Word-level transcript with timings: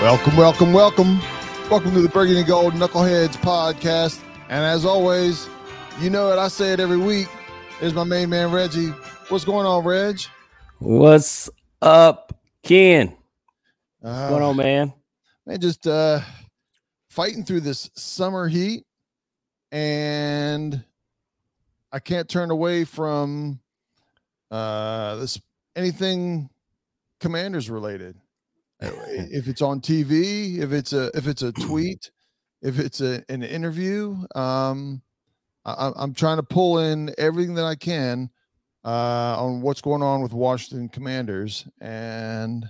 Welcome, 0.00 0.36
welcome, 0.36 0.72
welcome. 0.72 1.18
Welcome 1.68 1.92
to 1.94 2.00
the 2.00 2.08
Burgundy 2.08 2.44
Gold 2.44 2.74
Knuckleheads 2.74 3.36
podcast. 3.38 4.22
And 4.48 4.64
as 4.64 4.84
always, 4.84 5.48
you 5.98 6.08
know 6.08 6.32
it, 6.32 6.38
I 6.38 6.46
say 6.46 6.72
it 6.72 6.78
every 6.78 6.98
week. 6.98 7.26
There's 7.80 7.94
my 7.94 8.04
main 8.04 8.30
man, 8.30 8.52
Reggie. 8.52 8.90
What's 9.28 9.44
going 9.44 9.66
on, 9.66 9.84
Reg? 9.84 10.20
What's 10.78 11.50
up, 11.82 12.40
Ken? 12.62 13.16
What's 13.98 14.16
Uh, 14.16 14.28
going 14.28 14.42
on, 14.44 14.56
man? 14.56 14.92
Man, 15.44 15.60
just 15.60 15.84
uh, 15.88 16.20
fighting 17.10 17.44
through 17.44 17.60
this 17.60 17.90
summer 17.94 18.46
heat. 18.46 18.86
And 19.72 20.84
I 21.90 21.98
can't 21.98 22.28
turn 22.28 22.52
away 22.52 22.84
from 22.84 23.58
uh, 24.52 25.16
this 25.16 25.40
anything 25.74 26.50
commanders 27.18 27.68
related. 27.68 28.16
If 28.80 29.48
it's 29.48 29.62
on 29.62 29.80
TV, 29.80 30.58
if 30.58 30.72
it's 30.72 30.92
a 30.92 31.10
if 31.16 31.26
it's 31.26 31.42
a 31.42 31.52
tweet, 31.52 32.10
if 32.62 32.78
it's 32.78 33.00
a, 33.00 33.22
an 33.28 33.42
interview, 33.42 34.16
um, 34.34 35.02
I, 35.64 35.72
I'm- 35.72 35.94
I'm 35.96 36.14
trying 36.14 36.36
to 36.38 36.42
pull 36.42 36.78
in 36.78 37.12
everything 37.18 37.54
that 37.54 37.64
I 37.64 37.74
can 37.74 38.30
uh, 38.84 39.36
on 39.38 39.60
what's 39.62 39.80
going 39.80 40.02
on 40.02 40.22
with 40.22 40.32
Washington 40.32 40.88
Commanders, 40.88 41.66
and 41.80 42.66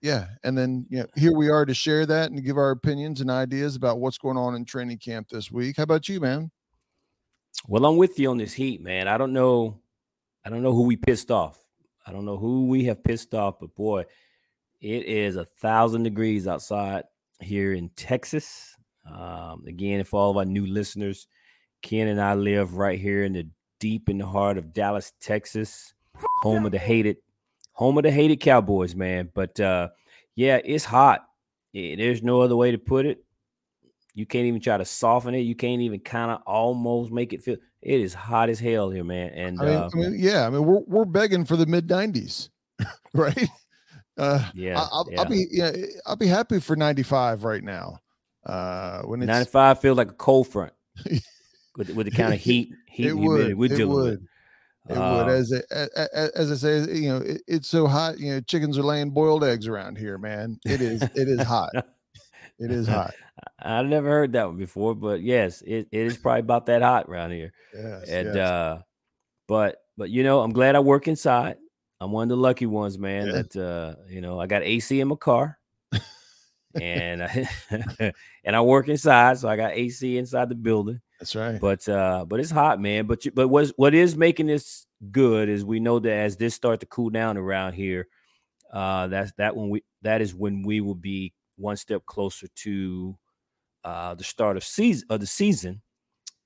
yeah, 0.00 0.26
and 0.42 0.56
then 0.56 0.86
you 0.88 1.00
know, 1.00 1.06
here 1.16 1.32
we 1.36 1.48
are 1.48 1.64
to 1.66 1.74
share 1.74 2.06
that 2.06 2.30
and 2.30 2.42
give 2.44 2.56
our 2.56 2.70
opinions 2.70 3.20
and 3.20 3.30
ideas 3.30 3.76
about 3.76 4.00
what's 4.00 4.18
going 4.18 4.36
on 4.36 4.54
in 4.54 4.64
training 4.64 4.98
camp 4.98 5.28
this 5.28 5.50
week. 5.52 5.76
How 5.76 5.84
about 5.84 6.08
you, 6.08 6.18
man? 6.18 6.50
Well, 7.68 7.84
I'm 7.84 7.96
with 7.96 8.18
you 8.18 8.30
on 8.30 8.38
this 8.38 8.54
heat, 8.54 8.80
man. 8.80 9.06
I 9.06 9.18
don't 9.18 9.32
know. 9.32 9.78
I 10.44 10.50
don't 10.50 10.62
know 10.62 10.72
who 10.72 10.82
we 10.82 10.96
pissed 10.96 11.30
off. 11.30 11.58
I 12.04 12.10
don't 12.10 12.24
know 12.24 12.36
who 12.36 12.66
we 12.66 12.84
have 12.84 13.04
pissed 13.04 13.32
off, 13.32 13.60
but 13.60 13.72
boy, 13.76 14.04
it 14.82 15.06
is 15.06 15.36
a 15.36 15.44
thousand 15.44 16.02
degrees 16.02 16.48
outside 16.48 17.04
here 17.40 17.72
in 17.72 17.88
Texas. 17.90 18.74
Um, 19.08 19.64
again, 19.66 20.02
for 20.02 20.20
all 20.20 20.30
of 20.32 20.36
our 20.36 20.44
new 20.44 20.66
listeners, 20.66 21.28
Ken 21.82 22.08
and 22.08 22.20
I 22.20 22.34
live 22.34 22.76
right 22.76 22.98
here 22.98 23.22
in 23.22 23.32
the 23.32 23.48
deep 23.78 24.08
in 24.08 24.18
the 24.18 24.26
heart 24.26 24.58
of 24.58 24.72
Dallas, 24.72 25.12
Texas, 25.20 25.94
home 26.40 26.66
of 26.66 26.72
the 26.72 26.78
hated, 26.78 27.18
home 27.72 27.96
of 27.96 28.02
the 28.02 28.10
hated 28.10 28.40
Cowboys, 28.40 28.96
man. 28.96 29.30
But 29.32 29.58
uh, 29.60 29.90
yeah, 30.34 30.58
it's 30.64 30.84
hot. 30.84 31.26
Eh, 31.74 31.94
There's 31.96 32.24
no 32.24 32.40
other 32.40 32.56
way 32.56 32.72
to 32.72 32.78
put 32.78 33.06
it. 33.06 33.24
You 34.14 34.26
can't 34.26 34.46
even 34.46 34.60
try 34.60 34.76
to 34.76 34.84
soften 34.84 35.34
it. 35.34 35.40
You 35.40 35.54
can't 35.54 35.80
even 35.80 36.00
kind 36.00 36.32
of 36.32 36.42
almost 36.44 37.12
make 37.12 37.32
it 37.32 37.42
feel. 37.42 37.56
It 37.80 38.00
is 38.00 38.14
hot 38.14 38.50
as 38.50 38.58
hell 38.58 38.90
here, 38.90 39.04
man. 39.04 39.30
And 39.30 39.60
I 39.60 39.64
mean, 39.64 39.74
uh, 39.74 39.90
I 39.92 39.96
mean, 39.96 40.16
yeah, 40.18 40.46
I 40.46 40.50
mean, 40.50 40.64
we're 40.64 40.82
we're 40.86 41.04
begging 41.04 41.44
for 41.44 41.56
the 41.56 41.66
mid 41.66 41.88
'90s, 41.88 42.50
right? 43.14 43.48
Uh, 44.18 44.50
yeah, 44.54 44.78
I, 44.80 44.88
I'll, 44.92 45.08
yeah. 45.10 45.20
I'll 45.20 45.28
be 45.28 45.46
yeah, 45.50 45.72
I'll 46.06 46.16
be 46.16 46.26
happy 46.26 46.60
for 46.60 46.76
'95 46.76 47.44
right 47.44 47.62
now. 47.64 47.98
Uh, 48.44 49.02
when 49.02 49.22
it's 49.22 49.28
95 49.28 49.80
feels 49.80 49.96
like 49.96 50.10
a 50.10 50.14
cold 50.14 50.48
front 50.48 50.72
with, 51.76 51.90
with 51.90 52.06
the 52.06 52.10
kind 52.10 52.34
of 52.34 52.40
heat, 52.40 52.70
heat 52.88 53.06
it 53.06 53.14
humidity 53.14 53.54
would, 53.54 53.70
we're 53.70 53.80
it 53.80 53.84
would, 53.88 54.20
with. 54.20 54.28
it 54.90 54.98
Uh, 54.98 55.24
would. 55.24 55.28
As 55.28 55.52
a- 55.52 56.30
as 56.36 56.50
I 56.50 56.54
say, 56.56 56.92
you 56.92 57.08
know, 57.08 57.18
it, 57.18 57.42
it's 57.46 57.68
so 57.68 57.86
hot. 57.86 58.18
You 58.18 58.32
know, 58.32 58.40
chickens 58.40 58.76
are 58.76 58.82
laying 58.82 59.10
boiled 59.10 59.44
eggs 59.44 59.66
around 59.68 59.96
here, 59.96 60.18
man. 60.18 60.58
It 60.64 60.80
is 60.80 61.02
it 61.02 61.28
is 61.28 61.42
hot. 61.42 61.72
It 62.58 62.70
is 62.70 62.86
hot. 62.86 63.14
I've 63.58 63.86
never 63.86 64.08
heard 64.08 64.34
that 64.34 64.46
one 64.46 64.56
before, 64.56 64.94
but 64.94 65.20
yes, 65.20 65.62
it, 65.62 65.88
it 65.90 66.06
is 66.06 66.16
probably 66.18 66.40
about 66.40 66.66
that 66.66 66.82
hot 66.82 67.06
around 67.08 67.32
here. 67.32 67.52
Yes, 67.74 68.08
And 68.08 68.26
yes. 68.28 68.36
uh, 68.36 68.82
but 69.48 69.78
but 69.96 70.10
you 70.10 70.22
know, 70.22 70.40
I'm 70.42 70.52
glad 70.52 70.76
I 70.76 70.80
work 70.80 71.08
inside. 71.08 71.56
I'm 72.02 72.10
one 72.10 72.24
of 72.24 72.28
the 72.30 72.36
lucky 72.36 72.66
ones, 72.66 72.98
man. 72.98 73.26
Yeah. 73.26 73.32
That 73.32 73.56
uh, 73.56 73.94
you 74.08 74.20
know, 74.20 74.40
I 74.40 74.46
got 74.46 74.62
AC 74.62 74.98
in 74.98 75.08
my 75.08 75.14
car, 75.14 75.58
and 76.80 77.22
I, 77.22 77.48
and 78.44 78.56
I 78.56 78.60
work 78.60 78.88
inside, 78.88 79.38
so 79.38 79.48
I 79.48 79.56
got 79.56 79.72
AC 79.72 80.18
inside 80.18 80.48
the 80.48 80.56
building. 80.56 81.00
that's 81.18 81.36
right. 81.36 81.60
But 81.60 81.88
uh, 81.88 82.24
but 82.26 82.40
it's 82.40 82.50
hot, 82.50 82.80
man. 82.80 83.06
But 83.06 83.24
you, 83.24 83.30
but 83.30 83.48
what's 83.48 83.70
what 83.76 83.94
is 83.94 84.16
making 84.16 84.46
this 84.46 84.86
good 85.10 85.48
is 85.48 85.64
we 85.64 85.78
know 85.78 86.00
that 86.00 86.12
as 86.12 86.36
this 86.36 86.54
start 86.54 86.80
to 86.80 86.86
cool 86.86 87.10
down 87.10 87.36
around 87.36 87.74
here, 87.74 88.08
uh, 88.72 89.06
that's 89.06 89.32
that 89.38 89.54
when 89.54 89.70
we 89.70 89.84
that 90.02 90.20
is 90.20 90.34
when 90.34 90.62
we 90.62 90.80
will 90.80 90.96
be 90.96 91.32
one 91.56 91.76
step 91.76 92.04
closer 92.06 92.48
to 92.56 93.16
uh 93.84 94.14
the 94.14 94.24
start 94.24 94.56
of 94.56 94.64
season 94.64 95.06
of 95.08 95.20
the 95.20 95.26
season. 95.26 95.82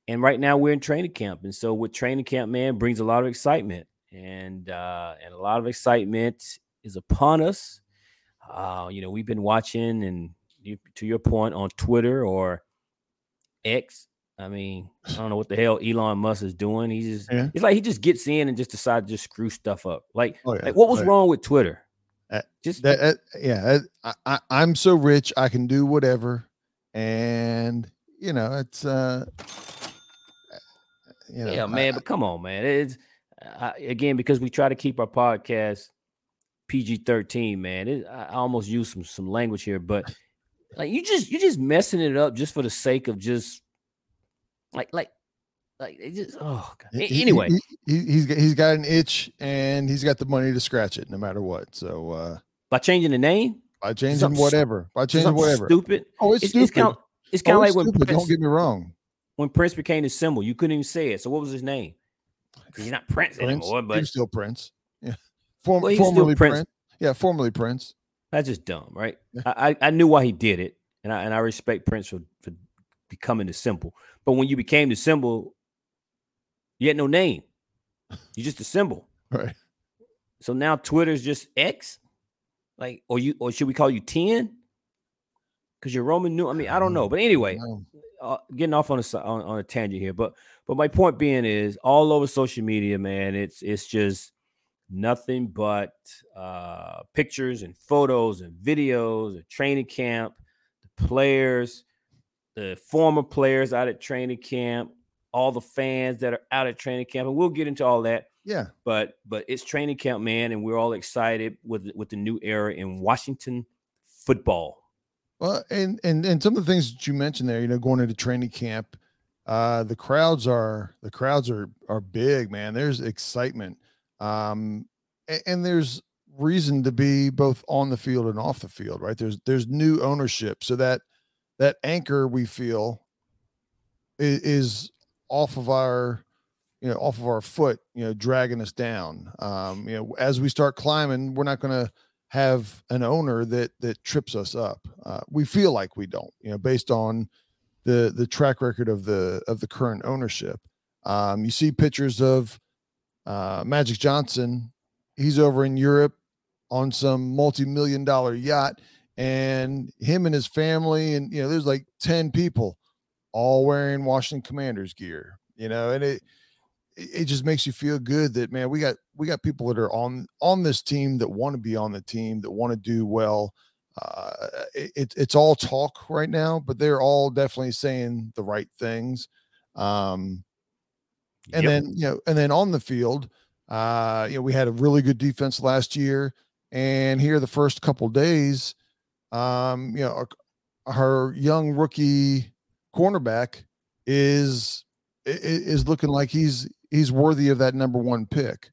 And 0.09 0.23
right 0.23 0.39
now 0.39 0.57
we're 0.57 0.73
in 0.73 0.81
training 0.81 1.13
camp, 1.13 1.41
and 1.45 1.55
so 1.55 1.75
with 1.75 1.93
training 1.93 2.27
camp, 2.27 2.53
man, 2.53 2.77
brings 2.77 3.01
a 3.01 3.05
lot 3.05 3.23
of 3.23 3.29
excitement, 3.29 3.89
and 4.17 4.71
uh, 4.71 5.15
and 5.25 5.35
a 5.35 5.39
lot 5.39 5.59
of 5.59 5.67
excitement 5.67 6.43
is 6.83 6.97
upon 6.97 7.41
us. 7.43 7.81
Uh, 8.51 8.89
you 8.91 9.03
know, 9.03 9.11
we've 9.11 9.27
been 9.27 9.43
watching, 9.43 10.05
and 10.05 10.31
you, 10.63 10.79
to 10.95 11.07
your 11.07 11.19
point, 11.19 11.55
on 11.55 11.69
Twitter 11.77 12.25
or 12.25 12.63
X. 13.65 14.09
I 14.39 14.49
mean, 14.49 14.91
I 15.07 15.13
don't 15.15 15.31
know 15.31 15.37
what 15.37 15.49
the 15.49 15.57
hell 15.57 15.79
Elon 15.83 16.19
Musk 16.19 16.43
is 16.43 16.55
doing. 16.55 16.91
He 16.91 17.01
just 17.01 17.33
Yeah. 17.33 17.49
it's 17.55 17.63
like 17.63 17.75
he 17.75 17.81
just 17.81 18.01
gets 18.03 18.27
in 18.29 18.49
and 18.49 18.57
just 18.57 18.71
decides 18.71 19.07
to 19.07 19.13
just 19.15 19.25
screw 19.25 19.49
stuff 19.51 19.87
up. 19.87 20.05
Like, 20.15 20.39
Oh, 20.45 20.55
yeah. 20.55 20.61
like 20.67 20.77
what 20.77 20.89
was 20.91 21.01
Right. 21.01 21.09
wrong 21.09 21.29
with 21.29 21.41
Twitter? 21.41 21.83
Uh, 22.31 22.43
just 22.63 22.83
That, 22.83 23.01
that- 23.01 23.17
yeah, 23.41 23.79
I, 24.05 24.13
I, 24.27 24.39
I'm 24.51 24.75
so 24.75 24.95
rich, 24.95 25.33
I 25.39 25.49
can 25.49 25.67
do 25.67 25.87
whatever, 25.87 26.49
and 26.93 27.91
you 28.21 28.33
know, 28.35 28.53
it's 28.59 28.85
uh, 28.85 29.25
you 31.33 31.45
know, 31.45 31.53
yeah, 31.53 31.65
I- 31.65 31.67
man. 31.67 31.95
but 31.95 32.05
come 32.05 32.23
on, 32.23 32.43
man. 32.43 32.65
It's 32.65 32.99
again 33.79 34.17
because 34.17 34.41
we 34.41 34.51
try 34.51 34.69
to 34.69 34.75
keep 34.75 34.99
our 35.01 35.07
podcast 35.07 35.89
PG 36.69 36.99
thirteen, 37.07 37.61
man. 37.63 37.89
It, 37.89 38.07
I 38.07 38.27
almost 38.35 38.69
used 38.69 38.93
some 38.93 39.05
some 39.05 39.29
language 39.29 39.63
here, 39.63 39.79
but 39.79 40.13
like 40.77 40.91
you 40.91 41.03
just 41.05 41.31
you 41.31 41.39
just 41.41 41.59
messing 41.59 42.01
it 42.01 42.17
up 42.17 42.35
just 42.35 42.55
for 42.55 42.63
the 42.63 42.71
sake 42.71 43.09
of 43.09 43.19
just 43.19 43.63
like 44.73 44.89
like 44.93 45.11
like 45.79 45.97
it 46.01 46.15
just 46.15 46.37
oh 46.41 46.73
God. 46.79 46.91
anyway. 46.95 47.49
he, 47.87 47.99
he, 47.99 48.13
he's 48.13 48.27
got 48.27 48.37
he's 48.39 48.55
got 48.55 48.75
an 48.75 48.85
itch, 48.85 49.31
and 49.41 49.89
he's 49.89 50.03
got 50.05 50.19
the 50.19 50.27
money 50.27 50.53
to 50.53 50.61
scratch 50.61 50.99
it, 50.99 51.11
no 51.11 51.19
matter 51.19 51.41
what. 51.43 51.75
So 51.75 52.11
uh, 52.11 52.39
by 52.71 52.79
changing 52.79 53.11
the 53.11 53.19
name, 53.19 53.61
by 53.83 53.93
changing 53.93 54.19
something 54.19 54.41
whatever, 54.41 54.89
by 54.95 55.07
changing 55.07 55.35
whatever. 55.35 55.67
stupid. 55.67 56.07
Oh, 56.21 56.33
it's, 56.33 56.45
It's, 56.45 56.51
stupid. 56.51 56.63
it's 56.65 56.73
kind 56.73 56.89
of 56.89 56.97
it's 57.33 57.43
kind 57.43 57.59
Oh, 57.59 57.63
of 57.63 57.69
like 57.69 57.77
when. 57.77 57.93
Prince, 57.93 58.11
Don't 58.11 58.29
get 58.29 58.41
me 58.41 58.47
wrong. 58.47 58.93
when 59.37 59.49
Prince 59.51 59.75
became 59.75 60.05
a 60.05 60.09
symbol, 60.11 60.43
you 60.43 60.55
couldn't 60.55 60.73
even 60.73 60.85
say 60.85 61.13
it. 61.13 61.21
So 61.23 61.31
what 61.31 61.41
was 61.43 61.51
his 61.53 61.63
name? 61.63 61.95
He's 62.77 62.91
not 62.91 63.09
Prince, 63.09 63.37
Prince, 63.37 63.65
anymore, 63.65 63.83
but 63.83 64.01
was 64.01 64.11
still 64.11 64.27
Prince. 64.27 64.73
Yeah, 65.03 65.15
Form, 65.65 65.83
Well, 65.83 65.91
he's 65.91 65.99
formerly 65.99 66.35
Prince. 66.35 66.55
Prince. 66.57 66.69
Yeah, 67.01 67.13
formerly 67.13 67.51
Prince. 67.51 67.95
that's 68.31 68.49
just 68.49 68.65
dumb, 68.65 68.89
right? 68.91 69.19
Yeah. 69.33 69.43
I 69.47 69.77
I 69.81 69.91
knew 69.91 70.07
why 70.07 70.25
he 70.25 70.33
did 70.33 70.61
it, 70.61 70.77
and 71.05 71.13
I 71.13 71.23
and 71.25 71.33
I 71.35 71.39
respect 71.39 71.87
Prince 71.87 72.09
for, 72.09 72.21
for 72.43 72.53
becoming 73.09 73.47
the 73.47 73.53
symbol. 73.53 73.95
But 74.25 74.33
when 74.33 74.49
you 74.49 74.57
became 74.57 74.89
the 74.89 74.97
symbol, 74.97 75.55
you 76.79 76.89
had 76.89 76.97
no 76.97 77.07
name. 77.07 77.43
You're 78.35 78.45
just 78.45 78.61
a 78.61 78.65
symbol. 78.65 79.09
Right. 79.31 79.57
So 80.41 80.53
now 80.53 80.77
Twitter's 80.77 81.25
just 81.25 81.49
X, 81.57 81.99
like, 82.79 83.03
or 83.09 83.19
you, 83.19 83.35
or 83.41 83.51
should 83.51 83.67
we 83.67 83.75
call 83.75 83.91
you 83.91 83.99
ten? 84.01 84.55
Because 85.87 85.95
you're 85.95 86.03
Roman 86.03 86.35
new. 86.35 86.49
I 86.49 86.53
mean, 86.53 86.69
I 86.69 86.81
don't 86.81 86.93
know. 86.93 87.09
But 87.09 87.21
anyway, 87.21 87.61
uh, 88.21 88.39
getting 88.57 88.75
off 88.75 88.91
on 88.91 88.99
a 88.99 89.19
on, 89.19 89.43
on 89.43 89.59
a 89.61 89.63
tangent 89.63 90.03
here, 90.03 90.13
but 90.13 90.33
but 90.67 90.77
my 90.77 90.89
point 90.89 91.17
being 91.17 91.45
is 91.45 91.77
all 91.77 92.13
over 92.13 92.27
social 92.27 92.65
media, 92.65 92.99
man. 92.99 93.37
It's 93.37 93.63
it's 93.63 93.87
just 93.87 94.33
nothing 94.91 95.47
but 95.47 95.93
uh, 96.35 97.03
pictures 97.15 97.63
and 97.63 97.77
photos 97.77 98.41
and 98.41 98.53
videos 98.55 99.39
of 99.39 99.49
training 99.49 99.85
camp, 99.85 100.35
the 100.83 101.07
players, 101.07 101.85
the 102.57 102.77
former 102.91 103.23
players 103.23 103.73
out 103.73 103.87
at 103.87 104.01
training 104.01 104.39
camp, 104.39 104.91
all 105.31 105.53
the 105.53 105.61
fans 105.61 106.19
that 106.19 106.33
are 106.33 106.43
out 106.51 106.67
at 106.67 106.81
training 106.81 107.07
camp, 107.07 107.29
and 107.29 107.37
we'll 107.37 107.49
get 107.49 107.69
into 107.69 107.85
all 107.85 108.03
that. 108.03 108.25
Yeah. 108.45 108.67
But 108.85 109.21
but 109.25 109.45
it's 109.47 109.63
training 109.63 109.99
camp, 109.99 110.21
man, 110.21 110.51
and 110.51 110.65
we're 110.65 110.79
all 110.79 110.95
excited 110.95 111.59
with 111.63 111.89
with 111.95 112.09
the 112.09 112.17
new 112.17 112.41
era 112.43 112.75
in 112.75 112.99
Washington 112.99 113.67
football. 114.09 114.83
Well, 115.41 115.65
and 115.71 116.01
and 116.03 116.25
and 116.25 116.43
some 116.43 116.57
of 116.57 116.65
the 116.65 116.73
things 116.73 116.93
that 116.93 117.07
you 117.07 117.13
mentioned 117.13 117.49
there, 117.49 117.61
you 117.61 117.69
know, 117.69 117.79
going 117.79 118.01
into 118.01 118.15
training 118.15 118.51
camp, 118.51 118.97
uh, 119.47 119.85
the 119.85 119.97
crowds 119.97 120.47
are 120.47 120.95
the 121.03 121.11
crowds 121.11 121.51
are 121.51 121.69
are 121.89 122.01
big, 122.01 122.51
man. 122.51 122.73
There's 122.75 123.01
excitement, 123.01 123.77
um, 124.21 124.87
a- 125.29 125.47
and, 125.49 125.65
there's 125.65 126.03
reason 126.39 126.83
to 126.85 126.93
be 126.93 127.31
both 127.31 127.65
on 127.69 127.91
the 127.91 127.97
field 127.99 128.27
and 128.27 128.39
off 128.39 128.61
the 128.61 128.69
field, 128.69 129.03
right? 129.03 129.17
There's 129.17 129.39
there's 129.45 129.67
new 129.67 130.01
ownership, 130.01 130.65
so 130.65 130.75
that 130.77 131.03
that 131.59 131.77
anchor 131.85 132.27
we 132.29 132.47
feel 132.47 133.03
is, 134.19 134.41
is 134.43 134.91
off 135.29 135.57
of 135.57 135.69
our 135.69 136.25
you 136.81 136.89
know 136.89 136.97
off 136.97 137.19
of 137.19 137.27
our 137.27 137.41
foot 137.41 137.81
you 137.95 138.05
know 138.05 138.15
dragging 138.15 138.61
us 138.61 138.73
down 138.73 139.33
um 139.41 139.89
you 139.89 139.97
know 139.97 140.15
as 140.19 140.41
we 140.41 140.49
start 140.49 140.77
climbing 140.77 141.35
we're 141.35 141.45
not 141.45 141.61
going 141.61 141.73
to 141.87 141.91
have 142.29 142.83
an 142.91 143.03
owner 143.03 143.45
that 143.45 143.71
that 143.81 144.03
trips 144.05 144.35
us 144.35 144.55
up. 144.55 144.87
Uh, 145.05 145.21
we 145.31 145.45
feel 145.45 145.73
like 145.73 145.97
we 145.97 146.07
don't 146.07 146.33
you 146.41 146.51
know 146.51 146.59
based 146.59 146.91
on 146.91 147.29
the 147.85 148.13
the 148.15 148.27
track 148.27 148.61
record 148.61 148.89
of 148.89 149.05
the 149.05 149.43
of 149.47 149.61
the 149.61 149.69
current 149.69 150.03
ownership. 150.05 150.61
Um 151.05 151.45
you 151.45 151.51
see 151.51 151.71
pictures 151.71 152.21
of 152.21 152.59
uh 153.27 153.63
magic 153.67 153.99
johnson. 153.99 154.73
He's 155.17 155.39
over 155.39 155.65
in 155.65 155.77
europe 155.77 156.15
on 156.71 156.91
some 156.91 157.35
multi-million 157.35 158.05
dollar 158.05 158.35
yacht 158.35 158.81
and 159.17 159.93
him 159.99 160.27
and 160.27 160.35
his 160.35 160.47
family, 160.47 161.15
and 161.15 161.33
you 161.33 161.43
know, 161.43 161.49
there's 161.49 161.67
like 161.67 161.87
10 162.01 162.31
people 162.31 162.79
all 163.33 163.65
wearing 163.65 164.05
Washington 164.05 164.47
Commanders 164.47 164.95
gear, 164.95 165.39
you 165.57 165.69
know, 165.69 165.91
and 165.91 166.05
it 166.05 166.23
it 166.97 167.27
just 167.27 167.45
makes 167.45 167.67
you 167.67 167.73
feel 167.73 167.99
good 167.99 168.33
that 168.35 168.53
man, 168.53 168.71
we 168.71 168.81
got 168.81 168.97
we 169.17 169.27
got 169.27 169.43
people 169.43 169.69
that 169.69 169.79
are 169.79 169.93
on 169.93 170.27
on 170.41 170.63
this 170.63 170.83
team 170.83 171.19
that 171.19 171.29
want 171.29 171.55
to 171.55 171.61
be 171.61 171.77
on 171.77 171.93
the 171.93 172.01
team, 172.03 172.41
that 172.41 172.51
want 172.51 172.73
to 172.73 172.77
do 172.77 173.05
well. 173.05 173.53
Uh, 174.01 174.49
it, 174.75 175.15
it's 175.17 175.35
all 175.35 175.55
talk 175.55 176.11
right 176.11 176.29
now, 176.29 176.61
but 176.61 176.79
they're 176.79 177.01
all 177.01 177.31
definitely 177.31 177.73
saying 177.73 178.31
the 178.37 178.43
right 178.43 178.69
things. 178.79 179.29
Um, 179.75 180.45
and 181.53 181.65
yep. 181.65 181.71
then 181.71 181.93
you 181.95 182.03
know, 182.03 182.21
and 182.27 182.37
then 182.37 182.51
on 182.51 182.71
the 182.71 182.81
field, 182.81 183.29
uh, 183.69 184.27
you 184.29 184.37
know, 184.37 184.43
we 184.43 184.53
had 184.53 184.69
a 184.69 184.73
really 184.73 185.03
good 185.03 185.19
defense 185.19 185.61
last 185.61 185.97
year, 185.97 186.35
and 186.73 187.21
here 187.21 187.41
the 187.41 187.47
first 187.47 187.83
couple 187.83 188.09
days, 188.09 188.75
um, 189.33 189.93
you 189.95 190.03
know, 190.03 190.13
our, 190.13 190.29
our 190.87 191.35
young 191.37 191.71
rookie 191.71 192.53
cornerback 192.95 193.65
is 194.07 194.85
is 195.27 195.89
looking 195.89 196.09
like 196.09 196.31
he's 196.31 196.69
he's 196.97 197.13
worthy 197.13 197.51
of 197.51 197.59
that 197.59 197.75
number 197.75 197.99
one 197.99 198.27
pick. 198.27 198.71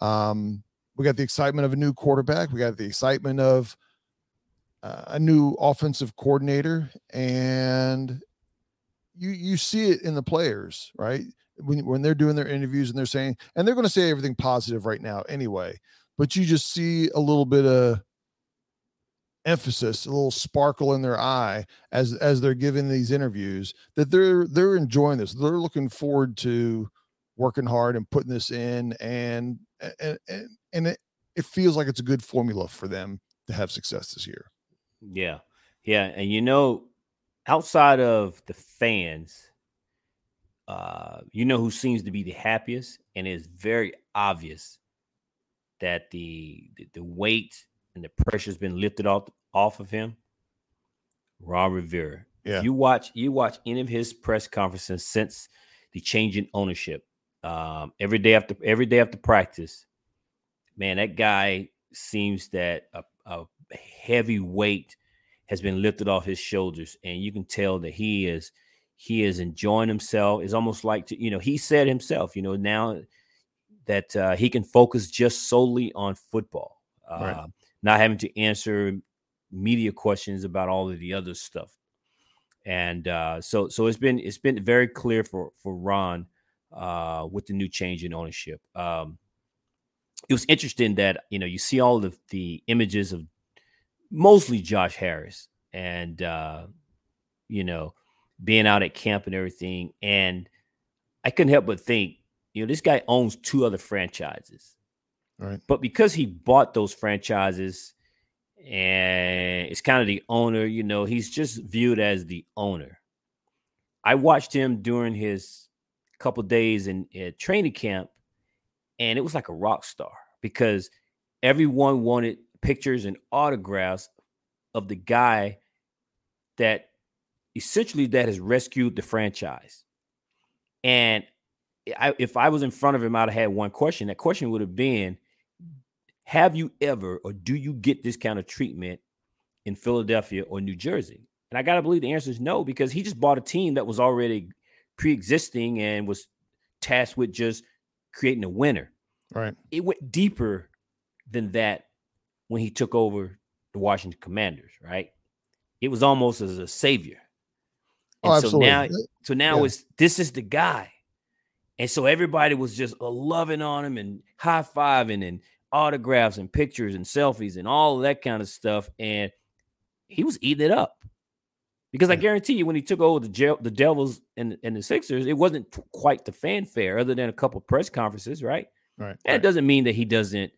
Um, 0.00 0.62
we 0.96 1.04
got 1.04 1.16
the 1.16 1.22
excitement 1.22 1.66
of 1.66 1.72
a 1.72 1.76
new 1.76 1.92
quarterback. 1.92 2.52
We 2.52 2.60
got 2.60 2.76
the 2.76 2.86
excitement 2.86 3.40
of 3.40 3.76
uh, 4.82 5.04
a 5.08 5.18
new 5.18 5.52
offensive 5.54 6.14
coordinator, 6.16 6.90
and 7.12 8.20
you 9.16 9.30
you 9.30 9.56
see 9.56 9.90
it 9.90 10.02
in 10.02 10.14
the 10.14 10.22
players, 10.22 10.92
right? 10.96 11.24
When 11.58 11.84
when 11.84 12.02
they're 12.02 12.14
doing 12.14 12.36
their 12.36 12.48
interviews 12.48 12.90
and 12.90 12.98
they're 12.98 13.06
saying, 13.06 13.36
and 13.56 13.66
they're 13.66 13.74
going 13.74 13.86
to 13.86 13.92
say 13.92 14.10
everything 14.10 14.36
positive 14.36 14.86
right 14.86 15.02
now 15.02 15.22
anyway, 15.28 15.78
but 16.16 16.36
you 16.36 16.44
just 16.44 16.72
see 16.72 17.08
a 17.14 17.20
little 17.20 17.46
bit 17.46 17.66
of 17.66 18.00
emphasis, 19.44 20.06
a 20.06 20.10
little 20.10 20.30
sparkle 20.30 20.94
in 20.94 21.02
their 21.02 21.18
eye 21.18 21.64
as 21.92 22.14
as 22.14 22.40
they're 22.40 22.54
giving 22.54 22.88
these 22.88 23.10
interviews 23.10 23.74
that 23.96 24.10
they're 24.10 24.46
they're 24.46 24.76
enjoying 24.76 25.18
this. 25.18 25.32
They're 25.32 25.58
looking 25.58 25.88
forward 25.88 26.36
to 26.38 26.88
working 27.36 27.66
hard 27.66 27.96
and 27.96 28.08
putting 28.10 28.30
this 28.30 28.50
in 28.50 28.94
and 29.00 29.58
and 30.00 30.18
and, 30.28 30.48
and 30.72 30.86
it, 30.86 30.98
it 31.34 31.44
feels 31.44 31.76
like 31.76 31.88
it's 31.88 32.00
a 32.00 32.04
good 32.04 32.22
formula 32.22 32.68
for 32.68 32.88
them 32.88 33.20
to 33.46 33.52
have 33.52 33.70
success 33.70 34.14
this 34.14 34.26
year. 34.26 34.50
Yeah. 35.00 35.38
Yeah, 35.84 36.04
and 36.04 36.30
you 36.30 36.42
know 36.42 36.84
outside 37.46 38.00
of 38.00 38.42
the 38.46 38.54
fans 38.54 39.52
uh 40.66 41.20
you 41.30 41.44
know 41.44 41.58
who 41.58 41.70
seems 41.70 42.02
to 42.02 42.10
be 42.10 42.24
the 42.24 42.32
happiest 42.32 42.98
and 43.14 43.24
it's 43.24 43.46
very 43.46 43.92
obvious 44.16 44.78
that 45.78 46.10
the 46.10 46.68
the, 46.76 46.88
the 46.94 47.04
weight 47.04 47.54
and 47.94 48.02
the 48.02 48.10
pressure's 48.24 48.58
been 48.58 48.80
lifted 48.80 49.06
off 49.06 49.28
off 49.54 49.78
of 49.78 49.88
him 49.90 50.16
Ron 51.40 51.72
Rivera. 51.72 52.24
Yeah. 52.44 52.62
You 52.62 52.72
watch 52.72 53.10
you 53.14 53.32
watch 53.32 53.58
any 53.66 53.80
of 53.80 53.88
his 53.88 54.12
press 54.12 54.46
conferences 54.46 55.04
since 55.06 55.48
the 55.92 56.00
change 56.00 56.36
in 56.36 56.48
ownership. 56.54 57.04
Um, 57.46 57.92
every 58.00 58.18
day 58.18 58.34
after 58.34 58.56
every 58.64 58.86
day 58.86 58.98
after 58.98 59.16
practice, 59.16 59.86
man, 60.76 60.96
that 60.96 61.14
guy 61.14 61.68
seems 61.92 62.48
that 62.48 62.88
a, 62.92 63.04
a 63.24 63.44
heavy 64.02 64.40
weight 64.40 64.96
has 65.46 65.60
been 65.60 65.80
lifted 65.80 66.08
off 66.08 66.24
his 66.24 66.40
shoulders, 66.40 66.96
and 67.04 67.22
you 67.22 67.30
can 67.32 67.44
tell 67.44 67.78
that 67.78 67.92
he 67.94 68.26
is 68.26 68.50
he 68.96 69.22
is 69.22 69.38
enjoying 69.38 69.88
himself. 69.88 70.42
It's 70.42 70.54
almost 70.54 70.82
like 70.82 71.06
to, 71.06 71.22
you 71.22 71.30
know 71.30 71.38
he 71.38 71.56
said 71.56 71.86
himself, 71.86 72.34
you 72.34 72.42
know, 72.42 72.56
now 72.56 73.00
that 73.84 74.16
uh, 74.16 74.34
he 74.34 74.50
can 74.50 74.64
focus 74.64 75.08
just 75.08 75.48
solely 75.48 75.92
on 75.92 76.16
football, 76.16 76.82
uh, 77.08 77.20
right. 77.20 77.50
not 77.80 78.00
having 78.00 78.18
to 78.18 78.40
answer 78.40 78.98
media 79.52 79.92
questions 79.92 80.42
about 80.42 80.68
all 80.68 80.90
of 80.90 80.98
the 80.98 81.14
other 81.14 81.34
stuff. 81.34 81.70
And 82.64 83.06
uh, 83.06 83.40
so 83.40 83.68
so 83.68 83.86
it's 83.86 83.98
been 83.98 84.18
it's 84.18 84.38
been 84.38 84.64
very 84.64 84.88
clear 84.88 85.22
for 85.22 85.52
for 85.62 85.76
Ron 85.76 86.26
uh, 86.72 87.26
with 87.30 87.46
the 87.46 87.54
new 87.54 87.68
change 87.68 88.04
in 88.04 88.14
ownership. 88.14 88.60
Um, 88.74 89.18
it 90.28 90.34
was 90.34 90.46
interesting 90.48 90.96
that 90.96 91.24
you 91.30 91.38
know 91.38 91.46
you 91.46 91.58
see 91.58 91.80
all 91.80 92.04
of 92.04 92.18
the 92.30 92.62
images 92.66 93.12
of 93.12 93.22
mostly 94.10 94.60
Josh 94.60 94.96
Harris 94.96 95.48
and 95.72 96.20
uh, 96.22 96.66
you 97.48 97.64
know 97.64 97.94
being 98.42 98.66
out 98.66 98.82
at 98.82 98.94
camp 98.94 99.26
and 99.26 99.34
everything, 99.34 99.92
and 100.02 100.48
I 101.24 101.30
couldn't 101.30 101.52
help 101.52 101.66
but 101.66 101.80
think, 101.80 102.18
you 102.54 102.62
know, 102.62 102.68
this 102.68 102.80
guy 102.80 103.02
owns 103.08 103.34
two 103.34 103.64
other 103.64 103.78
franchises, 103.78 104.76
right? 105.38 105.60
But 105.66 105.80
because 105.80 106.12
he 106.14 106.26
bought 106.26 106.72
those 106.72 106.94
franchises 106.94 107.94
and 108.64 109.66
it's 109.68 109.80
kind 109.80 110.00
of 110.00 110.06
the 110.06 110.22
owner, 110.28 110.64
you 110.64 110.82
know, 110.84 111.04
he's 111.04 111.28
just 111.28 111.62
viewed 111.64 111.98
as 111.98 112.26
the 112.26 112.44
owner. 112.56 113.00
I 114.04 114.14
watched 114.14 114.52
him 114.52 114.82
during 114.82 115.14
his 115.14 115.65
couple 116.18 116.42
days 116.42 116.86
in, 116.86 117.06
in 117.12 117.34
training 117.38 117.72
camp, 117.72 118.10
and 118.98 119.18
it 119.18 119.22
was 119.22 119.34
like 119.34 119.48
a 119.48 119.54
rock 119.54 119.84
star 119.84 120.12
because 120.40 120.90
everyone 121.42 122.02
wanted 122.02 122.38
pictures 122.62 123.04
and 123.04 123.16
autographs 123.30 124.08
of 124.74 124.88
the 124.88 124.96
guy 124.96 125.58
that 126.58 126.90
essentially 127.54 128.06
that 128.06 128.26
has 128.26 128.40
rescued 128.40 128.96
the 128.96 129.02
franchise. 129.02 129.84
And 130.84 131.24
I, 131.98 132.14
if 132.18 132.36
I 132.36 132.48
was 132.48 132.62
in 132.62 132.70
front 132.70 132.96
of 132.96 133.02
him, 133.02 133.14
I'd 133.14 133.28
have 133.28 133.32
had 133.32 133.48
one 133.48 133.70
question. 133.70 134.08
That 134.08 134.16
question 134.16 134.50
would 134.50 134.60
have 134.60 134.76
been, 134.76 135.18
have 136.24 136.56
you 136.56 136.72
ever 136.80 137.20
or 137.24 137.32
do 137.32 137.54
you 137.54 137.72
get 137.72 138.02
this 138.02 138.16
kind 138.16 138.38
of 138.38 138.46
treatment 138.46 139.00
in 139.64 139.76
Philadelphia 139.76 140.42
or 140.42 140.60
New 140.60 140.76
Jersey? 140.76 141.28
And 141.50 141.58
I 141.58 141.62
got 141.62 141.76
to 141.76 141.82
believe 141.82 142.02
the 142.02 142.12
answer 142.12 142.30
is 142.30 142.40
no, 142.40 142.64
because 142.64 142.90
he 142.90 143.02
just 143.02 143.20
bought 143.20 143.38
a 143.38 143.42
team 143.42 143.74
that 143.74 143.86
was 143.86 144.00
already 144.00 144.50
pre-existing 144.96 145.80
and 145.80 146.06
was 146.08 146.28
tasked 146.80 147.16
with 147.16 147.32
just 147.32 147.64
creating 148.12 148.44
a 148.44 148.48
winner. 148.48 148.92
Right. 149.34 149.54
It 149.70 149.84
went 149.84 150.12
deeper 150.12 150.68
than 151.30 151.52
that 151.52 151.86
when 152.48 152.62
he 152.62 152.70
took 152.70 152.94
over 152.94 153.38
the 153.72 153.78
Washington 153.78 154.20
Commanders, 154.20 154.72
right? 154.80 155.10
It 155.80 155.88
was 155.88 156.02
almost 156.02 156.40
as 156.40 156.58
a 156.58 156.66
savior. 156.66 157.18
Oh, 158.22 158.34
and 158.34 158.44
oh, 158.44 158.48
so 158.48 158.58
now 158.58 158.86
so 159.22 159.34
now 159.34 159.58
yeah. 159.58 159.64
it's 159.64 159.84
this 159.96 160.18
is 160.18 160.32
the 160.32 160.42
guy. 160.42 160.92
And 161.78 161.90
so 161.90 162.06
everybody 162.06 162.54
was 162.54 162.74
just 162.74 162.94
uh, 163.00 163.10
loving 163.10 163.60
on 163.60 163.84
him 163.84 163.98
and 163.98 164.22
high-fiving 164.38 165.26
and 165.26 165.40
autographs 165.70 166.38
and 166.38 166.50
pictures 166.50 166.94
and 166.94 167.04
selfies 167.04 167.58
and 167.58 167.68
all 167.68 167.98
that 167.98 168.22
kind 168.22 168.40
of 168.40 168.48
stuff. 168.48 168.88
And 168.98 169.30
he 170.08 170.24
was 170.24 170.38
eating 170.40 170.64
it 170.64 170.70
up. 170.70 170.96
Because 171.96 172.10
I 172.10 172.16
guarantee 172.16 172.52
you, 172.52 172.66
when 172.66 172.76
he 172.76 172.82
took 172.82 173.00
over 173.00 173.20
the 173.20 173.28
jail, 173.28 173.56
the 173.58 173.70
Devils 173.70 174.20
and, 174.36 174.58
and 174.62 174.76
the 174.76 174.82
Sixers, 174.82 175.24
it 175.24 175.32
wasn't 175.32 175.74
quite 175.92 176.26
the 176.26 176.32
fanfare, 176.32 176.98
other 176.98 177.14
than 177.14 177.30
a 177.30 177.32
couple 177.32 177.58
press 177.62 177.88
conferences, 177.88 178.42
right? 178.42 178.68
Right. 178.98 179.16
And 179.24 179.32
right. 179.32 179.34
it 179.36 179.42
doesn't 179.42 179.66
mean 179.66 179.84
that 179.84 179.94
he 179.94 180.04
doesn't, 180.04 180.52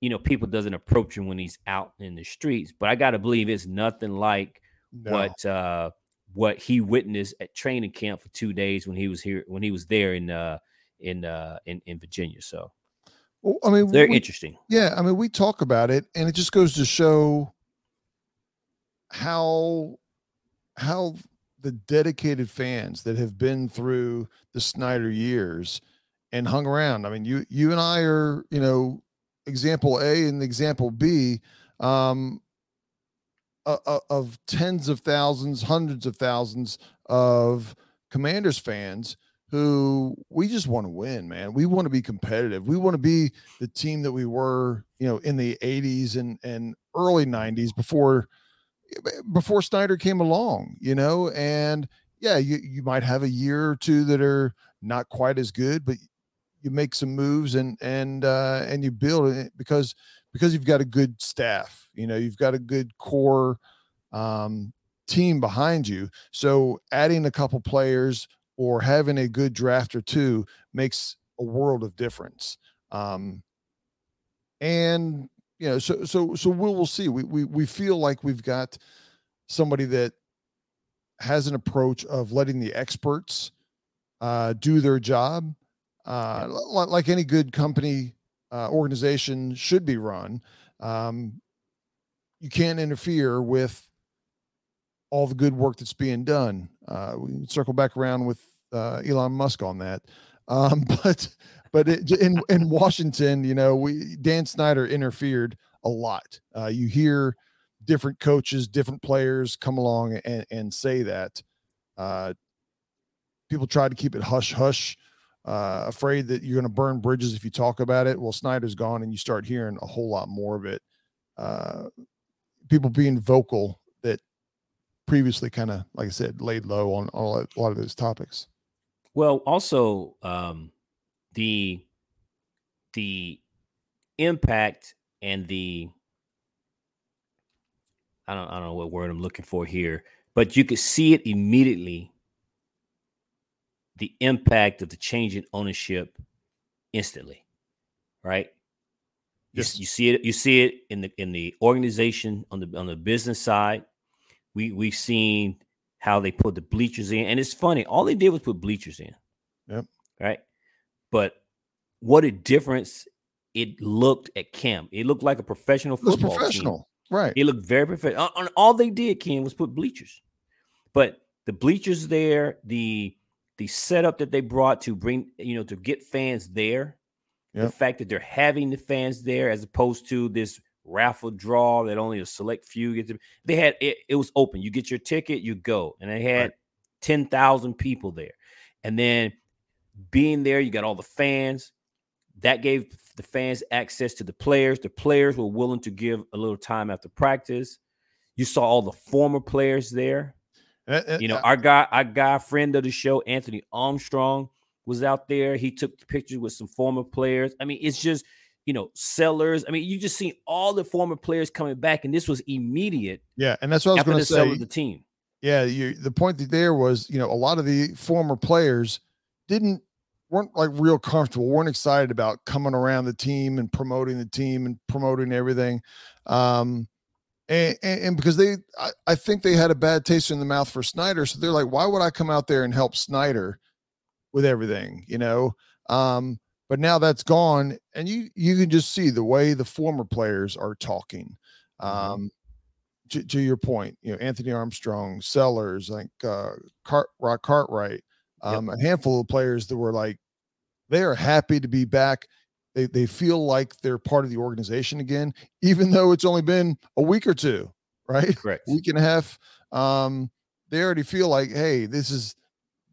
you 0.00 0.10
know, 0.10 0.18
people 0.20 0.46
doesn't 0.46 0.72
approach 0.72 1.16
him 1.16 1.26
when 1.26 1.38
he's 1.38 1.58
out 1.66 1.94
in 1.98 2.14
the 2.14 2.22
streets. 2.22 2.72
But 2.78 2.88
I 2.88 2.94
got 2.94 3.10
to 3.10 3.18
believe 3.18 3.48
it's 3.48 3.66
nothing 3.66 4.12
like 4.12 4.62
no. 4.92 5.10
what 5.10 5.44
uh 5.44 5.90
what 6.34 6.58
he 6.58 6.80
witnessed 6.80 7.34
at 7.40 7.52
training 7.52 7.90
camp 7.90 8.20
for 8.20 8.28
two 8.28 8.52
days 8.52 8.86
when 8.86 8.96
he 8.96 9.08
was 9.08 9.20
here 9.20 9.42
when 9.48 9.62
he 9.64 9.72
was 9.72 9.86
there 9.86 10.14
in 10.14 10.30
uh 10.30 10.58
in 11.00 11.24
uh 11.24 11.58
in, 11.66 11.82
in 11.86 11.98
Virginia. 11.98 12.40
So, 12.40 12.70
well, 13.42 13.58
I 13.64 13.70
mean, 13.70 13.90
very 13.90 14.12
interesting. 14.12 14.56
Yeah, 14.68 14.94
I 14.96 15.02
mean, 15.02 15.16
we 15.16 15.28
talk 15.28 15.62
about 15.62 15.90
it, 15.90 16.06
and 16.14 16.28
it 16.28 16.34
just 16.36 16.52
goes 16.52 16.74
to 16.74 16.84
show 16.84 17.52
how 19.10 19.98
how 20.76 21.16
the 21.60 21.72
dedicated 21.72 22.50
fans 22.50 23.02
that 23.04 23.16
have 23.16 23.38
been 23.38 23.68
through 23.68 24.28
the 24.52 24.60
Snyder 24.60 25.10
years 25.10 25.80
and 26.32 26.46
hung 26.46 26.66
around. 26.66 27.06
I 27.06 27.10
mean, 27.10 27.24
you 27.24 27.44
you 27.48 27.70
and 27.70 27.80
I 27.80 28.00
are, 28.00 28.44
you 28.50 28.60
know, 28.60 29.02
example 29.46 29.98
A 30.00 30.26
and 30.26 30.42
example 30.42 30.90
B 30.90 31.40
um 31.80 32.40
of 33.66 34.38
tens 34.46 34.88
of 34.88 35.00
thousands, 35.00 35.62
hundreds 35.62 36.06
of 36.06 36.16
thousands 36.16 36.78
of 37.06 37.74
Commanders 38.10 38.58
fans 38.58 39.16
who 39.50 40.16
we 40.30 40.48
just 40.48 40.66
want 40.66 40.84
to 40.84 40.90
win, 40.90 41.28
man. 41.28 41.52
We 41.52 41.64
want 41.66 41.86
to 41.86 41.90
be 41.90 42.02
competitive. 42.02 42.66
We 42.66 42.76
want 42.76 42.94
to 42.94 42.98
be 42.98 43.30
the 43.60 43.68
team 43.68 44.02
that 44.02 44.12
we 44.12 44.26
were, 44.26 44.84
you 44.98 45.06
know, 45.06 45.18
in 45.18 45.36
the 45.36 45.56
80s 45.62 46.16
and 46.16 46.38
and 46.42 46.74
early 46.96 47.24
90s 47.24 47.74
before 47.74 48.28
before 49.32 49.62
Snyder 49.62 49.96
came 49.96 50.20
along, 50.20 50.76
you 50.80 50.94
know, 50.94 51.30
and 51.30 51.88
yeah, 52.20 52.38
you, 52.38 52.58
you 52.62 52.82
might 52.82 53.02
have 53.02 53.22
a 53.22 53.28
year 53.28 53.70
or 53.70 53.76
two 53.76 54.04
that 54.04 54.20
are 54.20 54.54
not 54.82 55.08
quite 55.08 55.38
as 55.38 55.50
good, 55.50 55.84
but 55.84 55.96
you 56.62 56.70
make 56.70 56.94
some 56.94 57.14
moves 57.14 57.54
and 57.54 57.78
and 57.82 58.24
uh 58.24 58.64
and 58.66 58.82
you 58.82 58.90
build 58.90 59.28
it 59.34 59.52
because 59.56 59.94
because 60.32 60.52
you've 60.52 60.64
got 60.64 60.80
a 60.80 60.84
good 60.86 61.20
staff, 61.20 61.88
you 61.94 62.06
know, 62.06 62.16
you've 62.16 62.38
got 62.38 62.54
a 62.54 62.58
good 62.58 62.96
core 62.98 63.58
um 64.12 64.72
team 65.06 65.40
behind 65.40 65.86
you. 65.86 66.08
So 66.30 66.80
adding 66.90 67.26
a 67.26 67.30
couple 67.30 67.60
players 67.60 68.26
or 68.56 68.80
having 68.80 69.18
a 69.18 69.28
good 69.28 69.52
draft 69.52 69.94
or 69.94 70.00
two 70.00 70.46
makes 70.72 71.16
a 71.38 71.44
world 71.44 71.84
of 71.84 71.96
difference. 71.96 72.56
Um 72.90 73.42
and 74.60 75.28
you 75.58 75.68
know, 75.68 75.78
so 75.78 76.04
so 76.04 76.34
so 76.34 76.50
we'll 76.50 76.74
we'll 76.74 76.86
see. 76.86 77.08
We 77.08 77.22
we 77.22 77.44
we 77.44 77.66
feel 77.66 77.98
like 77.98 78.24
we've 78.24 78.42
got 78.42 78.76
somebody 79.46 79.84
that 79.86 80.12
has 81.20 81.46
an 81.46 81.54
approach 81.54 82.04
of 82.06 82.32
letting 82.32 82.60
the 82.60 82.74
experts 82.74 83.52
uh, 84.20 84.54
do 84.54 84.80
their 84.80 84.98
job, 84.98 85.54
uh, 86.06 86.46
like 86.48 87.08
any 87.08 87.24
good 87.24 87.52
company 87.52 88.14
uh, 88.52 88.68
organization 88.70 89.54
should 89.54 89.84
be 89.84 89.96
run. 89.96 90.40
Um, 90.80 91.40
you 92.40 92.48
can't 92.48 92.78
interfere 92.78 93.40
with 93.40 93.88
all 95.10 95.26
the 95.26 95.34
good 95.34 95.54
work 95.54 95.76
that's 95.76 95.92
being 95.92 96.24
done. 96.24 96.68
Uh, 96.88 97.14
we 97.16 97.46
circle 97.46 97.72
back 97.72 97.96
around 97.96 98.24
with 98.24 98.40
uh, 98.72 99.00
Elon 99.06 99.32
Musk 99.32 99.62
on 99.62 99.78
that, 99.78 100.02
um, 100.48 100.84
but 101.04 101.28
but 101.74 101.88
it, 101.88 102.08
in 102.12 102.40
in 102.48 102.70
Washington, 102.70 103.42
you 103.42 103.52
know, 103.52 103.74
we 103.74 104.14
Dan 104.20 104.46
Snyder 104.46 104.86
interfered 104.86 105.58
a 105.82 105.88
lot. 105.88 106.38
Uh, 106.56 106.66
you 106.66 106.86
hear 106.86 107.34
different 107.84 108.20
coaches, 108.20 108.68
different 108.68 109.02
players 109.02 109.56
come 109.56 109.76
along 109.76 110.20
and, 110.24 110.46
and 110.52 110.72
say 110.72 111.02
that. 111.02 111.42
Uh, 111.98 112.32
people 113.50 113.66
try 113.66 113.88
to 113.88 113.94
keep 113.96 114.14
it 114.14 114.22
hush 114.22 114.52
hush, 114.52 114.96
uh, 115.46 115.86
afraid 115.88 116.28
that 116.28 116.44
you're 116.44 116.54
going 116.54 116.62
to 116.62 116.68
burn 116.68 117.00
bridges 117.00 117.34
if 117.34 117.44
you 117.44 117.50
talk 117.50 117.80
about 117.80 118.06
it. 118.06 118.20
Well, 118.20 118.30
Snyder's 118.30 118.76
gone, 118.76 119.02
and 119.02 119.10
you 119.10 119.18
start 119.18 119.44
hearing 119.44 119.76
a 119.82 119.86
whole 119.86 120.08
lot 120.08 120.28
more 120.28 120.54
of 120.54 120.64
it. 120.66 120.80
Uh, 121.36 121.86
people 122.68 122.88
being 122.88 123.18
vocal 123.18 123.80
that 124.04 124.20
previously 125.08 125.50
kind 125.50 125.72
of, 125.72 125.84
like 125.94 126.06
I 126.06 126.10
said, 126.10 126.40
laid 126.40 126.66
low 126.66 126.94
on, 126.94 127.10
a 127.14 127.20
lot 127.60 127.72
of 127.72 127.76
those 127.76 127.96
topics. 127.96 128.46
Well, 129.14 129.38
also 129.38 130.16
um, 130.22 130.70
the 131.34 131.84
the 132.94 133.40
impact 134.18 134.94
and 135.22 135.46
the 135.48 135.88
I 138.26 138.34
don't 138.34 138.48
I 138.48 138.54
don't 138.54 138.64
know 138.64 138.74
what 138.74 138.92
word 138.92 139.10
I'm 139.10 139.20
looking 139.20 139.44
for 139.44 139.66
here, 139.66 140.04
but 140.34 140.56
you 140.56 140.64
could 140.64 140.78
see 140.78 141.14
it 141.14 141.26
immediately 141.26 142.12
the 143.96 144.14
impact 144.20 144.82
of 144.82 144.88
the 144.88 144.96
change 144.96 145.36
in 145.36 145.44
ownership 145.52 146.18
instantly, 146.92 147.44
right? 148.22 148.50
Yes. 149.52 149.76
You, 149.76 149.82
you 149.82 149.86
see 149.86 150.08
it. 150.10 150.24
You 150.24 150.32
see 150.32 150.64
it 150.64 150.74
in 150.90 151.00
the 151.00 151.12
in 151.18 151.32
the 151.32 151.54
organization 151.62 152.44
on 152.50 152.60
the 152.60 152.78
on 152.78 152.86
the 152.86 152.96
business 152.96 153.40
side. 153.40 153.84
We 154.54 154.72
we've 154.72 154.94
seen 154.94 155.58
how 155.98 156.20
they 156.20 156.32
put 156.32 156.54
the 156.54 156.60
bleachers 156.60 157.12
in, 157.12 157.26
and 157.26 157.38
it's 157.38 157.54
funny. 157.54 157.86
All 157.86 158.04
they 158.04 158.14
did 158.14 158.30
was 158.30 158.42
put 158.42 158.60
bleachers 158.60 159.00
in. 159.00 159.14
Yep. 159.68 159.86
Right. 160.20 160.40
But 161.10 161.34
what 162.00 162.24
a 162.24 162.30
difference 162.30 163.06
it 163.54 163.80
looked 163.80 164.30
at 164.36 164.52
camp. 164.52 164.88
It 164.92 165.06
looked 165.06 165.22
like 165.22 165.38
a 165.38 165.44
professional 165.44 165.96
football 165.96 166.36
professional. 166.36 166.76
Team. 166.78 166.84
Right. 167.10 167.32
It 167.36 167.44
looked 167.44 167.64
very 167.64 167.86
professional. 167.86 168.24
Uh, 168.24 168.30
On 168.36 168.48
all 168.56 168.74
they 168.74 168.90
did, 168.90 169.20
Ken, 169.20 169.44
was 169.44 169.54
put 169.54 169.74
bleachers. 169.74 170.22
But 170.92 171.18
the 171.46 171.52
bleachers 171.52 172.08
there, 172.08 172.58
the 172.64 173.16
the 173.56 173.66
setup 173.68 174.18
that 174.18 174.32
they 174.32 174.40
brought 174.40 174.80
to 174.80 174.96
bring, 174.96 175.28
you 175.38 175.54
know, 175.54 175.62
to 175.62 175.76
get 175.76 176.02
fans 176.02 176.48
there, 176.48 176.96
yep. 177.52 177.66
the 177.66 177.70
fact 177.70 177.98
that 177.98 178.08
they're 178.08 178.18
having 178.18 178.70
the 178.70 178.76
fans 178.76 179.22
there 179.22 179.50
as 179.50 179.62
opposed 179.62 180.08
to 180.08 180.28
this 180.30 180.60
raffle 180.84 181.30
draw 181.30 181.84
that 181.84 181.96
only 181.96 182.18
a 182.20 182.26
select 182.26 182.66
few 182.66 182.94
get 182.94 183.06
to. 183.08 183.18
They 183.44 183.56
had 183.56 183.76
it, 183.80 183.98
it 184.08 184.16
was 184.16 184.32
open. 184.34 184.62
You 184.62 184.70
get 184.70 184.90
your 184.90 184.98
ticket, 184.98 185.42
you 185.42 185.54
go, 185.54 185.96
and 186.00 186.10
they 186.10 186.22
had 186.22 186.40
right. 186.40 186.52
ten 187.00 187.26
thousand 187.26 187.74
people 187.74 188.10
there, 188.10 188.34
and 188.82 188.98
then 188.98 189.32
being 190.10 190.42
there, 190.42 190.60
you 190.60 190.70
got 190.70 190.84
all 190.84 190.94
the 190.94 191.02
fans. 191.02 191.72
That 192.40 192.62
gave 192.62 192.86
the 193.16 193.22
fans 193.22 193.62
access 193.70 194.14
to 194.14 194.24
the 194.24 194.32
players. 194.32 194.80
The 194.80 194.88
players 194.88 195.36
were 195.36 195.46
willing 195.46 195.80
to 195.80 195.90
give 195.90 196.22
a 196.32 196.36
little 196.36 196.56
time 196.56 196.90
after 196.90 197.08
practice. 197.08 197.78
You 198.36 198.44
saw 198.44 198.62
all 198.62 198.82
the 198.82 198.92
former 198.92 199.40
players 199.40 199.90
there. 199.90 200.34
Uh, 200.86 201.02
uh, 201.08 201.18
you 201.20 201.28
know, 201.28 201.36
uh, 201.36 201.42
our 201.44 201.56
guy, 201.56 201.86
our 201.90 202.04
guy, 202.04 202.38
friend 202.38 202.74
of 202.76 202.82
the 202.82 202.90
show, 202.90 203.22
Anthony 203.22 203.62
Armstrong, 203.72 204.50
was 204.84 205.02
out 205.02 205.28
there. 205.28 205.56
He 205.56 205.70
took 205.70 206.06
pictures 206.08 206.38
with 206.38 206.52
some 206.52 206.66
former 206.66 207.04
players. 207.04 207.54
I 207.60 207.64
mean, 207.64 207.78
it's 207.80 208.00
just, 208.00 208.24
you 208.66 208.74
know, 208.74 208.90
sellers. 208.94 209.64
I 209.66 209.70
mean, 209.70 209.84
you 209.84 209.98
just 209.98 210.16
see 210.16 210.34
all 210.46 210.74
the 210.74 210.84
former 210.84 211.16
players 211.16 211.48
coming 211.50 211.76
back, 211.76 212.04
and 212.04 212.12
this 212.12 212.28
was 212.28 212.40
immediate. 212.40 213.22
Yeah, 213.36 213.56
and 213.62 213.72
that's 213.72 213.86
what 213.86 213.92
I 213.92 213.94
was 213.94 214.04
going 214.04 214.18
to 214.18 214.24
say. 214.24 214.58
The 214.58 214.66
team. 214.66 215.04
Yeah, 215.40 215.64
you, 215.64 215.94
the 215.94 216.10
point 216.10 216.38
that 216.38 216.50
there 216.50 216.74
was, 216.74 217.08
you 217.08 217.18
know, 217.18 217.30
a 217.30 217.34
lot 217.34 217.58
of 217.58 217.64
the 217.64 217.88
former 217.94 218.36
players 218.36 219.00
didn't 219.48 219.82
weren't 220.30 220.54
like 220.56 220.70
real 220.72 220.98
comfortable, 220.98 221.48
weren't 221.48 221.68
excited 221.68 222.10
about 222.10 222.44
coming 222.44 222.74
around 222.74 223.04
the 223.04 223.14
team 223.14 223.58
and 223.58 223.70
promoting 223.72 224.18
the 224.18 224.26
team 224.26 224.66
and 224.66 224.78
promoting 224.88 225.32
everything. 225.32 225.80
Um, 226.26 226.88
and, 227.48 227.76
and, 227.82 228.00
and 228.00 228.16
because 228.16 228.36
they, 228.36 228.56
I, 228.78 228.90
I, 229.06 229.14
think 229.14 229.42
they 229.42 229.52
had 229.52 229.70
a 229.70 229.76
bad 229.76 230.06
taste 230.06 230.30
in 230.30 230.38
the 230.38 230.46
mouth 230.46 230.70
for 230.70 230.82
Snyder. 230.82 231.26
So 231.26 231.38
they're 231.38 231.50
like, 231.50 231.70
why 231.70 231.86
would 231.86 232.00
I 232.00 232.10
come 232.10 232.30
out 232.30 232.46
there 232.46 232.64
and 232.64 232.72
help 232.72 232.96
Snyder 232.96 233.60
with 234.32 234.46
everything, 234.46 235.04
you 235.06 235.18
know? 235.18 235.54
Um, 235.90 236.40
but 236.68 236.80
now 236.80 236.98
that's 236.98 237.22
gone, 237.22 237.76
and 237.94 238.08
you 238.08 238.30
you 238.34 238.56
can 238.56 238.70
just 238.70 238.92
see 238.92 239.10
the 239.10 239.22
way 239.22 239.52
the 239.52 239.64
former 239.64 240.04
players 240.04 240.56
are 240.56 240.74
talking. 240.74 241.36
Mm-hmm. 241.80 242.12
Um, 242.12 242.30
to, 243.10 243.22
to, 243.22 243.40
your 243.40 243.58
point, 243.58 243.98
you 244.00 244.12
know, 244.12 244.18
Anthony 244.18 244.50
Armstrong, 244.50 245.20
Sellers, 245.20 245.90
like 245.90 246.08
uh, 246.24 246.52
Cart, 246.84 247.10
Rock 247.20 247.42
Cartwright, 247.42 248.02
um, 248.44 248.68
yep. 248.68 248.76
a 248.78 248.82
handful 248.82 249.20
of 249.20 249.28
players 249.28 249.66
that 249.68 249.76
were 249.76 249.92
like, 249.92 250.18
they 250.88 251.02
are 251.02 251.14
happy 251.14 251.58
to 251.58 251.68
be 251.68 251.84
back. 251.84 252.26
They 252.74 252.86
they 252.86 253.06
feel 253.06 253.44
like 253.44 253.74
they're 253.80 253.98
part 253.98 254.24
of 254.24 254.30
the 254.30 254.36
organization 254.36 255.00
again, 255.00 255.32
even 255.62 255.90
though 255.90 256.12
it's 256.12 256.24
only 256.24 256.42
been 256.42 256.76
a 256.96 257.02
week 257.02 257.26
or 257.26 257.34
two, 257.34 257.72
right? 258.08 258.36
Correct. 258.36 258.64
Week 258.68 258.86
and 258.88 258.98
a 258.98 259.00
half. 259.00 259.38
Um, 259.72 260.30
they 260.70 260.82
already 260.82 261.04
feel 261.04 261.28
like, 261.28 261.50
hey, 261.50 261.86
this 261.86 262.10
is 262.10 262.34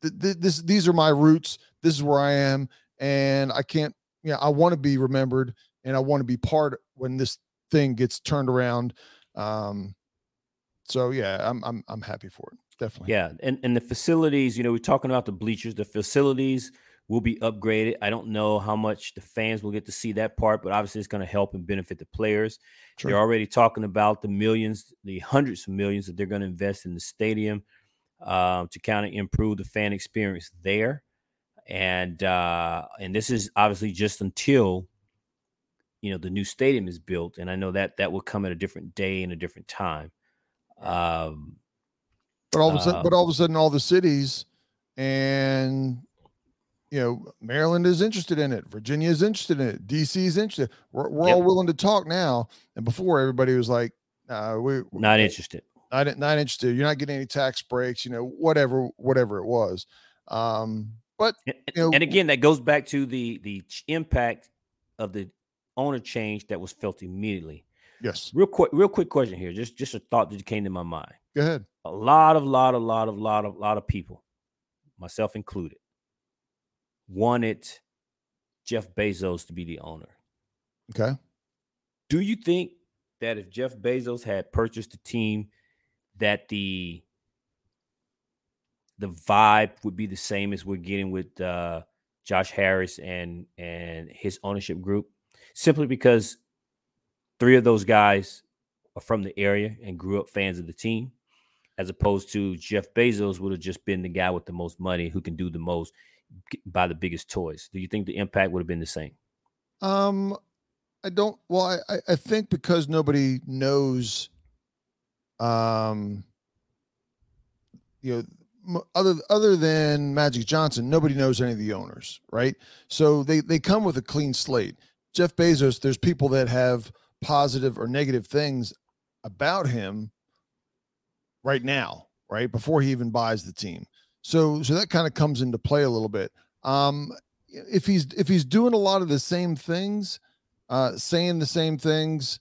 th- 0.01 0.13
th- 0.19 0.37
this 0.37 0.61
these 0.61 0.87
are 0.87 0.93
my 0.93 1.09
roots. 1.09 1.57
This 1.81 1.95
is 1.95 2.03
where 2.03 2.19
I 2.19 2.31
am, 2.31 2.69
and 2.99 3.51
I 3.51 3.63
can't. 3.63 3.95
Yeah, 4.23 4.33
you 4.33 4.37
know, 4.37 4.39
I 4.41 4.49
want 4.49 4.73
to 4.73 4.77
be 4.77 4.97
remembered, 4.97 5.55
and 5.83 5.95
I 5.95 5.99
want 5.99 6.21
to 6.21 6.25
be 6.25 6.37
part 6.37 6.79
when 6.93 7.17
this 7.17 7.39
thing 7.71 7.95
gets 7.95 8.19
turned 8.19 8.49
around. 8.49 8.93
Um, 9.35 9.95
so 10.87 11.09
yeah, 11.09 11.37
I'm 11.41 11.63
I'm 11.63 11.83
I'm 11.87 12.01
happy 12.01 12.29
for 12.29 12.51
it. 12.53 12.59
Definitely. 12.81 13.13
Yeah, 13.13 13.33
and 13.41 13.59
and 13.61 13.77
the 13.77 13.81
facilities. 13.81 14.57
You 14.57 14.63
know, 14.63 14.71
we're 14.71 14.79
talking 14.79 15.11
about 15.11 15.27
the 15.27 15.31
bleachers. 15.31 15.75
The 15.75 15.85
facilities 15.85 16.71
will 17.07 17.21
be 17.21 17.35
upgraded. 17.35 17.95
I 18.01 18.09
don't 18.09 18.29
know 18.29 18.57
how 18.57 18.75
much 18.75 19.13
the 19.13 19.21
fans 19.21 19.61
will 19.61 19.69
get 19.69 19.85
to 19.85 19.91
see 19.91 20.13
that 20.13 20.35
part, 20.35 20.63
but 20.63 20.71
obviously 20.71 20.97
it's 20.97 21.07
going 21.07 21.21
to 21.21 21.31
help 21.31 21.53
and 21.53 21.67
benefit 21.67 21.99
the 21.99 22.07
players. 22.07 22.57
They're 23.03 23.19
already 23.19 23.45
talking 23.45 23.83
about 23.83 24.23
the 24.23 24.29
millions, 24.29 24.93
the 25.03 25.19
hundreds 25.19 25.67
of 25.67 25.75
millions 25.75 26.07
that 26.07 26.17
they're 26.17 26.25
going 26.25 26.41
to 26.41 26.47
invest 26.47 26.85
in 26.85 26.95
the 26.95 26.99
stadium 26.99 27.63
uh, 28.19 28.65
to 28.71 28.79
kind 28.79 29.05
of 29.05 29.13
improve 29.13 29.57
the 29.57 29.63
fan 29.63 29.93
experience 29.93 30.49
there. 30.63 31.03
And 31.67 32.23
uh, 32.23 32.87
and 32.99 33.13
this 33.13 33.29
is 33.29 33.51
obviously 33.55 33.91
just 33.91 34.21
until 34.21 34.87
you 36.01 36.09
know 36.09 36.17
the 36.17 36.31
new 36.31 36.45
stadium 36.45 36.87
is 36.87 36.97
built, 36.97 37.37
and 37.37 37.51
I 37.51 37.55
know 37.55 37.71
that 37.73 37.97
that 37.97 38.11
will 38.11 38.21
come 38.21 38.43
at 38.43 38.51
a 38.51 38.55
different 38.55 38.95
day 38.95 39.21
and 39.21 39.31
a 39.31 39.35
different 39.35 39.67
time. 39.67 40.11
Um, 40.81 41.57
but 42.51 42.59
all 42.59 42.69
of 42.69 42.75
a 42.75 42.79
sudden, 42.79 42.99
uh, 42.99 43.03
but 43.03 43.13
all 43.13 43.23
of 43.23 43.29
a 43.29 43.33
sudden, 43.33 43.55
all 43.55 43.69
the 43.69 43.79
cities 43.79 44.45
and 44.97 45.97
you 46.91 46.99
know, 46.99 47.25
Maryland 47.41 47.87
is 47.87 48.01
interested 48.01 48.37
in 48.37 48.51
it. 48.51 48.65
Virginia 48.67 49.09
is 49.09 49.23
interested 49.23 49.61
in 49.61 49.69
it. 49.69 49.87
DC 49.87 50.17
is 50.17 50.37
interested. 50.37 50.69
We're, 50.91 51.09
we're 51.09 51.27
yep. 51.27 51.37
all 51.37 51.43
willing 51.43 51.67
to 51.67 51.73
talk 51.73 52.05
now. 52.05 52.49
And 52.75 52.83
before 52.83 53.21
everybody 53.21 53.55
was 53.55 53.69
like, 53.69 53.93
uh, 54.29 54.57
we 54.59 54.81
not 54.91 55.19
interested. 55.19 55.63
Not, 55.91 56.17
not 56.17 56.37
interested. 56.37 56.75
You're 56.75 56.85
not 56.85 56.97
getting 56.97 57.15
any 57.15 57.25
tax 57.25 57.61
breaks, 57.61 58.05
you 58.05 58.11
know, 58.11 58.25
whatever, 58.25 58.89
whatever 58.97 59.39
it 59.39 59.45
was. 59.45 59.87
Um, 60.27 60.91
but 61.17 61.35
you 61.45 61.53
know, 61.75 61.91
and 61.93 62.03
again, 62.03 62.27
that 62.27 62.37
goes 62.37 62.59
back 62.59 62.85
to 62.87 63.05
the 63.05 63.39
the 63.43 63.63
impact 63.87 64.49
of 64.97 65.13
the 65.13 65.29
owner 65.77 65.99
change 65.99 66.47
that 66.47 66.59
was 66.59 66.71
felt 66.71 67.03
immediately. 67.03 67.63
Yes. 68.01 68.31
Real 68.33 68.47
quick, 68.47 68.71
real 68.73 68.89
quick 68.89 69.09
question 69.09 69.37
here. 69.37 69.53
Just 69.53 69.77
just 69.77 69.93
a 69.93 69.99
thought 69.99 70.31
that 70.31 70.45
came 70.45 70.63
to 70.63 70.69
my 70.69 70.83
mind. 70.83 71.13
Go 71.35 71.41
ahead. 71.41 71.65
A 71.85 71.91
lot 71.91 72.35
of 72.35 72.43
lot 72.43 72.75
of 72.75 72.83
lot 72.83 73.07
of 73.07 73.17
lot 73.17 73.45
of 73.45 73.57
lot 73.57 73.77
of 73.77 73.87
people, 73.87 74.23
myself 74.99 75.35
included, 75.35 75.77
wanted 77.07 77.67
Jeff 78.65 78.93
Bezos 78.93 79.47
to 79.47 79.53
be 79.53 79.65
the 79.65 79.79
owner. 79.79 80.09
Okay. 80.93 81.17
Do 82.09 82.19
you 82.19 82.35
think 82.35 82.71
that 83.21 83.37
if 83.37 83.49
Jeff 83.49 83.75
Bezos 83.75 84.23
had 84.23 84.51
purchased 84.51 84.91
the 84.91 84.97
team, 84.97 85.47
that 86.19 86.49
the 86.49 87.03
the 88.99 89.09
vibe 89.09 89.71
would 89.83 89.95
be 89.95 90.05
the 90.05 90.15
same 90.15 90.53
as 90.53 90.65
we're 90.65 90.75
getting 90.75 91.11
with 91.11 91.39
uh, 91.39 91.81
Josh 92.25 92.51
Harris 92.51 92.99
and 92.99 93.45
and 93.57 94.09
his 94.11 94.39
ownership 94.43 94.81
group? 94.81 95.07
Simply 95.53 95.87
because 95.87 96.37
three 97.39 97.55
of 97.55 97.63
those 97.63 97.83
guys 97.83 98.43
are 98.95 99.01
from 99.01 99.23
the 99.23 99.37
area 99.39 99.75
and 99.83 99.97
grew 99.97 100.19
up 100.19 100.29
fans 100.29 100.59
of 100.59 100.67
the 100.67 100.73
team, 100.73 101.11
as 101.81 101.89
opposed 101.89 102.31
to 102.31 102.55
Jeff 102.57 102.93
Bezos 102.93 103.39
would 103.39 103.51
have 103.51 103.59
just 103.59 103.83
been 103.85 104.03
the 104.03 104.09
guy 104.09 104.29
with 104.29 104.45
the 104.45 104.53
most 104.53 104.79
money 104.79 105.09
who 105.09 105.19
can 105.19 105.35
do 105.35 105.49
the 105.49 105.57
most 105.59 105.93
buy 106.67 106.85
the 106.85 106.93
biggest 106.93 107.29
toys. 107.29 107.69
Do 107.73 107.79
you 107.79 107.87
think 107.87 108.05
the 108.05 108.17
impact 108.17 108.51
would 108.51 108.59
have 108.59 108.67
been 108.67 108.79
the 108.79 108.85
same? 108.85 109.13
Um, 109.81 110.37
I 111.03 111.09
don't. 111.09 111.37
Well, 111.49 111.81
I 111.89 111.95
I 112.07 112.15
think 112.15 112.51
because 112.51 112.87
nobody 112.87 113.39
knows, 113.47 114.29
um, 115.39 116.23
you 118.03 118.27
know, 118.67 118.85
other 118.93 119.15
other 119.31 119.55
than 119.55 120.13
Magic 120.13 120.45
Johnson, 120.45 120.87
nobody 120.87 121.15
knows 121.15 121.41
any 121.41 121.51
of 121.51 121.57
the 121.57 121.73
owners, 121.73 122.21
right? 122.31 122.55
So 122.89 123.23
they 123.23 123.39
they 123.39 123.57
come 123.57 123.83
with 123.83 123.97
a 123.97 124.03
clean 124.03 124.35
slate. 124.35 124.75
Jeff 125.13 125.35
Bezos, 125.35 125.81
there's 125.81 125.97
people 125.97 126.29
that 126.29 126.47
have 126.47 126.91
positive 127.21 127.79
or 127.79 127.87
negative 127.87 128.27
things 128.27 128.71
about 129.23 129.67
him 129.67 130.11
right 131.43 131.63
now, 131.63 132.07
right 132.29 132.51
before 132.51 132.81
he 132.81 132.91
even 132.91 133.09
buys 133.09 133.43
the 133.43 133.53
team. 133.53 133.85
So 134.21 134.61
so 134.63 134.75
that 134.75 134.89
kind 134.89 135.07
of 135.07 135.13
comes 135.13 135.41
into 135.41 135.57
play 135.57 135.83
a 135.83 135.89
little 135.89 136.09
bit. 136.09 136.31
Um, 136.63 137.11
if 137.47 137.85
he's 137.85 138.07
if 138.13 138.27
he's 138.27 138.45
doing 138.45 138.73
a 138.73 138.77
lot 138.77 139.01
of 139.01 139.09
the 139.09 139.19
same 139.19 139.55
things, 139.55 140.19
uh, 140.69 140.95
saying 140.95 141.39
the 141.39 141.45
same 141.45 141.77
things, 141.77 142.39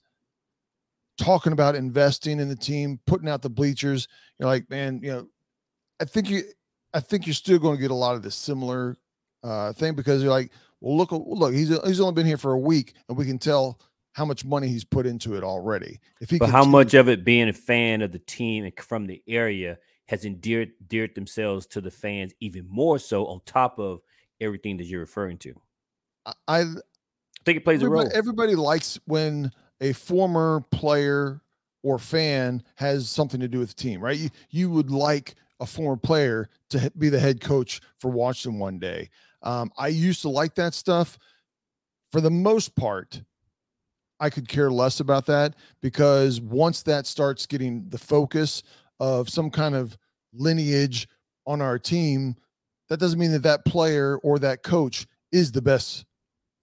talking 1.17 1.53
about 1.53 1.75
investing 1.75 2.39
in 2.39 2.49
the 2.49 2.55
team, 2.55 2.99
putting 3.05 3.29
out 3.29 3.41
the 3.41 3.49
bleachers, 3.49 4.07
you're 4.39 4.47
like, 4.47 4.69
man, 4.69 4.99
you 5.03 5.11
know, 5.11 5.27
I 5.99 6.05
think 6.05 6.29
you, 6.29 6.43
I 6.93 6.99
think 6.99 7.27
you're 7.27 7.33
still 7.33 7.59
going 7.59 7.77
to 7.77 7.81
get 7.81 7.91
a 7.91 7.95
lot 7.95 8.15
of 8.15 8.23
the 8.23 8.31
similar 8.31 8.97
uh, 9.43 9.73
thing 9.73 9.95
because 9.95 10.21
you're 10.21 10.31
like, 10.31 10.51
well, 10.79 10.97
look, 10.97 11.11
look, 11.11 11.53
he's 11.53 11.69
he's 11.85 11.99
only 11.99 12.13
been 12.13 12.25
here 12.25 12.37
for 12.37 12.53
a 12.53 12.59
week, 12.59 12.93
and 13.07 13.17
we 13.17 13.25
can 13.25 13.37
tell 13.37 13.79
how 14.13 14.25
much 14.25 14.43
money 14.43 14.67
he's 14.67 14.83
put 14.83 15.05
into 15.05 15.35
it 15.35 15.43
already. 15.43 15.99
If 16.19 16.29
he, 16.29 16.37
but 16.37 16.49
how 16.49 16.65
much 16.65 16.93
of 16.93 17.07
it 17.09 17.23
being 17.23 17.49
a 17.49 17.53
fan 17.53 18.01
of 18.01 18.11
the 18.11 18.19
team 18.19 18.65
and 18.65 18.73
from 18.79 19.07
the 19.07 19.21
area 19.27 19.77
has 20.07 20.25
endeared, 20.25 20.71
endeared 20.81 21.15
themselves 21.15 21.65
to 21.67 21.81
the 21.81 21.91
fans 21.91 22.33
even 22.39 22.67
more 22.67 22.99
so 22.99 23.25
on 23.27 23.39
top 23.45 23.79
of 23.79 24.01
everything 24.41 24.77
that 24.77 24.85
you're 24.85 24.99
referring 24.99 25.37
to. 25.37 25.53
I, 26.25 26.33
I 26.47 26.63
think 27.45 27.57
it 27.57 27.63
plays 27.63 27.81
a 27.81 27.89
role. 27.89 28.09
Everybody 28.13 28.55
likes 28.55 28.99
when 29.05 29.51
a 29.79 29.93
former 29.93 30.61
player 30.71 31.41
or 31.83 31.97
fan 31.97 32.61
has 32.75 33.09
something 33.09 33.39
to 33.39 33.47
do 33.47 33.59
with 33.59 33.69
the 33.69 33.81
team, 33.81 34.01
right? 34.01 34.17
You 34.17 34.29
you 34.49 34.69
would 34.69 34.91
like 34.91 35.35
a 35.59 35.65
former 35.65 35.97
player 35.97 36.49
to 36.69 36.91
be 36.97 37.09
the 37.09 37.19
head 37.19 37.39
coach 37.39 37.81
for 37.99 38.11
Washington 38.11 38.59
one 38.59 38.79
day. 38.79 39.09
Um, 39.43 39.71
I 39.77 39.87
used 39.87 40.21
to 40.23 40.29
like 40.29 40.55
that 40.55 40.73
stuff. 40.73 41.17
For 42.11 42.19
the 42.19 42.29
most 42.29 42.75
part, 42.75 43.21
I 44.21 44.29
could 44.29 44.47
care 44.47 44.71
less 44.71 44.99
about 44.99 45.25
that 45.25 45.55
because 45.81 46.39
once 46.39 46.83
that 46.83 47.07
starts 47.07 47.45
getting 47.45 47.89
the 47.89 47.97
focus 47.97 48.63
of 48.99 49.29
some 49.29 49.49
kind 49.49 49.75
of 49.75 49.97
lineage 50.31 51.09
on 51.47 51.61
our 51.61 51.79
team, 51.79 52.35
that 52.87 52.99
doesn't 52.99 53.19
mean 53.19 53.31
that 53.31 53.43
that 53.43 53.65
player 53.65 54.17
or 54.17 54.37
that 54.39 54.63
coach 54.63 55.07
is 55.31 55.51
the 55.51 55.61
best 55.61 56.05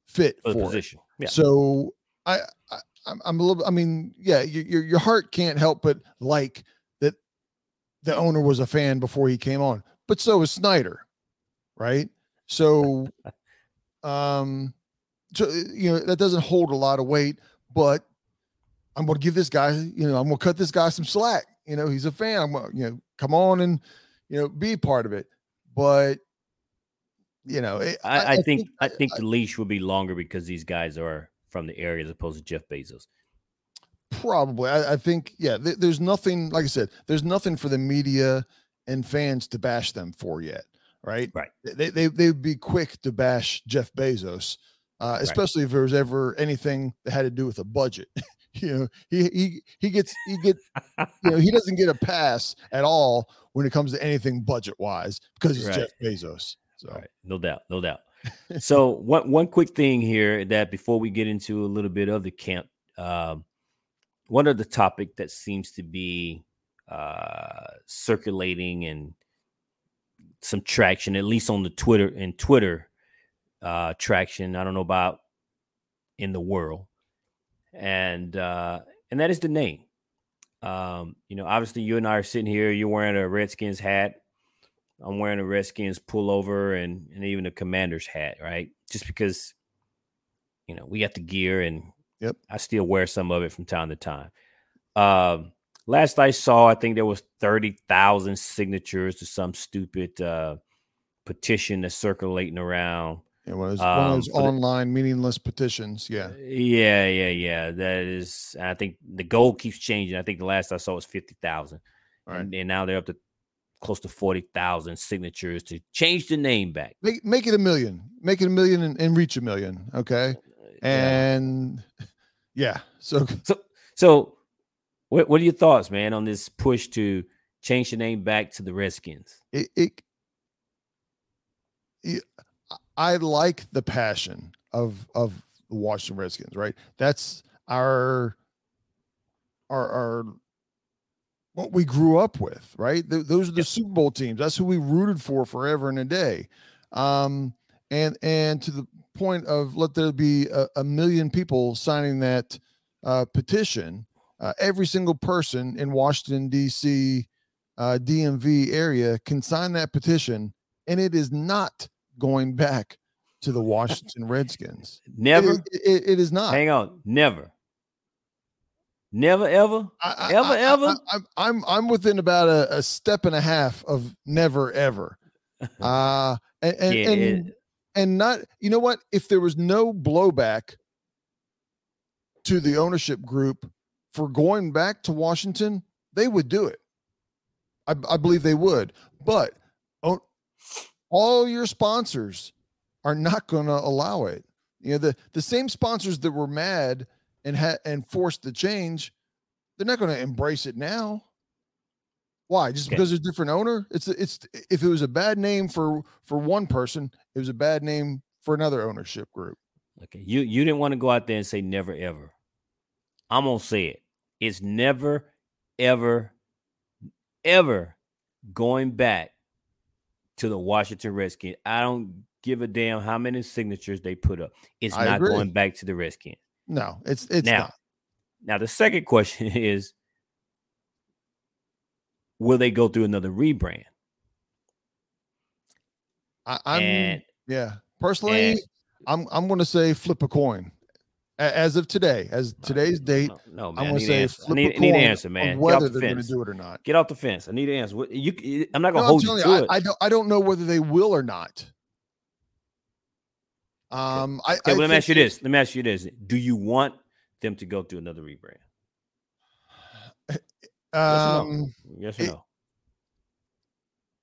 fit 0.06 0.38
for, 0.44 0.52
for 0.52 0.64
position. 0.66 1.00
Yeah. 1.18 1.28
So 1.28 1.94
I, 2.24 2.38
I 2.70 2.78
I'm 3.24 3.40
a 3.40 3.42
little. 3.42 3.64
I 3.66 3.70
mean, 3.70 4.14
yeah, 4.18 4.42
your 4.42 4.82
your 4.82 4.98
heart 4.98 5.32
can't 5.32 5.58
help 5.58 5.82
but 5.82 5.98
like 6.20 6.62
that. 7.00 7.14
The 8.02 8.14
owner 8.14 8.40
was 8.40 8.60
a 8.60 8.66
fan 8.66 8.98
before 8.98 9.28
he 9.28 9.38
came 9.38 9.60
on, 9.60 9.82
but 10.06 10.20
so 10.20 10.38
was 10.38 10.50
Snyder, 10.50 11.00
right? 11.76 12.08
So, 12.46 13.08
um, 14.02 14.74
so 15.34 15.48
you 15.48 15.90
know 15.90 15.98
that 16.00 16.18
doesn't 16.18 16.42
hold 16.42 16.70
a 16.70 16.76
lot 16.76 16.98
of 16.98 17.06
weight. 17.06 17.38
But 17.74 18.06
I'm 18.96 19.06
going 19.06 19.18
to 19.18 19.22
give 19.22 19.34
this 19.34 19.50
guy, 19.50 19.70
you 19.70 20.08
know, 20.08 20.16
I'm 20.16 20.26
going 20.26 20.38
to 20.38 20.44
cut 20.44 20.56
this 20.56 20.70
guy 20.70 20.88
some 20.88 21.04
slack. 21.04 21.44
You 21.66 21.76
know, 21.76 21.88
he's 21.88 22.06
a 22.06 22.12
fan. 22.12 22.40
I'm, 22.40 22.52
gonna, 22.52 22.68
you 22.72 22.90
know, 22.90 23.00
come 23.18 23.34
on 23.34 23.60
and 23.60 23.80
you 24.28 24.38
know 24.38 24.48
be 24.48 24.76
part 24.76 25.06
of 25.06 25.12
it 25.12 25.26
but 25.78 26.18
you 27.44 27.60
know, 27.60 27.78
it, 27.78 27.98
I, 28.02 28.18
I, 28.18 28.30
I, 28.32 28.34
think, 28.34 28.44
think 28.44 28.68
I 28.80 28.88
think 28.88 29.14
the 29.14 29.24
leash 29.24 29.56
will 29.56 29.64
be 29.64 29.78
longer 29.78 30.16
because 30.16 30.44
these 30.44 30.64
guys 30.64 30.98
are 30.98 31.30
from 31.50 31.68
the 31.68 31.78
area 31.78 32.04
as 32.04 32.10
opposed 32.10 32.36
to 32.36 32.42
Jeff 32.42 32.66
Bezos. 32.68 33.06
Probably, 34.10 34.70
I, 34.70 34.94
I 34.94 34.96
think 34.96 35.34
yeah. 35.38 35.56
Th- 35.56 35.76
there's 35.76 36.00
nothing, 36.00 36.50
like 36.50 36.64
I 36.64 36.68
said, 36.68 36.90
there's 37.06 37.22
nothing 37.22 37.56
for 37.56 37.68
the 37.68 37.78
media 37.78 38.44
and 38.88 39.06
fans 39.06 39.46
to 39.48 39.58
bash 39.60 39.92
them 39.92 40.12
for 40.12 40.42
yet, 40.42 40.64
right? 41.04 41.30
Right. 41.32 41.50
They 41.62 41.90
they 41.90 42.08
they'd 42.08 42.42
be 42.42 42.56
quick 42.56 43.00
to 43.02 43.12
bash 43.12 43.62
Jeff 43.68 43.92
Bezos, 43.92 44.56
uh, 45.00 45.18
especially 45.20 45.62
right. 45.62 45.66
if 45.66 45.72
there 45.72 45.82
was 45.82 45.94
ever 45.94 46.34
anything 46.38 46.92
that 47.04 47.12
had 47.12 47.22
to 47.22 47.30
do 47.30 47.46
with 47.46 47.58
a 47.58 47.64
budget. 47.64 48.08
you 48.54 48.76
know, 48.76 48.88
he 49.10 49.24
he 49.24 49.62
he 49.78 49.90
gets 49.90 50.14
he 50.26 50.36
gets 50.38 50.62
you 51.24 51.30
know 51.30 51.36
he 51.36 51.50
doesn't 51.50 51.76
get 51.76 51.88
a 51.88 51.94
pass 51.94 52.54
at 52.72 52.84
all 52.84 53.28
when 53.52 53.66
it 53.66 53.72
comes 53.72 53.92
to 53.92 54.02
anything 54.02 54.42
budget 54.42 54.74
wise 54.78 55.20
because 55.38 55.56
he's 55.56 55.66
right. 55.66 55.76
Jeff 55.76 55.88
Bezos. 56.02 56.56
So 56.76 56.88
right. 56.92 57.08
no 57.24 57.38
doubt, 57.38 57.62
no 57.70 57.80
doubt. 57.80 58.00
so 58.58 58.90
one 58.90 59.30
one 59.30 59.46
quick 59.46 59.70
thing 59.70 60.00
here 60.00 60.44
that 60.46 60.70
before 60.70 60.98
we 60.98 61.10
get 61.10 61.26
into 61.26 61.64
a 61.64 61.66
little 61.66 61.90
bit 61.90 62.08
of 62.08 62.22
the 62.22 62.30
camp, 62.30 62.66
um, 62.96 63.44
one 64.26 64.46
of 64.46 64.56
the 64.56 64.64
topic 64.64 65.16
that 65.16 65.30
seems 65.30 65.72
to 65.72 65.82
be 65.82 66.44
uh, 66.88 67.66
circulating 67.86 68.84
and 68.86 69.14
some 70.40 70.60
traction, 70.62 71.16
at 71.16 71.24
least 71.24 71.50
on 71.50 71.62
the 71.62 71.70
Twitter 71.70 72.12
and 72.16 72.38
Twitter 72.38 72.87
uh, 73.62 73.94
traction. 73.98 74.56
I 74.56 74.64
don't 74.64 74.74
know 74.74 74.80
about 74.80 75.20
in 76.18 76.32
the 76.32 76.40
world, 76.40 76.86
and 77.72 78.36
uh, 78.36 78.80
and 79.10 79.20
that 79.20 79.30
is 79.30 79.40
the 79.40 79.48
name. 79.48 79.84
Um, 80.62 81.16
you 81.28 81.36
know, 81.36 81.46
obviously, 81.46 81.82
you 81.82 81.96
and 81.96 82.06
I 82.06 82.16
are 82.16 82.22
sitting 82.22 82.46
here. 82.46 82.70
You're 82.70 82.88
wearing 82.88 83.16
a 83.16 83.28
Redskins 83.28 83.80
hat. 83.80 84.14
I'm 85.00 85.18
wearing 85.18 85.38
a 85.38 85.44
Redskins 85.44 85.98
pullover 85.98 86.82
and 86.82 87.08
and 87.14 87.24
even 87.24 87.46
a 87.46 87.50
Commanders 87.50 88.06
hat, 88.06 88.38
right? 88.42 88.70
Just 88.90 89.06
because, 89.06 89.54
you 90.66 90.74
know, 90.74 90.84
we 90.86 91.00
got 91.00 91.14
the 91.14 91.20
gear 91.20 91.62
and 91.62 91.84
yep, 92.20 92.36
I 92.50 92.56
still 92.56 92.84
wear 92.84 93.06
some 93.06 93.30
of 93.30 93.42
it 93.42 93.52
from 93.52 93.64
time 93.64 93.90
to 93.90 93.96
time. 93.96 94.30
Um, 94.96 95.52
last 95.86 96.18
I 96.18 96.32
saw, 96.32 96.66
I 96.66 96.74
think 96.74 96.96
there 96.96 97.06
was 97.06 97.22
thirty 97.40 97.78
thousand 97.88 98.38
signatures 98.38 99.16
to 99.16 99.26
some 99.26 99.54
stupid 99.54 100.20
uh, 100.20 100.56
petition 101.24 101.82
that's 101.82 101.94
circulating 101.94 102.58
around 102.58 103.20
it 103.48 103.56
was 103.56 103.80
um, 103.80 103.86
one 103.86 104.06
of 104.06 104.12
those 104.16 104.28
online 104.30 104.88
the, 104.88 105.02
meaningless 105.02 105.38
petitions. 105.38 106.10
Yeah. 106.10 106.30
Yeah, 106.38 107.06
yeah, 107.08 107.28
yeah. 107.28 107.70
That 107.70 108.02
is, 108.04 108.54
I 108.60 108.74
think 108.74 108.96
the 109.14 109.24
goal 109.24 109.54
keeps 109.54 109.78
changing. 109.78 110.18
I 110.18 110.22
think 110.22 110.38
the 110.38 110.44
last 110.44 110.70
I 110.70 110.76
saw 110.76 110.94
was 110.94 111.06
50,000. 111.06 111.80
Right. 112.26 112.40
And, 112.40 112.54
and 112.54 112.68
now 112.68 112.84
they're 112.84 112.98
up 112.98 113.06
to 113.06 113.16
close 113.80 114.00
to 114.00 114.08
40,000 114.08 114.98
signatures 114.98 115.62
to 115.64 115.80
change 115.92 116.28
the 116.28 116.36
name 116.36 116.72
back. 116.72 116.96
Make, 117.00 117.24
make 117.24 117.46
it 117.46 117.54
a 117.54 117.58
million. 117.58 118.02
Make 118.20 118.42
it 118.42 118.46
a 118.46 118.50
million 118.50 118.82
and, 118.82 119.00
and 119.00 119.16
reach 119.16 119.38
a 119.38 119.40
million. 119.40 119.88
Okay. 119.94 120.36
Uh, 120.82 120.86
and 120.86 121.82
yeah. 121.98 122.06
yeah. 122.54 122.78
So, 122.98 123.26
so, 123.44 123.60
so 123.94 124.36
what, 125.08 125.26
what 125.30 125.40
are 125.40 125.44
your 125.44 125.54
thoughts, 125.54 125.90
man, 125.90 126.12
on 126.12 126.24
this 126.24 126.50
push 126.50 126.88
to 126.88 127.24
change 127.62 127.92
the 127.92 127.96
name 127.96 128.24
back 128.24 128.52
to 128.52 128.62
the 128.62 128.74
Redskins? 128.74 129.40
It, 129.52 129.68
it, 129.74 130.02
it 132.02 132.22
I 132.98 133.16
like 133.16 133.64
the 133.70 133.80
passion 133.80 134.52
of 134.72 135.06
of 135.14 135.32
the 135.70 135.76
Washington 135.76 136.20
Redskins, 136.20 136.56
right? 136.56 136.74
That's 136.98 137.44
our 137.68 138.36
our 139.70 139.88
our 139.88 140.24
what 141.54 141.72
we 141.72 141.84
grew 141.84 142.18
up 142.18 142.40
with, 142.40 142.74
right? 142.76 143.08
Th- 143.08 143.24
those 143.24 143.48
are 143.48 143.52
the. 143.52 143.64
Super 143.64 143.90
Bowl 143.90 144.10
teams. 144.10 144.40
That's 144.40 144.56
who 144.56 144.64
we 144.64 144.78
rooted 144.78 145.22
for 145.22 145.46
forever 145.46 145.88
and 145.88 145.98
a 146.00 146.04
day. 146.04 146.48
Um, 146.92 147.54
and 147.90 148.18
and 148.20 148.60
to 148.62 148.72
the 148.72 148.86
point 149.14 149.46
of 149.46 149.76
let 149.76 149.94
there 149.94 150.12
be 150.12 150.46
a, 150.48 150.66
a 150.76 150.84
million 150.84 151.30
people 151.30 151.76
signing 151.76 152.20
that 152.20 152.58
uh, 153.04 153.24
petition. 153.32 154.06
Uh, 154.40 154.52
every 154.60 154.86
single 154.86 155.14
person 155.14 155.78
in 155.78 155.92
Washington 155.92 156.48
D.C. 156.48 157.26
Uh, 157.76 157.98
DMV 158.02 158.72
area 158.72 159.18
can 159.24 159.40
sign 159.40 159.72
that 159.72 159.92
petition, 159.92 160.52
and 160.88 161.00
it 161.00 161.14
is 161.14 161.30
not 161.32 161.88
going 162.18 162.54
back 162.54 162.98
to 163.42 163.52
the 163.52 163.62
Washington 163.62 164.26
Redskins. 164.26 165.00
Never. 165.16 165.52
It, 165.52 165.68
it, 165.72 166.08
it 166.10 166.20
is 166.20 166.32
not. 166.32 166.52
Hang 166.52 166.70
on. 166.70 167.00
Never. 167.04 167.50
Never 169.10 169.48
ever. 169.48 169.88
I, 170.02 170.32
ever 170.34 170.48
I, 170.48 170.58
ever. 170.58 170.86
I, 170.86 171.16
am 171.16 171.26
I'm 171.36 171.64
I'm 171.66 171.88
within 171.88 172.18
about 172.18 172.48
a, 172.48 172.76
a, 172.76 172.82
step 172.82 173.24
and 173.24 173.34
a 173.34 173.40
half 173.40 173.82
of 173.86 174.14
never 174.26 174.72
ever. 174.72 175.16
Uh 175.80 176.36
and 176.62 176.76
and, 176.76 176.94
yeah, 176.94 177.10
and, 177.10 177.52
and 177.96 178.18
not 178.18 178.40
you 178.60 178.70
know 178.70 178.78
what? 178.78 179.00
If 179.10 179.28
there 179.28 179.40
was 179.40 179.56
no 179.56 179.92
blowback 179.92 180.76
to 182.44 182.60
the 182.60 182.76
ownership 182.76 183.20
group 183.22 183.68
for 184.14 184.28
going 184.28 184.72
back 184.72 185.02
to 185.04 185.12
Washington, 185.12 185.82
they 186.14 186.28
would 186.28 186.48
do 186.48 186.66
it. 186.66 186.78
I, 187.88 187.94
I 188.08 188.16
believe 188.18 188.44
they 188.44 188.54
would. 188.54 188.92
But 189.24 189.54
oh, 190.04 190.20
all 191.10 191.48
your 191.48 191.66
sponsors 191.66 192.52
are 193.04 193.14
not 193.14 193.46
going 193.46 193.66
to 193.66 193.72
allow 193.72 194.26
it. 194.26 194.44
You 194.80 194.92
know, 194.92 194.98
the 194.98 195.16
the 195.32 195.42
same 195.42 195.68
sponsors 195.68 196.18
that 196.20 196.30
were 196.30 196.46
mad 196.46 197.06
and 197.44 197.56
had 197.56 197.78
and 197.84 198.06
forced 198.06 198.42
the 198.42 198.52
change, 198.52 199.12
they're 199.76 199.86
not 199.86 199.98
going 199.98 200.14
to 200.14 200.20
embrace 200.20 200.66
it 200.66 200.76
now. 200.76 201.24
Why? 202.46 202.72
Just 202.72 202.88
because 202.88 203.10
there's 203.10 203.20
a 203.20 203.22
different 203.22 203.50
owner? 203.50 203.86
It's 203.90 204.08
it's 204.08 204.38
if 204.70 204.82
it 204.82 204.88
was 204.88 205.02
a 205.02 205.08
bad 205.08 205.38
name 205.38 205.68
for 205.68 206.02
for 206.24 206.38
one 206.38 206.66
person, 206.66 207.10
it 207.34 207.38
was 207.38 207.48
a 207.48 207.54
bad 207.54 207.82
name 207.82 208.22
for 208.42 208.54
another 208.54 208.88
ownership 208.88 209.30
group. 209.32 209.58
Okay, 210.04 210.22
you 210.24 210.40
you 210.40 210.64
didn't 210.64 210.78
want 210.78 210.92
to 210.92 210.98
go 210.98 211.10
out 211.10 211.26
there 211.26 211.36
and 211.36 211.46
say 211.46 211.60
never 211.60 211.94
ever. 211.94 212.32
I'm 213.28 213.44
gonna 213.44 213.60
say 213.60 213.86
it. 213.86 214.02
It's 214.40 214.62
never, 214.62 215.26
ever, 215.78 216.32
ever 217.44 217.96
going 218.52 218.92
back 218.92 219.32
to 220.38 220.48
the 220.48 220.58
Washington 220.58 221.14
Redskins. 221.14 221.56
I 221.64 221.80
don't 221.80 222.24
give 222.42 222.62
a 222.62 222.66
damn 222.66 223.00
how 223.00 223.18
many 223.18 223.42
signatures 223.42 224.00
they 224.00 224.14
put 224.14 224.40
up. 224.40 224.52
It's 224.80 224.96
I 224.96 225.04
not 225.04 225.16
agree. 225.16 225.30
going 225.30 225.52
back 225.52 225.74
to 225.76 225.86
the 225.86 225.94
Redskins. 225.94 226.36
No, 226.66 226.98
it's 227.04 227.26
it's 227.26 227.46
Now, 227.46 227.58
not. 227.58 227.72
Now 228.44 228.58
the 228.58 228.68
second 228.68 229.06
question 229.06 229.46
is 229.54 229.92
will 232.38 232.58
they 232.58 232.70
go 232.70 232.88
through 232.88 233.04
another 233.04 233.30
rebrand? 233.30 233.84
I, 236.46 236.58
I'm 236.64 236.82
and 236.82 237.22
yeah. 237.46 237.72
Personally, 238.00 238.52
and- 238.52 238.60
I'm 239.06 239.26
I'm 239.30 239.46
going 239.48 239.58
to 239.60 239.64
say 239.64 239.92
flip 239.94 240.22
a 240.22 240.28
coin. 240.28 240.70
As 241.40 241.76
of 241.76 241.86
today, 241.86 242.28
as 242.32 242.52
today's 242.62 242.98
date, 242.98 243.28
no, 243.28 243.38
no 243.52 243.72
man. 243.72 243.84
I'm 243.84 243.90
gonna 243.92 244.00
say 244.00 244.22
answer. 244.22 244.42
I 244.42 244.46
flip 244.46 244.56
need, 244.56 244.72
a 244.72 244.76
I 244.76 244.78
need 244.80 244.88
an 244.88 244.94
coin 244.94 245.04
answer, 245.04 245.30
man. 245.30 245.42
of 245.42 245.46
Get 245.46 245.52
off 245.54 245.60
whether 245.82 245.88
the 245.88 246.00
they're 246.00 246.14
fence. 246.16 246.26
do 246.28 246.42
it 246.42 246.48
or 246.48 246.54
not. 246.54 246.82
Get 246.82 246.96
off 246.96 247.06
the 247.06 247.14
fence. 247.14 247.48
I 247.48 247.52
need 247.52 247.68
an 247.68 247.76
answer. 247.76 247.96
You, 248.10 248.66
I'm 248.74 248.82
not 248.82 248.92
gonna 248.92 249.04
I'm 249.04 249.10
hold 249.10 249.22
you 249.22 249.28
telling 249.28 249.42
to 249.44 249.48
you, 249.50 249.54
it. 249.58 249.66
I, 249.70 249.76
I 249.76 249.80
don't 249.80 249.96
I 250.00 250.08
don't 250.08 250.26
know 250.28 250.40
whether 250.40 250.64
they 250.64 250.80
will 250.80 251.14
or 251.14 251.22
not. 251.22 251.64
Um, 253.92 254.40
I, 254.46 254.54
okay, 254.54 254.60
I 254.66 254.70
well, 254.72 254.80
let 254.80 254.90
me 254.90 254.96
ask 254.96 255.06
you 255.08 255.14
this. 255.14 255.40
Let 255.40 255.50
me 255.52 255.58
ask 255.58 255.74
you 255.76 255.82
this. 255.84 256.08
Do 256.26 256.36
you 256.36 256.56
want 256.56 256.94
them 257.40 257.54
to 257.56 257.66
go 257.66 257.84
through 257.84 258.00
another 258.00 258.22
rebrand? 258.22 258.58
Yes 260.30 260.40
or 260.92 260.98
no? 260.98 261.40
Um, 261.40 261.74
Yes 261.98 262.18
or 262.18 262.22
it- 262.24 262.26
no? 262.26 262.44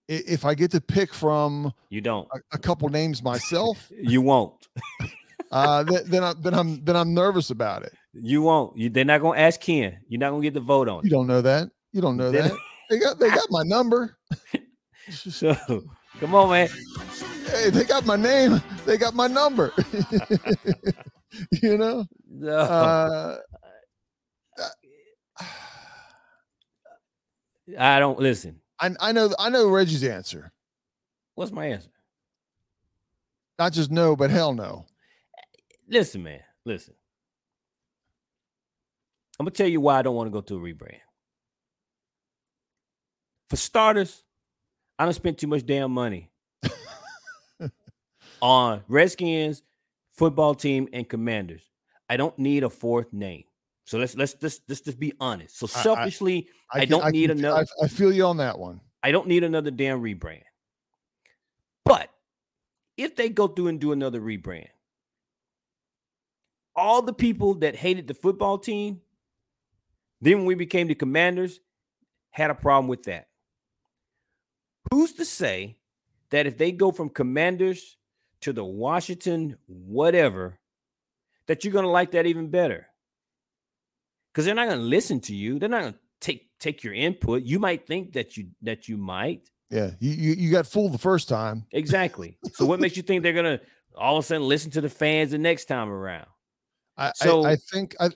if 0.07 0.45
I 0.45 0.53
get 0.53 0.69
to 0.71 0.81
pick 0.81 1.13
from 1.13 1.73
You 1.89 1.99
don't. 2.01 2.27
a, 2.33 2.39
a 2.51 2.57
couple 2.59 2.89
names 2.89 3.23
myself, 3.23 3.89
You 4.01 4.21
won't. 4.21 4.67
uh, 5.51 5.83
then 5.83 6.03
then, 6.07 6.23
I, 6.23 6.33
then 6.33 6.53
I'm 6.53 6.83
then 6.83 6.95
I'm 6.95 7.13
nervous 7.13 7.49
about 7.49 7.83
it. 7.83 7.93
You 8.13 8.41
won't. 8.41 8.77
You, 8.77 8.89
they're 8.89 9.05
not 9.05 9.21
gonna 9.21 9.39
ask 9.39 9.59
Ken. 9.59 9.97
You're 10.07 10.19
not 10.19 10.31
gonna 10.31 10.41
get 10.43 10.53
the 10.53 10.59
vote 10.59 10.87
on 10.89 11.03
You 11.03 11.07
it. 11.07 11.11
don't 11.11 11.27
know 11.27 11.41
that. 11.41 11.69
You 11.91 12.01
don't 12.01 12.17
know 12.17 12.31
that. 12.31 12.51
They 12.87 12.99
got 12.99 13.17
they 13.17 13.29
got 13.29 13.47
my 13.49 13.63
number. 13.63 14.17
So 15.11 15.55
come 16.19 16.33
on, 16.33 16.49
man. 16.49 16.67
Hey, 17.47 17.69
they 17.69 17.83
got 17.83 18.05
my 18.07 18.15
name. 18.15 18.59
They 18.85 18.97
got 18.97 19.13
my 19.13 19.27
number. 19.27 19.71
you 21.61 21.77
know. 21.77 22.05
No. 22.27 22.57
Uh, 22.57 23.37
I 27.79 27.99
don't 27.99 28.19
listen. 28.19 28.61
I 28.79 28.91
I 28.99 29.11
know 29.11 29.33
I 29.39 29.49
know 29.49 29.67
Reggie's 29.69 30.03
answer. 30.03 30.51
What's 31.35 31.51
my 31.51 31.65
answer? 31.67 31.89
Not 33.57 33.73
just 33.73 33.91
no, 33.91 34.15
but 34.15 34.29
hell 34.29 34.53
no. 34.53 34.85
Listen, 35.87 36.23
man. 36.23 36.41
Listen. 36.65 36.93
I'm 39.39 39.45
gonna 39.45 39.51
tell 39.51 39.67
you 39.67 39.81
why 39.81 39.99
I 39.99 40.01
don't 40.01 40.15
want 40.15 40.27
to 40.27 40.31
go 40.31 40.41
to 40.41 40.55
a 40.55 40.59
rebrand. 40.59 40.99
For 43.49 43.57
starters, 43.57 44.23
I 44.97 45.03
don't 45.03 45.13
spend 45.13 45.37
too 45.37 45.47
much 45.47 45.65
damn 45.65 45.91
money 45.91 46.31
on 48.41 48.83
Redskins, 48.87 49.61
football 50.13 50.55
team, 50.55 50.87
and 50.93 51.07
Commanders. 51.07 51.69
I 52.09 52.17
don't 52.17 52.37
need 52.39 52.63
a 52.63 52.69
fourth 52.69 53.11
name. 53.13 53.43
So 53.85 53.97
let's 53.99 54.15
let's 54.15 54.33
just 54.33 54.61
let's 54.67 54.81
just 54.81 54.99
be 54.99 55.13
honest. 55.19 55.57
So 55.59 55.67
I- 55.75 55.79
I- 55.79 55.83
selfishly, 55.83 56.47
I 56.73 56.85
don't 56.85 57.11
need 57.11 57.29
can- 57.29 57.39
another- 57.39 57.65
I, 57.81 57.85
I 57.85 57.87
feel 57.87 58.11
you 58.11 58.25
on 58.25 58.37
that 58.37 58.57
one. 58.57 58.79
I 59.03 59.11
don't 59.11 59.27
need 59.27 59.43
another 59.43 59.69
damn 59.69 60.01
rebrand. 60.01 60.41
But 61.83 62.09
if 62.97 63.15
they 63.15 63.29
go 63.29 63.47
through 63.47 63.67
and 63.67 63.79
do 63.79 63.91
another 63.91 64.19
rebrand, 64.19 64.69
all 66.75 67.01
the 67.01 67.13
people 67.13 67.55
that 67.55 67.75
hated 67.75 68.07
the 68.07 68.13
football 68.13 68.57
team, 68.57 69.01
then 70.21 70.39
when 70.39 70.45
we 70.45 70.55
became 70.55 70.87
the 70.87 70.95
commanders, 70.95 71.59
had 72.31 72.49
a 72.49 72.55
problem 72.55 72.87
with 72.87 73.03
that. 73.03 73.27
Who's 74.91 75.13
to 75.13 75.25
say 75.25 75.77
that 76.29 76.45
if 76.45 76.57
they 76.57 76.71
go 76.71 76.91
from 76.91 77.09
commanders 77.09 77.97
to 78.41 78.53
the 78.53 78.63
Washington 78.63 79.57
whatever, 79.67 80.59
that 81.47 81.63
you're 81.63 81.73
gonna 81.73 81.89
like 81.89 82.11
that 82.11 82.25
even 82.25 82.49
better? 82.49 82.87
Because 84.31 84.45
they're 84.45 84.55
not 84.55 84.67
gonna 84.67 84.81
listen 84.81 85.19
to 85.21 85.35
you. 85.35 85.59
They're 85.59 85.69
not 85.69 85.81
gonna 85.81 85.99
take 86.19 86.49
take 86.59 86.83
your 86.83 86.93
input. 86.93 87.43
You 87.43 87.59
might 87.59 87.87
think 87.87 88.13
that 88.13 88.35
you 88.35 88.47
that 88.61 88.87
you 88.87 88.97
might. 88.97 89.49
Yeah, 89.69 89.91
you, 89.99 90.11
you 90.11 90.33
you 90.33 90.51
got 90.51 90.67
fooled 90.67 90.93
the 90.93 90.99
first 90.99 91.29
time. 91.29 91.65
Exactly. 91.71 92.37
so 92.53 92.65
what 92.65 92.79
makes 92.79 92.97
you 92.97 93.03
think 93.03 93.23
they're 93.23 93.33
gonna 93.33 93.61
all 93.97 94.17
of 94.17 94.25
a 94.25 94.27
sudden 94.27 94.47
listen 94.47 94.71
to 94.71 94.81
the 94.81 94.89
fans 94.89 95.31
the 95.31 95.37
next 95.37 95.65
time 95.65 95.89
around? 95.89 96.27
I, 96.97 97.11
So- 97.15 97.43
I, 97.43 97.51
I 97.51 97.55
think 97.55 97.95
I 97.99 98.09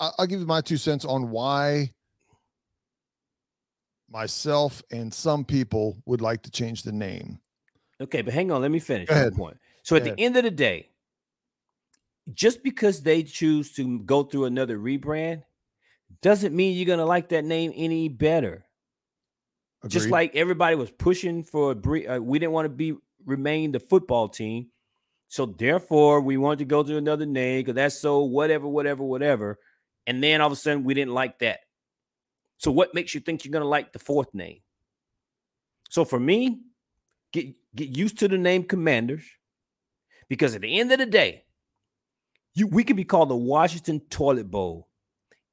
I'll 0.00 0.26
give 0.26 0.40
you 0.40 0.46
my 0.46 0.60
two 0.60 0.76
cents 0.76 1.04
on 1.04 1.30
why 1.30 1.90
myself 4.10 4.82
and 4.90 5.12
some 5.12 5.44
people 5.44 5.96
would 6.06 6.20
like 6.20 6.42
to 6.42 6.50
change 6.50 6.82
the 6.82 6.92
name. 6.92 7.38
Okay, 8.00 8.22
but 8.22 8.34
hang 8.34 8.50
on, 8.50 8.60
let 8.60 8.70
me 8.70 8.80
finish 8.80 9.08
Go 9.08 9.14
ahead. 9.14 9.34
point. 9.34 9.56
So 9.82 9.96
at 9.96 10.04
Go 10.04 10.14
the 10.14 10.20
end 10.20 10.36
of 10.36 10.42
the 10.44 10.50
day, 10.50 10.90
just 12.32 12.62
because 12.62 13.02
they 13.02 13.22
choose 13.22 13.72
to 13.74 13.98
go 14.00 14.22
through 14.24 14.46
another 14.46 14.78
rebrand 14.78 15.42
doesn't 16.22 16.54
mean 16.54 16.76
you're 16.76 16.86
gonna 16.86 17.04
like 17.06 17.28
that 17.30 17.44
name 17.44 17.72
any 17.74 18.08
better. 18.08 18.64
Just 19.86 20.08
like 20.08 20.34
everybody 20.34 20.76
was 20.76 20.90
pushing 20.90 21.42
for 21.42 21.72
a 21.72 21.74
uh, 22.08 22.18
we 22.18 22.38
didn't 22.38 22.52
want 22.52 22.64
to 22.64 22.70
be 22.70 22.94
remain 23.26 23.70
the 23.70 23.80
football 23.80 24.28
team, 24.28 24.68
so 25.34 25.46
therefore 25.46 26.20
we 26.20 26.36
wanted 26.36 26.60
to 26.60 26.64
go 26.64 26.84
to 26.84 26.96
another 26.96 27.26
name 27.26 27.58
because 27.58 27.74
that's 27.74 27.98
so 27.98 28.20
whatever, 28.20 28.68
whatever, 28.68 29.02
whatever. 29.02 29.58
And 30.06 30.22
then 30.22 30.40
all 30.40 30.46
of 30.46 30.52
a 30.52 30.56
sudden 30.56 30.84
we 30.84 30.94
didn't 30.94 31.12
like 31.12 31.40
that. 31.40 31.58
So 32.58 32.70
what 32.70 32.94
makes 32.94 33.16
you 33.16 33.20
think 33.20 33.44
you're 33.44 33.50
gonna 33.50 33.64
like 33.64 33.92
the 33.92 33.98
fourth 33.98 34.32
name? 34.32 34.60
So 35.90 36.04
for 36.04 36.20
me, 36.20 36.60
get 37.32 37.48
get 37.74 37.88
used 37.88 38.20
to 38.20 38.28
the 38.28 38.38
name 38.38 38.62
Commanders, 38.62 39.24
because 40.28 40.54
at 40.54 40.60
the 40.60 40.78
end 40.78 40.92
of 40.92 40.98
the 41.00 41.06
day, 41.06 41.42
you 42.54 42.68
we 42.68 42.84
could 42.84 42.94
be 42.94 43.02
called 43.02 43.28
the 43.28 43.34
Washington 43.34 43.98
Toilet 44.10 44.48
Bowl, 44.48 44.86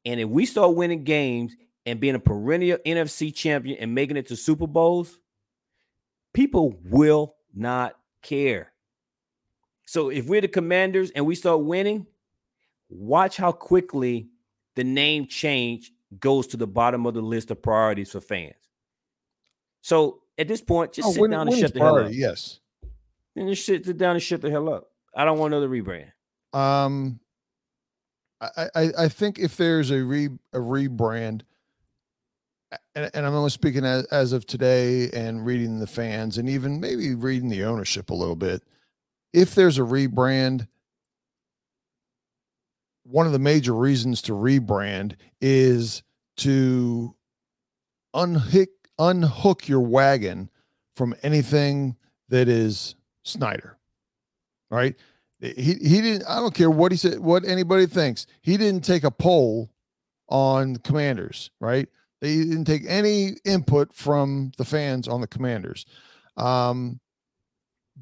and 0.05 0.19
if 0.19 0.29
we 0.29 0.45
start 0.45 0.75
winning 0.75 1.03
games 1.03 1.55
and 1.87 1.99
being 1.99 2.13
a 2.13 2.19
perennial 2.19 2.77
NFC 2.85 3.33
champion 3.33 3.79
and 3.79 3.95
making 3.95 4.17
it 4.17 4.27
to 4.27 4.35
Super 4.35 4.67
Bowls, 4.67 5.19
people 6.35 6.79
will 6.83 7.33
not 7.55 7.95
care. 8.21 8.71
So 9.91 10.07
if 10.07 10.25
we're 10.25 10.39
the 10.39 10.47
Commanders 10.47 11.11
and 11.11 11.25
we 11.25 11.35
start 11.35 11.65
winning, 11.65 12.05
watch 12.87 13.35
how 13.35 13.51
quickly 13.51 14.29
the 14.77 14.85
name 14.85 15.27
change 15.27 15.91
goes 16.17 16.47
to 16.47 16.55
the 16.55 16.65
bottom 16.65 17.05
of 17.05 17.13
the 17.13 17.21
list 17.21 17.51
of 17.51 17.61
priorities 17.61 18.09
for 18.09 18.21
fans. 18.21 18.55
So 19.81 20.21
at 20.37 20.47
this 20.47 20.61
point, 20.61 20.93
just 20.93 21.09
Oh, 21.09 21.11
sit 21.11 21.19
win- 21.19 21.31
down 21.31 21.49
and 21.49 21.57
shut 21.57 21.73
the 21.73 21.81
hell 21.81 21.97
up. 21.97 22.11
Yes. 22.13 22.61
And 23.35 23.49
just 23.49 23.65
sit 23.65 23.97
down 23.97 24.11
and 24.15 24.23
shut 24.23 24.39
the 24.39 24.49
hell 24.49 24.73
up. 24.73 24.89
I 25.13 25.25
don't 25.25 25.37
want 25.37 25.53
another 25.53 25.67
rebrand. 25.67 26.13
Um, 26.57 27.19
I, 28.39 28.69
I 28.73 28.89
I 28.97 29.07
think 29.09 29.39
if 29.39 29.57
there's 29.57 29.91
a 29.91 30.01
re 30.05 30.29
a 30.53 30.57
rebrand, 30.57 31.41
and, 32.95 33.11
and 33.13 33.25
I'm 33.25 33.33
only 33.33 33.49
speaking 33.49 33.83
as, 33.83 34.05
as 34.05 34.31
of 34.31 34.45
today 34.45 35.09
and 35.11 35.45
reading 35.45 35.79
the 35.79 35.87
fans 35.87 36.37
and 36.37 36.47
even 36.47 36.79
maybe 36.79 37.13
reading 37.13 37.49
the 37.49 37.65
ownership 37.65 38.09
a 38.09 38.13
little 38.13 38.37
bit. 38.37 38.63
If 39.33 39.55
there's 39.55 39.77
a 39.77 39.83
rebrand, 39.83 40.67
one 43.03 43.25
of 43.25 43.31
the 43.31 43.39
major 43.39 43.73
reasons 43.73 44.21
to 44.23 44.33
rebrand 44.33 45.15
is 45.39 46.03
to 46.37 47.15
unhook 48.13 48.69
unhook 48.99 49.67
your 49.67 49.81
wagon 49.81 50.49
from 50.95 51.15
anything 51.23 51.95
that 52.29 52.47
is 52.47 52.95
Snyder. 53.23 53.77
Right? 54.69 54.95
he 55.41 55.73
he 55.73 56.01
didn't 56.01 56.23
i 56.27 56.35
don't 56.35 56.53
care 56.53 56.69
what 56.69 56.91
he 56.91 56.97
said 56.97 57.19
what 57.19 57.43
anybody 57.45 57.87
thinks 57.87 58.27
he 58.41 58.57
didn't 58.57 58.85
take 58.85 59.03
a 59.03 59.11
poll 59.11 59.69
on 60.29 60.75
commanders 60.77 61.49
right 61.59 61.89
they 62.21 62.37
didn't 62.37 62.65
take 62.65 62.83
any 62.87 63.31
input 63.43 63.91
from 63.93 64.51
the 64.57 64.65
fans 64.65 65.07
on 65.07 65.19
the 65.19 65.27
commanders 65.27 65.85
um 66.37 66.99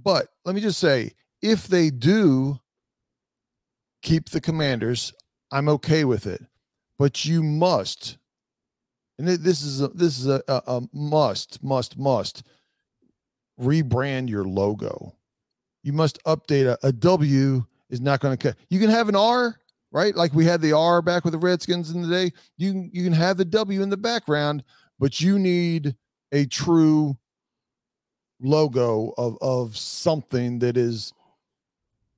but 0.04 0.28
let 0.46 0.56
me 0.56 0.62
just 0.62 0.80
say 0.80 1.12
if 1.42 1.68
they 1.68 1.90
do 1.90 2.60
keep 4.02 4.30
the 4.30 4.42
commanders 4.42 5.14
i'm 5.52 5.70
okay 5.70 6.06
with 6.06 6.26
it 6.26 6.42
but 6.98 7.26
you 7.26 7.44
must 7.44 8.18
and 9.18 9.28
this 9.28 9.62
is 9.62 9.82
a, 9.82 9.90
this 9.90 10.18
is 10.18 10.28
a, 10.28 10.42
a, 10.48 10.62
a 10.68 10.82
must 10.94 11.62
must 11.64 11.98
must 11.98 12.44
rebrand 13.60 14.30
your 14.30 14.46
logo 14.46 15.14
you 15.84 15.94
must 15.94 16.24
update 16.26 16.68
a, 16.68 16.78
a 16.86 16.92
W 16.92 17.66
is 17.90 18.02
not 18.02 18.20
going 18.20 18.38
to 18.38 18.50
cut. 18.50 18.58
You 18.70 18.80
can 18.80 18.90
have 18.90 19.10
an 19.10 19.16
R, 19.16 19.60
right? 19.92 20.16
Like 20.16 20.34
we 20.34 20.46
had 20.46 20.62
the 20.62 20.74
R 20.74 21.02
back 21.02 21.24
with 21.24 21.34
the 21.34 21.40
Redskins 21.40 21.92
in 21.92 22.02
the 22.02 22.08
day. 22.08 22.32
You 22.58 22.90
you 22.92 23.04
can 23.04 23.14
have 23.14 23.38
the 23.38 23.46
W 23.46 23.82
in 23.82 23.90
the 23.90 23.98
background, 23.98 24.64
but 25.00 25.20
you 25.20 25.40
need 25.40 25.96
a 26.32 26.46
true 26.46 27.18
logo 28.42 29.14
of 29.18 29.38
of 29.42 29.78
something 29.78 30.60
that 30.60 30.78
is 30.78 31.14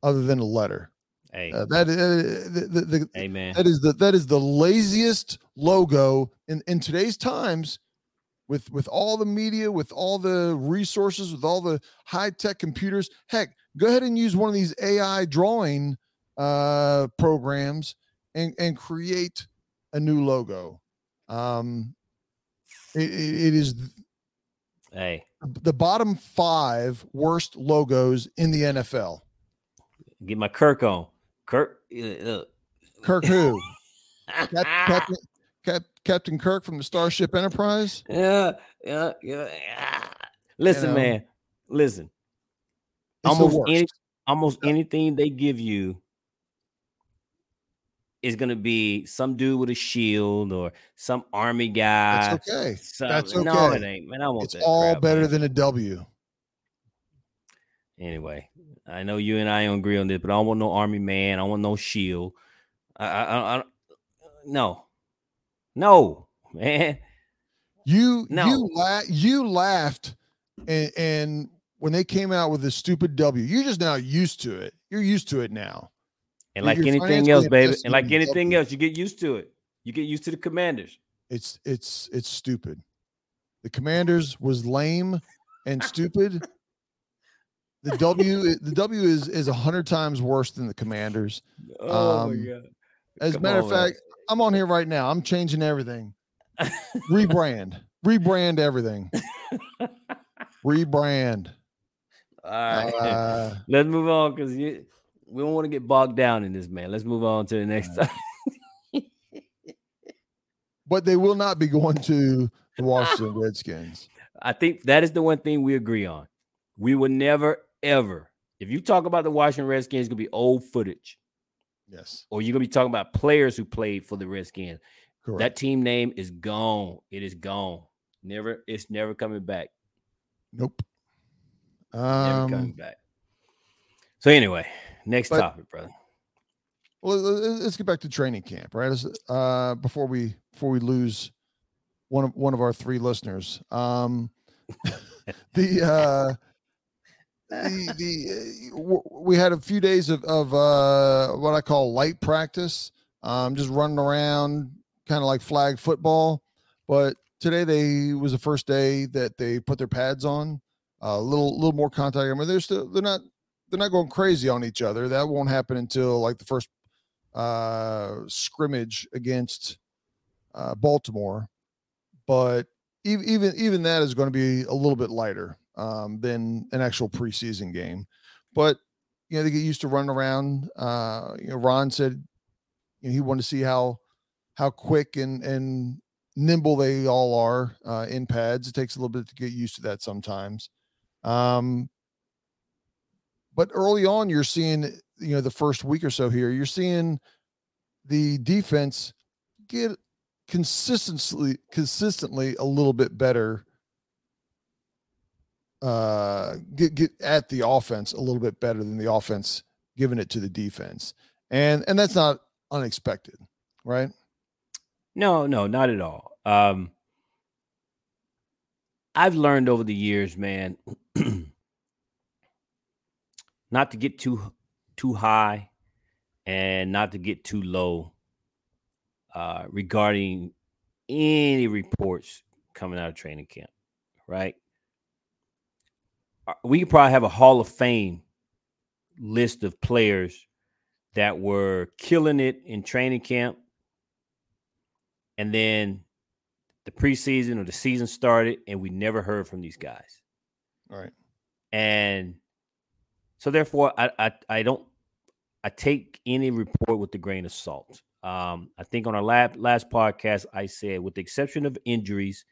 other 0.04 0.24
than 0.24 0.40
a 0.40 0.44
letter. 0.46 0.92
Hey, 1.34 1.52
Uh, 1.52 1.66
that 1.70 1.88
is 1.88 2.52
the, 2.52 2.60
the, 2.68 2.82
the, 2.82 3.10
hey, 3.14 3.28
man. 3.28 3.54
that 3.54 3.66
is 3.66 3.80
the 3.80 3.94
that 3.94 4.14
is 4.14 4.28
the 4.28 4.40
laziest 4.40 5.38
logo 5.56 6.32
in 6.48 6.62
in 6.68 6.80
today's 6.80 7.16
times 7.18 7.80
with 8.50 8.70
with 8.72 8.88
all 8.90 9.16
the 9.16 9.26
media 9.26 9.72
with 9.72 9.92
all 9.94 10.20
the 10.20 10.56
resources 10.58 11.32
with 11.32 11.46
all 11.46 11.62
the 11.62 11.80
high-tech 12.06 12.60
computers 12.60 13.10
heck 13.28 13.56
go 13.78 13.88
ahead 13.88 14.04
and 14.04 14.18
use 14.18 14.36
one 14.36 14.50
of 14.50 14.54
these 14.54 14.74
ai 14.82 15.24
drawing 15.24 15.96
uh 16.38 17.08
programs 17.18 17.96
and 18.36 18.54
and 18.60 18.76
create 18.76 19.48
a 19.94 20.00
new 20.00 20.26
logo 20.26 20.82
um 21.30 21.96
it 22.96 23.10
it 23.10 23.54
is 23.54 23.74
Hey, 24.92 25.26
the 25.42 25.74
bottom 25.74 26.16
five 26.16 27.06
worst 27.14 27.56
logos 27.56 28.28
in 28.38 28.52
the 28.52 28.64
nfl 28.64 29.22
get 30.26 30.38
my 30.38 30.48
Kirk 30.48 30.84
on. 30.84 31.08
Kirk. 31.46 31.80
Uh, 31.92 32.42
kirk 33.02 33.26
who 33.26 33.60
Cap- 34.28 34.50
Captain, 34.52 35.16
Cap, 35.66 35.84
Captain 36.06 36.38
Kirk 36.40 36.64
from 36.64 36.78
the 36.78 36.84
Starship 36.84 37.36
Enterprise. 37.36 38.04
yeah, 38.10 38.54
yeah, 38.84 39.14
yeah. 39.22 39.48
yeah. 39.52 40.08
Listen, 40.58 40.90
know, 40.92 40.96
man. 40.96 41.24
Listen. 41.68 42.10
Almost 43.24 43.60
any, 43.68 43.88
almost 44.28 44.60
anything 44.64 45.16
they 45.16 45.30
give 45.30 45.60
you 45.60 46.02
is 48.22 48.36
gonna 48.36 48.56
be 48.56 49.06
some 49.06 49.36
dude 49.36 49.60
with 49.60 49.70
a 49.70 49.74
shield 49.76 50.52
or 50.52 50.72
some 50.96 51.24
army 51.34 51.68
guy. 51.68 52.30
That's 52.32 52.50
okay. 52.50 52.76
some- 52.76 53.10
That's 53.10 53.36
No, 53.36 53.72
it 53.72 53.84
ain't, 53.84 54.08
man. 54.08 54.22
I 54.22 54.30
want 54.30 54.46
It's 54.46 54.54
that 54.54 54.64
all 54.64 54.92
crap, 54.92 55.02
better 55.02 55.22
man. 55.22 55.32
than 55.32 55.44
a 55.44 55.50
W. 55.50 56.06
Anyway, 58.00 58.50
I 58.88 59.04
know 59.04 59.18
you 59.18 59.38
and 59.38 59.48
I 59.50 59.66
don't 59.66 59.80
agree 59.80 59.98
on 59.98 60.08
this, 60.08 60.20
but 60.20 60.30
I 60.32 60.34
don't 60.34 60.48
want 60.48 60.60
no 60.60 60.72
army 60.72 61.00
man. 61.00 61.40
I 61.40 61.44
want 61.44 61.62
no 61.62 61.76
shield. 61.76 62.34
I, 62.98 63.06
I, 63.08 63.58
I, 63.60 63.64
no, 64.46 64.86
no, 65.76 66.28
man. 66.54 66.98
You 67.86 68.28
No. 68.30 68.46
you 68.48 68.70
la- 68.74 69.02
you 69.08 69.48
laughed 69.48 70.16
and, 70.68 70.92
and 70.98 71.50
when 71.80 71.92
they 71.94 72.04
came 72.04 72.32
out 72.32 72.52
with 72.52 72.62
this 72.62 72.76
stupid 72.76 73.16
W, 73.16 73.44
you're 73.44 73.64
just 73.64 73.80
now 73.80 73.96
used 73.96 74.42
to 74.42 74.56
it. 74.60 74.74
You're 74.92 75.02
used 75.02 75.28
to 75.30 75.42
it 75.42 75.52
now. 75.52 75.90
And 76.56 76.66
like 76.66 76.80
anything 76.80 77.30
else, 77.30 77.48
baby, 77.48 77.76
and 77.86 77.92
like 77.94 78.12
anything 78.12 78.54
else, 78.56 78.72
you 78.72 78.78
get 78.78 78.98
used 78.98 79.20
to 79.22 79.38
it. 79.38 79.52
You 79.84 79.94
get 79.94 80.04
used 80.04 80.24
to 80.26 80.32
the 80.32 80.38
commanders. 80.38 81.00
It's 81.30 81.60
it's 81.66 82.10
it's 82.12 82.28
stupid. 82.30 82.82
The 83.64 83.70
Commanders 83.70 84.40
was 84.40 84.66
lame 84.66 85.20
and 85.66 85.82
stupid. 85.84 86.46
The 87.84 87.96
W 87.98 88.56
the 88.56 88.72
W 88.74 89.02
is 89.02 89.28
is 89.30 89.48
a 89.48 89.54
hundred 89.54 89.88
times 89.88 90.22
worse 90.22 90.52
than 90.52 90.68
the 90.68 90.74
Commanders. 90.74 91.42
Oh 91.80 92.20
Um, 92.20 92.30
my 92.40 92.46
god! 92.46 92.64
As 93.22 93.36
a 93.36 93.40
matter 93.40 93.60
of 93.60 93.66
on, 93.66 93.72
man. 93.72 93.88
fact, 93.90 94.02
I'm 94.30 94.42
on 94.42 94.54
here 94.54 94.66
right 94.68 94.88
now. 94.88 95.10
I'm 95.10 95.22
changing 95.22 95.62
everything. 95.64 96.14
Rebrand. 97.10 97.80
Rebrand 98.06 98.60
everything. 98.60 99.10
Rebrand. 100.66 101.48
All 102.44 102.52
right, 102.52 102.94
Uh, 102.94 103.56
let's 103.68 103.88
move 103.88 104.10
on 104.10 104.36
because 104.36 104.52
we 105.32 105.42
don't 105.44 105.54
want 105.54 105.66
to 105.66 105.70
get 105.70 105.88
bogged 105.88 106.16
down 106.18 106.44
in 106.44 106.54
this, 106.54 106.68
man. 106.68 106.92
Let's 106.92 107.04
move 107.06 107.24
on 107.24 107.46
to 107.48 107.56
the 107.56 107.66
next 107.66 107.96
time. 107.96 108.10
but 110.88 111.06
they 111.06 111.16
will 111.16 111.36
not 111.36 111.58
be 111.60 111.68
going 111.68 111.96
to 111.98 112.50
the 112.78 112.84
Washington 112.84 113.36
Redskins. 113.42 114.10
I 114.42 114.54
think 114.54 114.84
that 114.84 115.04
is 115.04 115.12
the 115.12 115.22
one 115.22 115.38
thing 115.38 115.62
we 115.64 115.76
agree 115.76 116.06
on. 116.06 116.28
We 116.78 116.96
will 116.96 117.10
never, 117.10 117.60
ever, 117.84 118.30
if 118.60 118.70
you 118.70 118.82
talk 118.82 119.06
about 119.06 119.24
the 119.24 119.32
Washington 119.32 119.68
Redskins, 119.68 120.02
it's 120.02 120.10
gonna 120.10 120.18
be 120.18 120.30
old 120.30 120.64
footage, 120.66 121.18
Yes, 121.90 122.26
or 122.30 122.42
you're 122.42 122.54
gonna 122.54 122.60
be 122.62 122.68
talking 122.68 122.90
about 122.92 123.14
players 123.14 123.56
who 123.56 123.66
played 123.66 124.06
for 124.06 124.18
the 124.18 124.28
Redskins. 124.28 124.80
correct. 125.24 125.40
That 125.40 125.56
team 125.56 125.84
name 125.84 126.14
is 126.18 126.32
gone. 126.32 126.98
It 127.12 127.24
is 127.24 127.36
gone. 127.36 127.84
Never, 128.24 128.64
it's 128.68 128.90
never 128.90 129.14
coming 129.14 129.44
back. 129.44 129.70
nope. 130.54 130.82
Never 131.94 132.42
Um, 132.44 132.50
coming 132.50 132.72
back. 132.74 132.98
So 134.20 134.32
anyway, 134.32 134.66
next 135.06 135.30
but- 135.30 135.40
topic, 135.40 135.70
brother. 135.70 135.90
well, 137.02 137.18
let- 137.18 137.62
let's 137.62 137.78
get 137.78 137.86
back 137.86 138.00
to 138.02 138.10
training 138.10 138.42
camp, 138.44 138.74
right? 138.76 138.92
Uh, 139.30 139.76
before 139.76 140.08
we 140.08 140.36
before 140.52 140.70
we 140.70 140.80
lose 140.80 141.32
one 142.10 142.26
of 142.26 142.36
one 142.36 142.54
of 142.54 142.62
our 142.62 142.74
three 142.74 143.00
listeners, 143.00 143.62
um, 143.72 144.30
the 145.54 145.82
uh, 145.82 146.34
the 147.50 147.94
the 147.98 148.72
uh, 148.74 148.78
w- 148.78 149.02
we 149.12 149.36
had 149.36 149.52
a 149.52 149.58
few 149.60 149.80
days 149.80 150.10
of 150.10 150.24
of 150.24 150.54
uh, 150.54 151.30
what 151.38 151.54
I 151.54 151.62
call 151.62 151.94
light 151.94 152.20
practice, 152.22 152.92
um, 153.24 153.56
just 153.56 153.70
running 153.70 154.00
around, 154.00 154.72
kind 155.08 155.20
of 155.20 155.26
like 155.26 155.42
flag 155.42 155.80
football. 155.80 156.44
But 156.88 157.16
today 157.40 157.64
they 157.64 158.14
was 158.14 158.32
the 158.34 158.38
first 158.38 158.68
day 158.68 159.06
that 159.08 159.38
they 159.38 159.60
put 159.60 159.78
their 159.78 159.88
pads 159.88 160.26
on, 160.26 160.62
a 161.02 161.20
little 161.20 161.56
little 161.56 161.74
more 161.74 161.90
contact. 161.90 162.30
I 162.30 162.34
mean, 162.34 162.48
they're 162.48 162.60
still 162.60 162.88
they're 162.88 163.02
not 163.02 163.22
they're 163.72 163.80
not 163.80 163.92
going 163.92 164.10
crazy 164.10 164.50
on 164.50 164.64
each 164.64 164.82
other. 164.82 165.08
That 165.08 165.28
won't 165.28 165.50
happen 165.50 165.78
until 165.78 166.20
like 166.20 166.38
the 166.38 166.46
first 166.46 166.70
uh 167.34 168.18
scrimmage 168.28 169.08
against 169.14 169.78
uh 170.54 170.76
Baltimore. 170.76 171.48
But 172.28 172.68
even 173.06 173.54
even 173.56 173.84
that 173.84 174.02
is 174.04 174.14
going 174.14 174.28
to 174.28 174.32
be 174.32 174.64
a 174.64 174.74
little 174.74 174.98
bit 174.98 175.10
lighter 175.10 175.58
um 175.78 176.20
than 176.20 176.68
an 176.74 176.82
actual 176.82 177.10
preseason 177.10 177.74
game. 177.74 178.06
But 178.54 178.78
you 179.30 179.38
know, 179.38 179.44
they 179.44 179.52
get 179.52 179.60
used 179.60 179.82
to 179.82 179.88
running 179.88 180.10
around. 180.10 180.70
Uh, 180.76 181.36
you 181.40 181.48
know, 181.48 181.56
Ron 181.56 181.90
said 181.90 182.22
you 183.00 183.10
know, 183.10 183.14
he 183.14 183.22
wanted 183.22 183.42
to 183.42 183.48
see 183.48 183.62
how 183.62 184.00
how 184.56 184.70
quick 184.70 185.16
and 185.16 185.42
and 185.44 186.02
nimble 186.36 186.76
they 186.76 187.08
all 187.08 187.40
are 187.40 187.78
uh, 187.86 188.08
in 188.10 188.28
pads. 188.28 188.68
It 188.68 188.74
takes 188.74 188.98
a 188.98 189.00
little 189.00 189.10
bit 189.10 189.28
to 189.30 189.36
get 189.36 189.54
used 189.54 189.76
to 189.76 189.82
that 189.84 190.02
sometimes. 190.02 190.70
Um, 191.24 191.90
but 193.56 193.70
early 193.74 194.06
on, 194.06 194.30
you're 194.30 194.44
seeing 194.44 194.84
you 195.18 195.36
know 195.36 195.42
the 195.42 195.52
first 195.52 195.84
week 195.84 196.04
or 196.04 196.10
so 196.10 196.30
here, 196.30 196.50
you're 196.50 196.66
seeing 196.66 197.20
the 198.06 198.38
defense 198.40 199.14
get 199.68 199.92
consistently 200.48 201.58
consistently 201.72 202.56
a 202.56 202.64
little 202.64 202.94
bit 202.94 203.18
better 203.18 203.66
uh 205.82 206.56
get 206.76 206.94
get 206.94 207.12
at 207.22 207.48
the 207.50 207.66
offense 207.66 208.14
a 208.14 208.20
little 208.20 208.40
bit 208.40 208.60
better 208.60 208.80
than 208.80 208.98
the 208.98 209.12
offense 209.12 209.64
giving 209.98 210.20
it 210.20 210.30
to 210.30 210.40
the 210.40 210.50
defense 210.50 211.14
and 211.52 211.86
and 211.88 211.98
that's 211.98 212.16
not 212.16 212.40
unexpected 212.72 213.36
right 213.86 214.10
No, 215.16 215.46
no, 215.46 215.68
not 215.68 215.90
at 215.90 216.02
all. 216.02 216.32
Um, 216.46 216.92
I've 219.14 219.36
learned 219.36 219.68
over 219.68 219.84
the 219.84 219.94
years, 219.94 220.38
man, 220.38 220.78
not 223.72 223.92
to 223.92 223.98
get 223.98 224.20
too 224.20 224.54
too 224.98 225.14
high 225.14 225.70
and 226.46 226.92
not 226.92 227.14
to 227.14 227.18
get 227.18 227.44
too 227.44 227.62
low 227.62 228.12
uh, 229.34 229.64
regarding 229.70 230.52
any 231.10 231.68
reports 231.68 232.44
coming 232.74 233.00
out 233.00 233.10
of 233.10 233.16
training 233.16 233.46
camp. 233.48 233.70
Right? 234.28 234.56
Uh, 236.48 236.54
We 236.64 236.80
could 236.80 236.90
probably 236.90 237.12
have 237.12 237.24
a 237.24 237.30
Hall 237.30 237.60
of 237.60 237.68
Fame 237.68 238.24
list 239.20 239.64
of 239.64 239.80
players 239.82 240.48
that 241.14 241.40
were 241.40 241.90
killing 241.98 242.40
it 242.40 242.62
in 242.66 242.84
training 242.84 243.22
camp 243.22 243.58
and 245.38 245.54
then 245.54 246.02
the 246.86 246.92
preseason 246.92 247.60
or 247.60 247.64
the 247.64 247.72
season 247.72 248.08
started 248.08 248.60
and 248.68 248.82
we 248.82 248.90
never 248.90 249.22
heard 249.22 249.48
from 249.48 249.62
these 249.62 249.78
guys 249.78 250.22
all 250.92 250.98
right 250.98 251.12
and 251.72 252.36
so 253.42 253.50
therefore 253.50 253.92
i 253.98 254.10
i, 254.20 254.32
I 254.48 254.64
don't 254.64 254.84
i 255.64 255.70
take 255.70 256.22
any 256.26 256.52
report 256.52 257.00
with 257.00 257.14
a 257.16 257.18
grain 257.18 257.46
of 257.46 257.52
salt 257.52 258.02
um 258.22 258.70
i 258.78 258.84
think 258.84 259.08
on 259.08 259.16
our 259.16 259.24
last 259.24 259.56
last 259.58 259.90
podcast 259.90 260.46
i 260.54 260.68
said 260.68 261.00
with 261.00 261.16
the 261.16 261.22
exception 261.22 261.66
of 261.66 261.76
injuries 261.84 262.46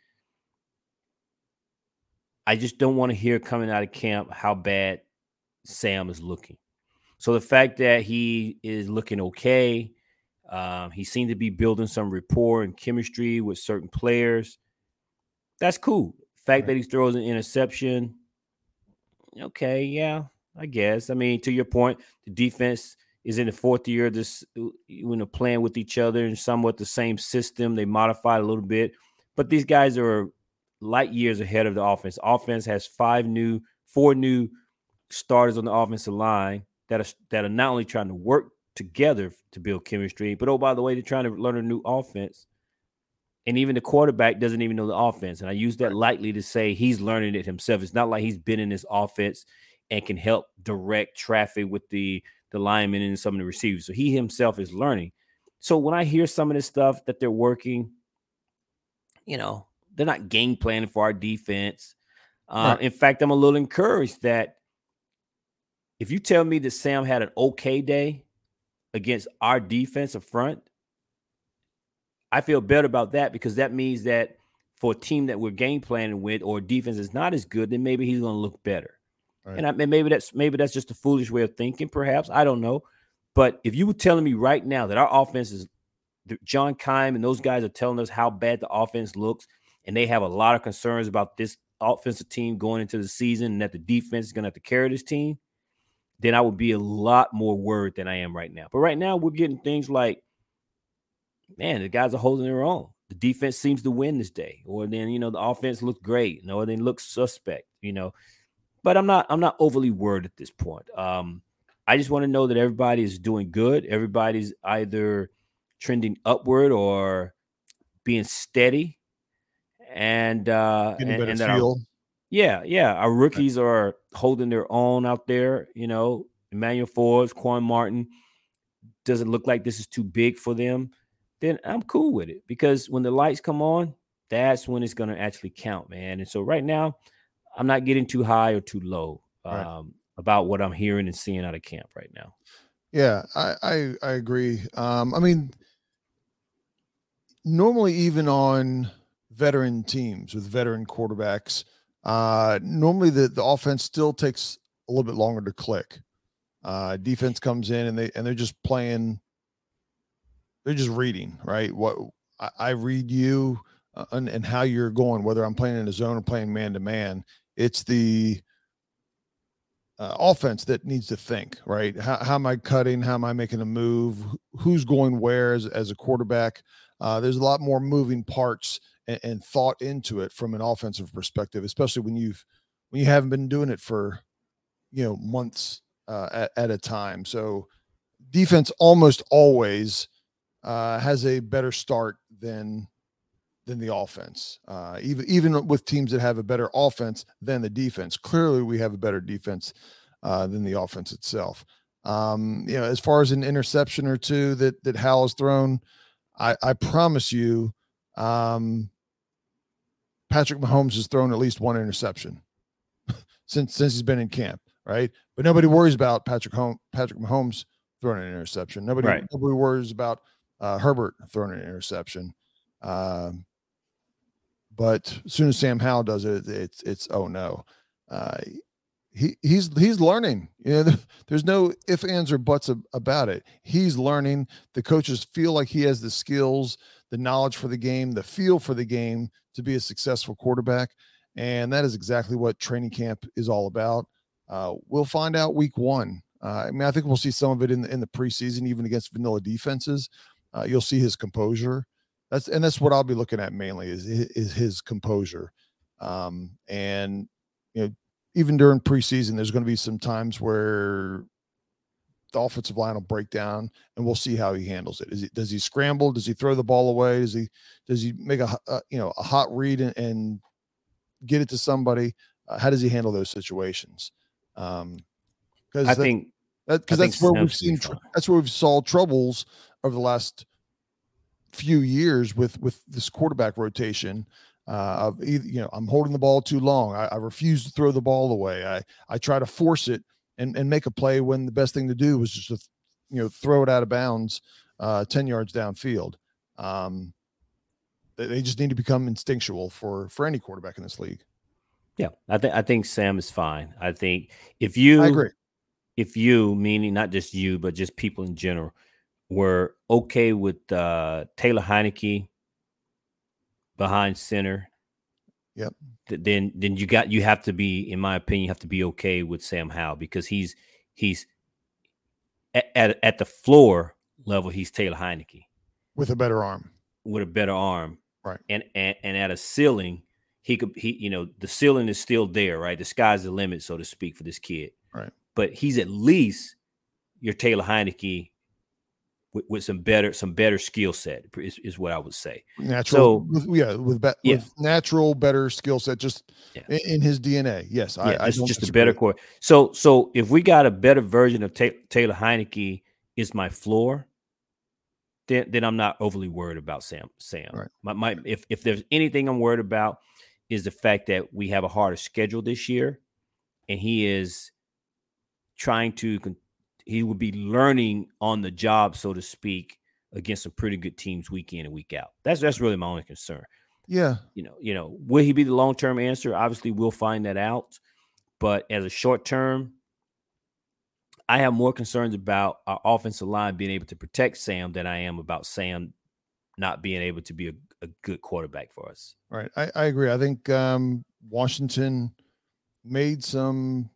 i 2.48 2.56
just 2.56 2.80
don't 2.80 2.96
want 2.96 3.12
to 3.12 3.16
hear 3.16 3.40
coming 3.40 3.70
out 3.70 3.84
of 3.84 3.92
camp 3.92 4.34
how 4.34 4.56
bad 4.56 5.02
sam 5.66 6.10
is 6.10 6.22
looking 6.22 6.58
so 7.20 7.34
the 7.34 7.42
fact 7.42 7.78
that 7.78 8.02
he 8.02 8.58
is 8.64 8.90
looking 8.90 9.22
okay 9.22 9.92
um, 10.50 10.90
he 10.90 11.04
seemed 11.04 11.30
to 11.30 11.36
be 11.36 11.52
building 11.52 11.86
some 11.86 12.10
rapport 12.10 12.64
and 12.64 12.76
chemistry 12.76 13.40
with 13.40 13.60
certain 13.60 13.88
players. 13.88 14.58
That's 15.60 15.78
cool. 15.78 16.16
Fact 16.46 16.62
Right. 16.62 16.68
that 16.68 16.78
he 16.78 16.84
throws 16.84 17.16
an 17.16 17.22
interception. 17.22 18.16
Okay, 19.40 19.86
yeah, 19.86 20.24
I 20.60 20.66
guess. 20.66 21.10
I 21.10 21.14
mean, 21.14 21.40
to 21.42 21.52
your 21.52 21.66
point, 21.66 22.00
the 22.26 22.32
defense 22.32 22.98
is 23.24 23.38
in 23.38 23.48
the 23.48 23.52
fourth 23.52 23.88
year 23.88 24.08
of 24.08 24.14
this 24.14 24.44
uh, 24.60 24.66
when 25.02 25.20
they're 25.20 25.26
playing 25.26 25.62
with 25.62 25.78
each 25.78 25.98
other 25.98 26.26
and 26.26 26.38
somewhat 26.38 26.78
the 26.78 26.86
same 26.86 27.18
system. 27.18 27.76
They 27.76 27.86
modified 27.86 28.42
a 28.42 28.46
little 28.46 28.64
bit, 28.64 28.92
but 29.36 29.50
these 29.50 29.66
guys 29.66 29.98
are 29.98 30.30
light 30.82 31.14
years 31.14 31.40
ahead 31.40 31.66
of 31.66 31.76
the 31.76 31.84
offense. 31.84 32.20
Offense 32.24 32.66
has 32.66 32.86
five 32.86 33.26
new, 33.26 33.62
four 33.86 34.16
new 34.16 34.50
starters 35.10 35.58
on 35.58 35.66
the 35.66 35.72
offensive 35.72 36.14
line 36.14 36.64
that 36.90 37.02
are 37.02 37.06
that 37.30 37.46
are 37.46 37.50
not 37.50 37.72
only 37.72 37.86
trying 37.86 38.08
to 38.08 38.14
work 38.14 38.50
together 38.76 39.34
to 39.52 39.60
build 39.60 39.86
chemistry. 39.86 40.36
But 40.36 40.50
oh, 40.50 40.58
by 40.58 40.74
the 40.74 40.82
way, 40.82 40.94
they're 40.94 41.04
trying 41.04 41.26
to 41.26 41.32
learn 41.32 41.58
a 41.58 41.62
new 41.62 41.82
offense. 41.86 42.46
And 43.46 43.58
even 43.58 43.76
the 43.76 43.82
quarterback 43.82 44.40
doesn't 44.40 44.62
even 44.62 44.76
know 44.76 44.88
the 44.88 44.96
offense. 44.96 45.42
And 45.42 45.50
I 45.50 45.54
use 45.54 45.78
that 45.78 45.94
lightly 45.94 46.32
to 46.34 46.44
say 46.44 46.74
he's 46.74 47.02
learning 47.02 47.36
it 47.36 47.46
himself. 47.46 47.82
It's 47.82 47.94
not 47.94 48.10
like 48.10 48.22
he's 48.22 48.38
been 48.38 48.60
in 48.60 48.70
this 48.70 48.86
offense 48.90 49.46
and 49.92 50.06
can 50.06 50.18
help 50.18 50.48
direct 50.64 51.18
traffic 51.18 51.68
with 51.70 51.88
the 51.90 52.24
the 52.52 52.60
linemen 52.60 53.02
and 53.02 53.20
some 53.20 53.36
of 53.36 53.40
the 53.40 53.46
receivers. 53.46 53.86
So 53.86 53.94
he 53.94 54.12
himself 54.12 54.60
is 54.60 54.74
learning. 54.74 55.12
So 55.60 55.78
when 55.78 55.94
I 55.94 56.04
hear 56.04 56.26
some 56.26 56.50
of 56.50 56.56
this 56.56 56.66
stuff 56.66 57.06
that 57.06 57.20
they're 57.20 57.30
working, 57.30 57.92
you 59.26 59.38
know, 59.38 59.68
they're 59.96 60.06
not 60.06 60.30
game 60.30 60.56
planning 60.56 60.90
for 60.90 61.04
our 61.04 61.14
defense. 61.14 61.96
Uh. 62.48 62.78
In 62.80 62.92
fact, 62.92 63.22
I'm 63.22 63.30
a 63.30 63.36
little 63.36 63.58
encouraged 63.58 64.24
that 64.24 64.58
if 66.00 66.12
you 66.12 66.20
tell 66.20 66.44
me 66.44 66.60
that 66.60 66.72
Sam 66.72 67.06
had 67.06 67.22
an 67.22 67.30
okay 67.38 67.82
day 67.82 68.24
against 68.94 69.28
our 69.42 69.60
defensive 69.60 70.24
front, 70.24 70.64
I 72.32 72.42
feel 72.42 72.62
better 72.62 72.86
about 72.86 73.12
that 73.12 73.34
because 73.34 73.56
that 73.56 73.74
means 73.74 74.04
that 74.04 74.38
for 74.78 74.94
a 74.94 74.96
team 74.96 75.26
that 75.26 75.40
we're 75.40 75.52
game 75.52 75.82
planning 75.82 76.22
with 76.22 76.42
or 76.42 76.62
defense 76.62 76.98
is 76.98 77.14
not 77.14 77.34
as 77.34 77.46
good, 77.46 77.70
then 77.70 77.84
maybe 77.84 78.06
he's 78.06 78.22
going 78.22 78.34
to 78.34 78.40
look 78.40 78.64
better. 78.64 78.99
Right. 79.50 79.58
And, 79.58 79.68
I, 79.68 79.70
and 79.70 79.90
maybe 79.90 80.10
that's 80.10 80.34
maybe 80.34 80.58
that's 80.58 80.74
just 80.74 80.92
a 80.92 80.96
foolish 80.96 81.32
way 81.32 81.42
of 81.42 81.56
thinking, 81.56 81.90
perhaps. 81.90 82.30
I 82.30 82.44
don't 82.44 82.62
know. 82.62 82.84
But 83.34 83.60
if 83.64 83.76
you 83.76 83.88
were 83.88 83.94
telling 83.94 84.24
me 84.24 84.34
right 84.34 84.66
now 84.66 84.88
that 84.88 84.98
our 84.98 85.10
offense 85.12 85.52
is 85.52 85.68
John 86.44 86.76
Keim 86.76 87.16
and 87.16 87.24
those 87.24 87.42
guys 87.42 87.64
are 87.64 87.70
telling 87.70 88.00
us 88.00 88.10
how 88.10 88.30
bad 88.30 88.60
the 88.60 88.68
offense 88.68 89.16
looks, 89.16 89.48
and 89.86 89.96
they 89.96 90.06
have 90.08 90.22
a 90.22 90.28
lot 90.28 90.56
of 90.56 90.62
concerns 90.62 91.08
about 91.08 91.38
this 91.38 91.58
offensive 91.82 92.30
team 92.30 92.58
going 92.58 92.82
into 92.82 92.98
the 92.98 93.08
season 93.08 93.54
and 93.54 93.62
that 93.62 93.72
the 93.72 93.80
defense 93.80 94.28
is 94.28 94.34
going 94.34 94.44
to 94.44 94.48
have 94.48 94.54
to 94.54 94.60
carry 94.60 94.90
this 94.90 95.04
team, 95.04 95.38
then 96.20 96.36
I 96.36 96.42
would 96.42 96.58
be 96.58 96.72
a 96.72 96.80
lot 96.80 97.34
more 97.34 97.58
worried 97.58 97.96
than 97.96 98.08
I 98.08 98.18
am 98.18 98.36
right 98.36 98.54
now. 98.54 98.68
But 98.72 98.80
right 98.80 98.98
now, 98.98 99.16
we're 99.16 99.32
getting 99.32 99.60
things 99.60 99.90
like, 99.90 100.22
man, 101.58 101.82
the 101.82 101.90
guys 101.90 102.14
are 102.14 102.20
holding 102.20 102.46
their 102.46 102.64
own. 102.64 102.90
The 103.08 103.16
defense 103.16 103.58
seems 103.58 103.82
to 103.84 103.92
win 103.92 104.20
this 104.20 104.30
day, 104.30 104.62
or 104.66 104.86
then 104.86 105.10
you 105.10 105.18
know 105.18 105.32
the 105.32 105.40
offense 105.40 105.82
looks 105.82 106.00
great, 106.04 106.44
or 106.48 106.66
they 106.66 106.76
look 106.78 107.00
suspect, 107.00 107.66
you 107.82 107.94
know. 107.94 108.14
But 108.84 108.98
I'm 108.98 109.06
not 109.06 109.26
I'm 109.30 109.40
not 109.40 109.56
overly 109.60 109.92
worried 109.92 110.26
at 110.26 110.38
this 110.38 110.52
point. 110.52 110.86
Um, 110.98 111.42
I 111.88 111.98
just 111.98 112.10
want 112.10 112.24
to 112.24 112.28
know 112.28 112.48
that 112.48 112.58
everybody 112.58 113.04
is 113.04 113.20
doing 113.20 113.52
good. 113.52 113.86
Everybody's 113.86 114.54
either 114.64 115.32
trending 115.80 116.18
upward 116.26 116.72
or 116.72 117.34
being 118.04 118.24
steady, 118.24 118.98
and 119.92 120.48
uh, 120.48 120.96
and, 121.00 121.10
and 121.10 121.42
our, 121.42 121.76
yeah, 122.30 122.64
yeah, 122.64 122.94
our 122.94 123.12
rookies 123.12 123.58
are 123.58 123.96
holding 124.14 124.50
their 124.50 124.72
own 124.72 125.06
out 125.06 125.28
there. 125.28 125.68
You 125.74 125.88
know, 125.88 126.28
Emmanuel 126.52 126.88
Forbes, 126.88 127.34
Quan 127.34 127.64
Martin 127.64 128.08
doesn't 129.06 129.30
look 129.32 129.48
like 129.48 129.64
this 129.64 129.80
is 129.80 129.88
too 129.88 130.04
big 130.04 130.38
for 130.38 130.54
them. 130.54 130.92
Then 131.42 131.58
I'm 131.64 131.82
cool 131.84 132.14
with 132.14 132.30
it 132.30 132.44
because 132.48 132.90
when 132.90 133.04
the 133.04 133.12
lights 133.12 133.42
come 133.42 133.62
on, 133.62 133.96
that's 134.30 134.68
when 134.68 134.84
it's 134.84 134.94
going 134.94 135.10
to 135.10 135.20
actually 135.20 135.52
count, 135.52 135.90
man. 135.90 136.20
And 136.20 136.28
so 136.28 136.42
right 136.42 136.64
now, 136.64 136.98
I'm 137.58 137.68
not 137.68 137.86
getting 137.86 138.06
too 138.06 138.24
high 138.24 138.52
or 138.52 138.62
too 138.62 138.80
low 138.82 139.22
um, 139.46 139.54
right. 139.54 139.84
about 140.18 140.48
what 140.48 140.62
I'm 140.62 140.72
hearing 140.72 141.08
and 141.08 141.16
seeing 141.16 141.44
out 141.44 141.56
of 141.56 141.62
camp 141.62 141.90
right 141.96 142.12
now. 142.16 142.36
Yeah, 142.92 143.24
I 143.36 143.56
I, 143.62 143.94
I 144.02 144.12
agree. 144.14 144.62
Um, 144.74 145.14
I 145.14 145.20
mean, 145.20 145.52
normally 147.46 147.94
even 147.94 148.28
on 148.28 148.90
veteran 149.32 149.84
teams 149.84 150.34
with 150.34 150.48
veteran 150.48 150.86
quarterbacks, 150.86 151.64
uh, 152.04 152.60
normally 152.62 153.10
the, 153.10 153.28
the 153.28 153.44
offense 153.44 153.84
still 153.84 154.14
takes 154.14 154.58
a 154.88 154.92
little 154.92 155.04
bit 155.04 155.16
longer 155.16 155.42
to 155.42 155.54
click. 155.54 156.00
Uh, 156.64 156.98
defense 156.98 157.40
comes 157.40 157.72
in 157.72 157.88
and 157.88 157.98
they 157.98 158.12
and 158.16 158.26
they're 158.26 158.34
just 158.34 158.62
playing. 158.64 159.20
They're 160.66 160.74
just 160.74 160.90
reading, 160.90 161.38
right? 161.44 161.72
What 161.72 161.98
I, 162.40 162.50
I 162.60 162.70
read 162.72 163.10
you 163.10 163.60
uh, 163.96 164.06
and, 164.12 164.30
and 164.30 164.46
how 164.46 164.62
you're 164.62 164.92
going, 164.92 165.24
whether 165.24 165.44
I'm 165.44 165.56
playing 165.56 165.78
in 165.78 165.88
a 165.88 165.92
zone 165.92 166.18
or 166.18 166.22
playing 166.22 166.54
man 166.54 166.74
to 166.74 166.80
man. 166.80 167.24
It's 167.58 167.84
the 167.84 168.42
uh, 170.00 170.16
offense 170.18 170.64
that 170.66 170.86
needs 170.86 171.08
to 171.08 171.18
think, 171.18 171.58
right? 171.66 171.98
How, 172.00 172.18
how, 172.18 172.36
am 172.36 172.46
I 172.46 172.56
cutting? 172.56 173.02
How 173.02 173.16
am 173.16 173.26
I 173.26 173.34
making 173.34 173.62
a 173.62 173.66
move? 173.66 174.24
Who's 174.54 174.86
going 174.86 175.20
where 175.20 175.54
as, 175.54 175.66
as 175.68 175.92
a 175.92 175.96
quarterback? 175.96 176.64
Uh, 177.02 177.20
there's 177.20 177.36
a 177.36 177.44
lot 177.44 177.60
more 177.60 177.80
moving 177.80 178.24
parts 178.24 178.80
and, 179.08 179.20
and, 179.24 179.44
thought 179.44 179.82
into 179.82 180.22
it 180.22 180.32
from 180.32 180.54
an 180.54 180.62
offensive 180.62 181.14
perspective, 181.14 181.64
especially 181.64 182.02
when 182.02 182.16
you've 182.16 182.46
when 182.90 183.02
you 183.02 183.06
haven't 183.06 183.30
been 183.30 183.48
doing 183.48 183.70
it 183.70 183.80
for 183.80 184.20
you 184.92 185.04
know 185.04 185.18
months 185.18 185.82
uh, 186.08 186.30
at, 186.32 186.52
at 186.58 186.72
a 186.72 186.78
time. 186.78 187.26
So 187.26 187.68
defense 188.32 188.72
almost 188.80 189.24
always 189.32 190.08
uh, 190.64 191.00
has 191.00 191.26
a 191.26 191.40
better 191.40 191.72
start 191.72 192.18
than 192.40 192.88
than 193.70 193.80
the 193.80 193.94
offense. 193.94 194.60
Uh, 194.68 195.00
even 195.02 195.26
even 195.28 195.68
with 195.68 195.86
teams 195.86 196.12
that 196.12 196.20
have 196.20 196.40
a 196.40 196.44
better 196.44 196.70
offense 196.74 197.26
than 197.42 197.62
the 197.62 197.70
defense, 197.70 198.18
clearly 198.18 198.64
we 198.64 198.80
have 198.80 198.94
a 198.94 198.98
better 198.98 199.22
defense 199.22 199.74
uh, 200.24 200.48
than 200.48 200.64
the 200.64 200.80
offense 200.80 201.14
itself. 201.14 201.64
Um, 202.04 202.66
you 202.68 202.78
know, 202.78 202.84
as 202.84 203.00
far 203.00 203.22
as 203.22 203.32
an 203.32 203.44
interception 203.44 204.08
or 204.08 204.18
two 204.18 204.56
that 204.56 204.84
that 204.84 204.96
Hal 204.96 205.22
has 205.22 205.34
thrown, 205.36 205.80
I, 206.38 206.56
I 206.64 206.74
promise 206.74 207.32
you, 207.32 207.72
um, 208.18 208.90
Patrick 210.30 210.60
Mahomes 210.60 210.96
has 210.96 211.08
thrown 211.08 211.32
at 211.32 211.38
least 211.38 211.62
one 211.62 211.78
interception 211.78 212.42
since 213.46 213.76
since 213.76 213.94
he's 213.94 214.02
been 214.02 214.20
in 214.20 214.30
camp, 214.30 214.62
right? 214.86 215.12
But 215.36 215.46
nobody 215.46 215.68
worries 215.68 215.96
about 215.96 216.26
Patrick 216.26 216.56
Home, 216.56 216.80
Patrick 216.92 217.20
Mahomes 217.20 217.66
throwing 218.02 218.24
an 218.24 218.30
interception. 218.30 218.84
Nobody 218.84 219.08
right. 219.08 219.24
nobody 219.32 219.54
worries 219.54 219.92
about 219.92 220.22
uh, 220.60 220.80
Herbert 220.80 221.14
throwing 221.32 221.52
an 221.52 221.62
interception. 221.62 222.34
Um, 222.82 223.46
but 224.80 225.20
as 225.26 225.34
soon 225.34 225.50
as 225.50 225.58
Sam 225.58 225.78
Howell 225.78 226.04
does 226.04 226.24
it, 226.24 226.48
it's 226.48 226.82
it's 226.84 227.10
oh 227.12 227.28
no. 227.28 227.66
Uh, 228.10 228.38
he 229.12 229.36
he's 229.42 229.70
he's 229.78 230.00
learning. 230.00 230.48
You 230.64 230.72
know, 230.72 230.94
there's 231.28 231.44
no 231.44 231.74
if 231.90 232.06
ands 232.06 232.32
or 232.32 232.38
buts 232.38 232.70
about 232.94 233.28
it. 233.28 233.44
He's 233.64 233.98
learning. 233.98 234.48
The 234.76 234.82
coaches 234.82 235.28
feel 235.34 235.52
like 235.52 235.68
he 235.68 235.82
has 235.82 236.00
the 236.00 236.10
skills, 236.10 236.78
the 237.12 237.18
knowledge 237.18 237.58
for 237.58 237.68
the 237.68 237.78
game, 237.78 238.14
the 238.14 238.24
feel 238.24 238.58
for 238.58 238.74
the 238.74 238.86
game 238.86 239.30
to 239.56 239.62
be 239.62 239.76
a 239.76 239.82
successful 239.82 240.34
quarterback, 240.34 240.92
and 241.36 241.74
that 241.74 241.84
is 241.84 241.94
exactly 241.94 242.38
what 242.38 242.58
training 242.58 242.92
camp 242.92 243.26
is 243.36 243.50
all 243.50 243.68
about. 243.68 244.06
Uh, 244.48 244.76
we'll 244.88 245.04
find 245.04 245.36
out 245.36 245.56
week 245.56 245.78
one. 245.78 246.22
Uh, 246.42 246.68
I 246.68 246.72
mean, 246.72 246.84
I 246.84 246.92
think 246.92 247.06
we'll 247.06 247.18
see 247.18 247.32
some 247.32 247.52
of 247.52 247.62
it 247.64 247.70
in 247.70 247.82
the, 247.82 247.92
in 247.92 248.00
the 248.00 248.08
preseason, 248.08 248.66
even 248.66 248.86
against 248.86 249.12
vanilla 249.12 249.42
defenses. 249.42 250.10
Uh, 250.54 250.66
you'll 250.66 250.80
see 250.80 251.00
his 251.00 251.18
composure. 251.18 251.86
That's 252.32 252.48
and 252.48 252.64
that's 252.64 252.80
what 252.80 252.94
I'll 252.94 253.04
be 253.04 253.16
looking 253.16 253.40
at 253.40 253.54
mainly 253.54 253.90
is 253.90 254.06
is 254.08 254.54
his 254.54 254.82
composure. 254.82 255.52
Um, 256.00 256.52
and 256.68 257.28
you 257.74 257.84
know, 257.84 257.96
even 258.36 258.58
during 258.58 258.80
preseason, 258.80 259.36
there's 259.36 259.52
going 259.52 259.64
to 259.64 259.70
be 259.70 259.76
some 259.76 260.00
times 260.00 260.40
where 260.40 261.26
the 262.32 262.40
offensive 262.40 262.78
line 262.78 262.94
will 262.94 263.02
break 263.02 263.30
down, 263.30 263.70
and 263.96 264.06
we'll 264.06 264.16
see 264.16 264.36
how 264.36 264.54
he 264.54 264.66
handles 264.66 265.02
it. 265.02 265.12
Is 265.12 265.22
he 265.22 265.30
does 265.34 265.50
he 265.50 265.60
scramble? 265.60 266.12
Does 266.12 266.26
he 266.26 266.34
throw 266.34 266.56
the 266.56 266.64
ball 266.64 266.90
away? 266.90 267.20
Does 267.20 267.34
he 267.34 267.50
does 267.88 268.02
he 268.02 268.14
make 268.18 268.40
a, 268.40 268.58
a 268.68 268.82
you 268.90 269.00
know 269.00 269.12
a 269.18 269.24
hot 269.24 269.56
read 269.56 269.82
and, 269.82 269.98
and 269.98 270.40
get 271.26 271.42
it 271.42 271.50
to 271.50 271.58
somebody? 271.58 272.14
Uh, 272.48 272.60
how 272.60 272.70
does 272.70 272.82
he 272.82 272.90
handle 272.90 273.12
those 273.12 273.30
situations? 273.30 274.12
Um, 274.56 274.98
because 275.72 275.88
I 275.88 275.94
that, 275.96 276.02
think 276.02 276.28
because 276.68 276.98
that, 277.00 277.06
that's 277.06 277.22
where 277.22 277.34
we've 277.34 277.54
seen 277.54 277.78
tr- 277.78 277.94
that's 278.14 278.30
where 278.30 278.40
we've 278.40 278.50
saw 278.50 278.82
troubles 278.82 279.46
over 279.84 279.94
the 279.94 280.02
last 280.02 280.46
few 281.52 281.80
years 281.80 282.36
with 282.36 282.60
with 282.62 282.82
this 282.88 283.10
quarterback 283.10 283.58
rotation 283.58 284.26
uh, 284.70 285.08
of 285.08 285.24
either, 285.24 285.48
you 285.48 285.60
know, 285.60 285.70
I'm 285.74 285.88
holding 285.88 286.14
the 286.14 286.20
ball 286.20 286.42
too 286.42 286.60
long. 286.60 286.94
I, 286.94 287.08
I, 287.12 287.16
refuse 287.16 287.64
to 287.64 287.72
throw 287.72 287.92
the 287.92 288.02
ball 288.02 288.32
away. 288.32 288.64
I, 288.64 288.84
I 289.10 289.18
try 289.18 289.40
to 289.40 289.46
force 289.48 289.88
it 289.88 290.04
and, 290.38 290.56
and 290.56 290.70
make 290.70 290.86
a 290.86 290.92
play 290.92 291.22
when 291.22 291.48
the 291.48 291.52
best 291.52 291.74
thing 291.74 291.88
to 291.88 291.96
do 291.96 292.20
was 292.20 292.32
just 292.32 292.50
to, 292.50 292.70
you 293.10 293.18
know, 293.18 293.30
throw 293.30 293.64
it 293.64 293.70
out 293.70 293.82
of 293.82 293.90
bounds 293.90 294.42
uh, 294.80 295.06
10 295.06 295.26
yards 295.26 295.52
downfield. 295.52 296.16
Um, 296.60 297.14
they, 298.16 298.28
they 298.28 298.42
just 298.44 298.60
need 298.60 298.70
to 298.70 298.76
become 298.76 299.08
instinctual 299.08 299.72
for, 299.72 300.08
for 300.10 300.28
any 300.28 300.38
quarterback 300.38 300.78
in 300.78 300.84
this 300.84 301.00
league. 301.00 301.24
Yeah. 301.98 302.10
I 302.30 302.38
think, 302.38 302.54
I 302.54 302.62
think 302.62 302.86
Sam 302.86 303.18
is 303.18 303.32
fine. 303.32 303.74
I 303.82 303.92
think 303.92 304.30
if 304.60 304.78
you, 304.78 305.02
I 305.02 305.08
agree. 305.08 305.30
If 305.98 306.16
you, 306.16 306.54
meaning 306.54 306.94
not 306.94 307.10
just 307.10 307.34
you, 307.34 307.58
but 307.58 307.74
just 307.74 307.96
people 307.96 308.24
in 308.24 308.36
general, 308.36 308.72
were 309.30 309.76
okay 309.90 310.34
with 310.34 310.72
uh, 310.72 311.26
Taylor 311.38 311.62
Heinicke 311.62 312.28
behind 313.78 314.18
center. 314.18 314.70
Yep. 315.56 315.74
Then 316.08 316.52
then 316.56 316.78
you 316.78 316.88
got 316.88 317.12
you 317.12 317.22
have 317.22 317.44
to 317.44 317.54
be, 317.54 317.82
in 317.92 318.00
my 318.00 318.16
opinion, 318.16 318.46
you 318.46 318.50
have 318.50 318.60
to 318.60 318.68
be 318.68 318.84
okay 318.86 319.24
with 319.24 319.44
Sam 319.44 319.70
Howell 319.70 319.98
because 319.98 320.28
he's 320.28 320.56
he's 320.94 321.28
at, 322.54 322.72
at, 322.76 323.00
at 323.04 323.18
the 323.18 323.26
floor 323.26 323.96
level, 324.26 324.50
he's 324.50 324.72
Taylor 324.72 324.98
Heinicke. 324.98 325.46
With 325.96 326.10
a 326.10 326.16
better 326.16 326.44
arm. 326.44 326.72
With 327.04 327.24
a 327.24 327.28
better 327.28 327.54
arm. 327.54 327.98
Right. 328.24 328.40
And 328.50 328.64
and, 328.74 328.96
and 329.04 329.18
at 329.18 329.32
a 329.32 329.38
ceiling, 329.38 330.04
he 330.42 330.58
could 330.58 330.72
he, 330.76 330.92
you 330.94 331.10
know, 331.10 331.28
the 331.40 331.48
ceiling 331.48 331.90
is 331.90 332.00
still 332.00 332.26
there, 332.26 332.60
right? 332.60 332.78
The 332.78 332.86
sky's 332.86 333.24
the 333.24 333.32
limit, 333.32 333.62
so 333.62 333.78
to 333.78 333.86
speak, 333.86 334.16
for 334.16 334.24
this 334.24 334.40
kid. 334.40 334.72
Right. 334.94 335.12
But 335.36 335.54
he's 335.54 335.78
at 335.78 335.90
least 335.90 336.56
your 337.20 337.34
Taylor 337.34 337.64
Heinicke 337.64 338.32
with, 339.34 339.46
with 339.50 339.64
some 339.64 339.80
better 339.80 340.12
some 340.14 340.34
better 340.34 340.58
skill 340.58 340.94
set 340.94 341.26
is, 341.38 341.60
is 341.60 341.78
what 341.78 341.92
I 341.92 341.98
would 341.98 342.14
say. 342.14 342.44
Natural, 342.58 342.84
so, 343.02 343.16
with, 343.30 343.58
yeah, 343.58 343.76
with, 343.76 344.02
be, 344.02 344.10
yeah. 344.24 344.36
with 344.36 344.52
natural 344.58 345.14
better 345.14 345.50
skill 345.50 345.80
set, 345.80 345.98
just 345.98 346.32
yeah. 346.56 346.64
in, 346.70 346.80
in, 346.86 347.02
his 347.02 347.20
DNA. 347.20 347.68
Yes, 347.70 347.98
yeah, 347.98 348.04
I, 348.04 348.26
I 348.26 348.32
just 348.32 348.48
disagree. 348.48 348.70
a 348.70 348.74
better 348.74 348.94
core. 348.94 349.16
So 349.40 349.72
so 349.74 350.12
if 350.16 350.30
we 350.30 350.42
got 350.42 350.66
a 350.66 350.72
better 350.72 351.02
version 351.02 351.44
of 351.44 351.54
Ta- 351.54 351.78
Taylor 351.90 352.16
Heinicke 352.16 352.82
is 353.16 353.34
my 353.34 353.50
floor, 353.50 354.08
then 355.28 355.46
then 355.50 355.64
I'm 355.64 355.78
not 355.78 355.98
overly 356.00 356.28
worried 356.28 356.58
about 356.58 356.84
Sam. 356.84 357.10
Sam, 357.20 357.50
right. 357.54 357.70
my, 357.84 357.94
my 357.94 358.16
if 358.26 358.46
if 358.50 358.64
there's 358.64 358.84
anything 358.92 359.28
I'm 359.28 359.40
worried 359.40 359.60
about 359.60 360.00
is 360.50 360.64
the 360.64 360.72
fact 360.72 361.06
that 361.08 361.32
we 361.32 361.50
have 361.50 361.64
a 361.64 361.68
harder 361.68 361.98
schedule 361.98 362.42
this 362.42 362.68
year, 362.68 363.00
and 363.68 363.80
he 363.80 364.08
is 364.08 364.52
trying 365.56 365.92
to 365.92 366.20
he 366.90 367.04
would 367.04 367.20
be 367.20 367.32
learning 367.32 368.08
on 368.20 368.42
the 368.42 368.50
job, 368.50 368.96
so 368.96 369.14
to 369.14 369.22
speak, 369.22 369.78
against 370.14 370.44
some 370.44 370.52
pretty 370.54 370.76
good 370.76 370.98
teams 370.98 371.30
week 371.30 371.54
in 371.54 371.66
and 371.66 371.74
week 371.74 371.94
out. 371.94 372.10
That's 372.24 372.42
that's 372.42 372.60
really 372.60 372.78
my 372.78 372.88
only 372.88 373.04
concern. 373.04 373.44
Yeah. 373.88 374.16
You 374.34 374.44
know, 374.44 374.56
you 374.60 374.74
know, 374.74 374.98
will 375.00 375.24
he 375.24 375.32
be 375.32 375.44
the 375.44 375.54
long 375.54 375.76
term 375.76 376.00
answer? 376.00 376.36
Obviously, 376.36 376.72
we'll 376.72 376.92
find 376.92 377.26
that 377.26 377.38
out. 377.38 377.80
But 378.40 378.66
as 378.72 378.86
a 378.86 378.90
short 378.90 379.24
term, 379.24 379.74
I 381.28 381.40
have 381.40 381.54
more 381.54 381.74
concerns 381.74 382.16
about 382.16 382.60
our 382.66 382.80
offensive 382.84 383.28
line 383.28 383.56
being 383.56 383.72
able 383.72 383.86
to 383.88 383.96
protect 383.96 384.38
Sam 384.38 384.72
than 384.72 384.88
I 384.88 385.00
am 385.00 385.20
about 385.20 385.46
Sam 385.46 385.94
not 386.58 386.82
being 386.82 387.02
able 387.02 387.22
to 387.22 387.34
be 387.34 387.50
a, 387.50 387.54
a 387.84 387.88
good 388.02 388.22
quarterback 388.22 388.74
for 388.74 388.90
us. 388.90 389.16
Right. 389.30 389.52
I, 389.56 389.72
I 389.76 389.86
agree. 389.86 390.12
I 390.12 390.18
think 390.18 390.50
um, 390.50 391.06
Washington 391.30 392.14
made 392.84 393.24
some 393.24 393.90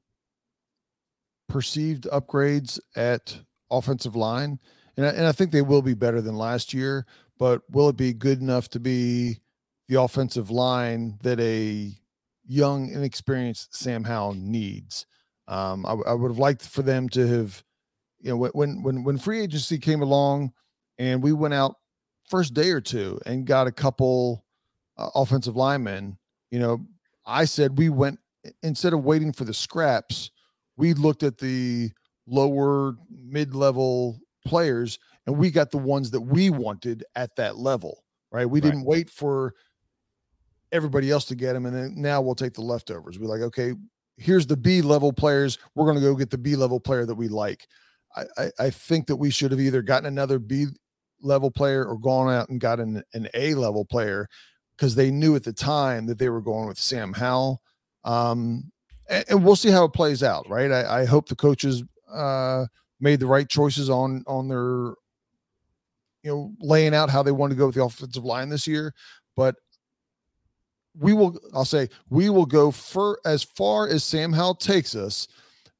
perceived 1.53 2.05
upgrades 2.11 2.79
at 2.95 3.39
offensive 3.71 4.15
line, 4.15 4.59
and 4.97 5.05
I, 5.05 5.09
and 5.09 5.25
I 5.25 5.31
think 5.31 5.51
they 5.51 5.61
will 5.61 5.83
be 5.83 5.93
better 5.93 6.19
than 6.19 6.35
last 6.35 6.73
year. 6.73 7.05
But 7.37 7.61
will 7.69 7.89
it 7.89 7.97
be 7.97 8.13
good 8.13 8.41
enough 8.41 8.69
to 8.69 8.79
be 8.79 9.39
the 9.87 10.01
offensive 10.01 10.49
line 10.49 11.19
that 11.23 11.39
a 11.39 11.91
young, 12.45 12.89
inexperienced 12.89 13.75
Sam 13.75 14.03
Howell 14.03 14.33
needs? 14.33 15.05
Um, 15.47 15.85
I, 15.85 15.93
I 15.93 16.13
would 16.13 16.31
have 16.31 16.39
liked 16.39 16.63
for 16.63 16.81
them 16.81 17.09
to 17.09 17.27
have, 17.27 17.63
you 18.19 18.29
know, 18.29 18.49
when 18.53 18.81
when 18.81 19.03
when 19.03 19.17
free 19.17 19.41
agency 19.41 19.77
came 19.77 20.01
along, 20.01 20.53
and 20.97 21.21
we 21.21 21.33
went 21.33 21.53
out 21.53 21.75
first 22.29 22.53
day 22.53 22.71
or 22.71 22.81
two 22.81 23.19
and 23.25 23.45
got 23.45 23.67
a 23.67 23.71
couple 23.71 24.43
uh, 24.97 25.09
offensive 25.15 25.55
linemen. 25.55 26.17
You 26.49 26.59
know, 26.59 26.85
I 27.25 27.45
said 27.45 27.77
we 27.77 27.89
went 27.89 28.19
instead 28.61 28.93
of 28.93 29.03
waiting 29.03 29.33
for 29.33 29.43
the 29.43 29.53
scraps, 29.53 30.31
we 30.77 30.93
looked 30.93 31.23
at 31.23 31.37
the 31.37 31.91
lower 32.27 32.95
mid-level 33.09 34.19
players 34.45 34.99
and 35.25 35.37
we 35.37 35.51
got 35.51 35.71
the 35.71 35.77
ones 35.77 36.11
that 36.11 36.21
we 36.21 36.49
wanted 36.49 37.03
at 37.15 37.35
that 37.35 37.57
level 37.57 38.03
right? 38.33 38.49
We 38.49 38.59
right. 38.59 38.71
didn't 38.71 38.85
wait 38.85 39.09
for 39.09 39.53
everybody 40.71 41.11
else 41.11 41.25
to 41.25 41.35
get 41.35 41.53
them 41.53 41.65
and 41.65 41.75
then 41.75 41.93
now 41.95 42.19
we'll 42.19 42.35
take 42.35 42.53
the 42.53 42.61
leftovers. 42.61 43.19
We're 43.19 43.27
like 43.27 43.41
okay 43.41 43.73
here's 44.17 44.47
the 44.47 44.57
b 44.57 44.81
level 44.81 45.13
players. 45.13 45.57
We're 45.75 45.85
going 45.85 45.97
to 45.97 46.01
go 46.01 46.15
get 46.15 46.29
the 46.29 46.37
b 46.37 46.55
level 46.55 46.79
player 46.79 47.05
that 47.05 47.15
we 47.15 47.27
like. 47.27 47.67
I, 48.15 48.25
I, 48.37 48.51
I 48.59 48.69
think 48.69 49.07
that 49.07 49.15
we 49.15 49.29
should 49.29 49.51
have 49.51 49.59
either 49.59 49.81
gotten 49.81 50.07
another 50.07 50.39
b 50.39 50.67
level 51.21 51.51
player 51.51 51.85
or 51.85 51.97
gone 51.97 52.31
out 52.31 52.49
and 52.49 52.59
got 52.59 52.79
an, 52.79 53.03
an 53.13 53.29
a 53.33 53.53
level 53.55 53.85
player 53.85 54.27
because 54.75 54.95
they 54.95 55.09
knew 55.09 55.35
at 55.35 55.43
the 55.43 55.53
time 55.53 56.05
that 56.07 56.17
they 56.17 56.29
were 56.29 56.41
going 56.41 56.67
with 56.67 56.77
sam 56.77 57.13
howell. 57.13 57.61
Um, 58.03 58.71
and, 59.09 59.25
and 59.29 59.45
we'll 59.45 59.55
see 59.55 59.71
how 59.71 59.85
it 59.85 59.93
plays 59.93 60.23
out, 60.23 60.49
right? 60.49 60.71
I, 60.71 61.01
I 61.01 61.05
hope 61.05 61.27
the 61.27 61.35
coaches 61.35 61.83
uh, 62.11 62.65
made 62.99 63.19
the 63.19 63.27
right 63.27 63.47
choices 63.47 63.89
on 63.89 64.23
on 64.27 64.47
their 64.47 64.95
you 66.23 66.31
know 66.31 66.53
laying 66.59 66.93
out 66.93 67.09
how 67.09 67.23
they 67.23 67.31
want 67.31 67.51
to 67.51 67.57
go 67.57 67.67
with 67.67 67.75
the 67.75 67.83
offensive 67.83 68.23
line 68.23 68.49
this 68.49 68.67
year, 68.67 68.93
but 69.35 69.55
we 70.97 71.13
will 71.13 71.39
I'll 71.53 71.65
say 71.65 71.89
we 72.09 72.29
will 72.29 72.45
go 72.45 72.71
for 72.71 73.19
as 73.25 73.43
far 73.43 73.87
as 73.87 74.03
Sam 74.03 74.31
Howell 74.31 74.55
takes 74.55 74.95
us, 74.95 75.27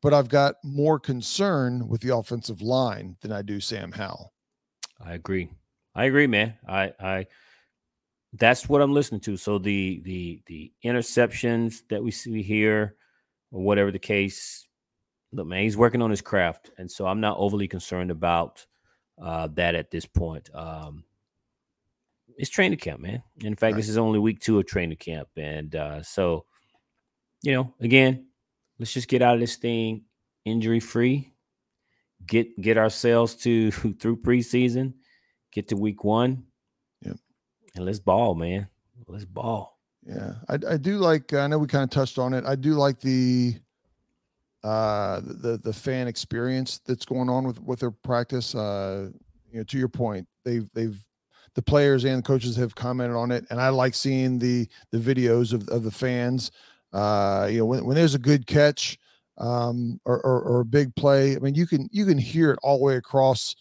but 0.02 0.14
I've 0.14 0.30
got 0.30 0.56
more 0.64 1.00
concern 1.00 1.88
with 1.88 2.02
the 2.02 2.16
offensive 2.16 2.62
line 2.62 3.16
than 3.22 3.32
I 3.32 3.42
do 3.42 3.60
Sam 3.60 3.92
Howell. 3.92 4.34
I 5.04 5.14
agree. 5.14 5.50
I 5.96 6.06
agree, 6.06 6.28
man. 6.28 6.56
I 6.68 6.94
I 7.00 7.28
that's 8.34 8.68
what 8.68 8.82
I'm 8.82 8.94
listening 8.94 9.22
to. 9.22 9.38
So 9.38 9.58
the 9.60 10.02
the 10.04 10.42
the 10.48 10.72
interceptions 10.84 11.84
that 11.90 12.04
we 12.04 12.12
see 12.12 12.42
here, 12.42 12.96
or 13.54 13.62
whatever 13.62 13.92
the 13.92 14.00
case. 14.00 14.68
Look, 15.32 15.48
man, 15.48 15.64
he's 15.64 15.78
working 15.78 16.02
on 16.02 16.12
his 16.12 16.22
craft, 16.22 16.72
and 16.78 16.92
so 16.92 17.08
I'm 17.08 17.22
not 17.22 17.38
overly 17.38 17.68
concerned 17.68 18.12
about 18.12 18.66
uh, 19.22 19.48
that 19.54 19.76
at 19.76 19.90
this 19.90 20.06
point. 20.06 20.50
Um, 20.54 21.06
it's 22.38 22.50
training 22.50 22.80
camp, 22.80 23.00
man. 23.00 23.24
In 23.42 23.56
fact, 23.56 23.74
right. 23.74 23.78
this 23.78 23.90
is 23.90 23.98
only 23.98 24.20
week 24.20 24.40
two 24.40 24.60
of 24.60 24.68
training 24.68 24.98
camp, 24.98 25.30
and 25.38 25.74
uh, 25.76 26.04
so 26.04 26.46
you 27.42 27.54
know, 27.54 27.74
again, 27.80 28.28
let's 28.80 28.94
just 28.94 29.08
get 29.08 29.22
out 29.22 29.36
of 29.36 29.40
this 29.40 29.56
thing 29.56 30.04
injury 30.46 30.80
free. 30.80 31.32
Get 32.26 32.60
get 32.60 32.78
ourselves 32.78 33.36
to 33.38 33.72
through 34.00 34.22
preseason, 34.22 34.94
get 35.52 35.68
to 35.70 35.76
week 35.76 36.04
one, 36.04 36.44
yep. 37.02 37.18
and 37.76 37.86
let's 37.86 38.00
ball, 38.00 38.36
man. 38.36 38.68
Let's 39.08 39.26
ball. 39.26 39.73
Yeah, 40.06 40.34
I, 40.50 40.58
I 40.74 40.78
do 40.78 40.98
like. 40.98 41.34
I 41.34 41.48
know 41.48 41.58
we 41.60 41.68
kind 41.68 41.84
of 41.84 41.90
touched 41.90 42.20
on 42.20 42.34
it. 42.34 42.46
I 42.46 42.56
do 42.56 42.74
like 42.74 43.00
the 43.00 43.56
uh 44.64 45.20
the 45.24 45.60
the 45.62 45.74
fan 45.74 46.08
experience 46.08 46.80
that's 46.86 47.06
going 47.06 47.30
on 47.30 47.46
with 47.46 47.62
with 47.62 47.80
their 47.80 47.92
practice. 47.92 48.56
Uh, 48.56 49.10
you 49.52 49.58
know, 49.58 49.64
to 49.66 49.78
your 49.78 49.90
point, 49.90 50.28
they've 50.46 50.70
they've 50.74 50.98
the 51.56 51.62
players 51.62 52.04
and 52.06 52.20
the 52.20 52.28
coaches 52.28 52.56
have 52.56 52.74
commented 52.76 53.16
on 53.16 53.32
it, 53.32 53.46
and 53.50 53.60
I 53.62 53.70
like 53.70 53.94
seeing 53.94 54.40
the 54.40 54.68
the 54.92 54.98
videos 54.98 55.54
of 55.54 55.68
of 55.70 55.84
the 55.84 55.92
fans. 55.92 56.52
Uh, 56.94 57.48
you 57.52 57.60
know, 57.60 57.66
when 57.66 57.86
when 57.86 57.96
there's 57.96 58.16
a 58.16 58.20
good 58.20 58.48
catch, 58.48 58.98
um, 59.38 60.00
or, 60.06 60.22
or, 60.26 60.42
or 60.42 60.60
a 60.62 60.66
big 60.66 60.96
play, 60.96 61.36
I 61.36 61.40
mean, 61.40 61.56
you 61.56 61.68
can 61.68 61.90
you 61.92 62.06
can 62.06 62.18
hear 62.18 62.52
it 62.52 62.60
all 62.64 62.78
the 62.78 62.84
way 62.86 62.96
across 62.96 63.56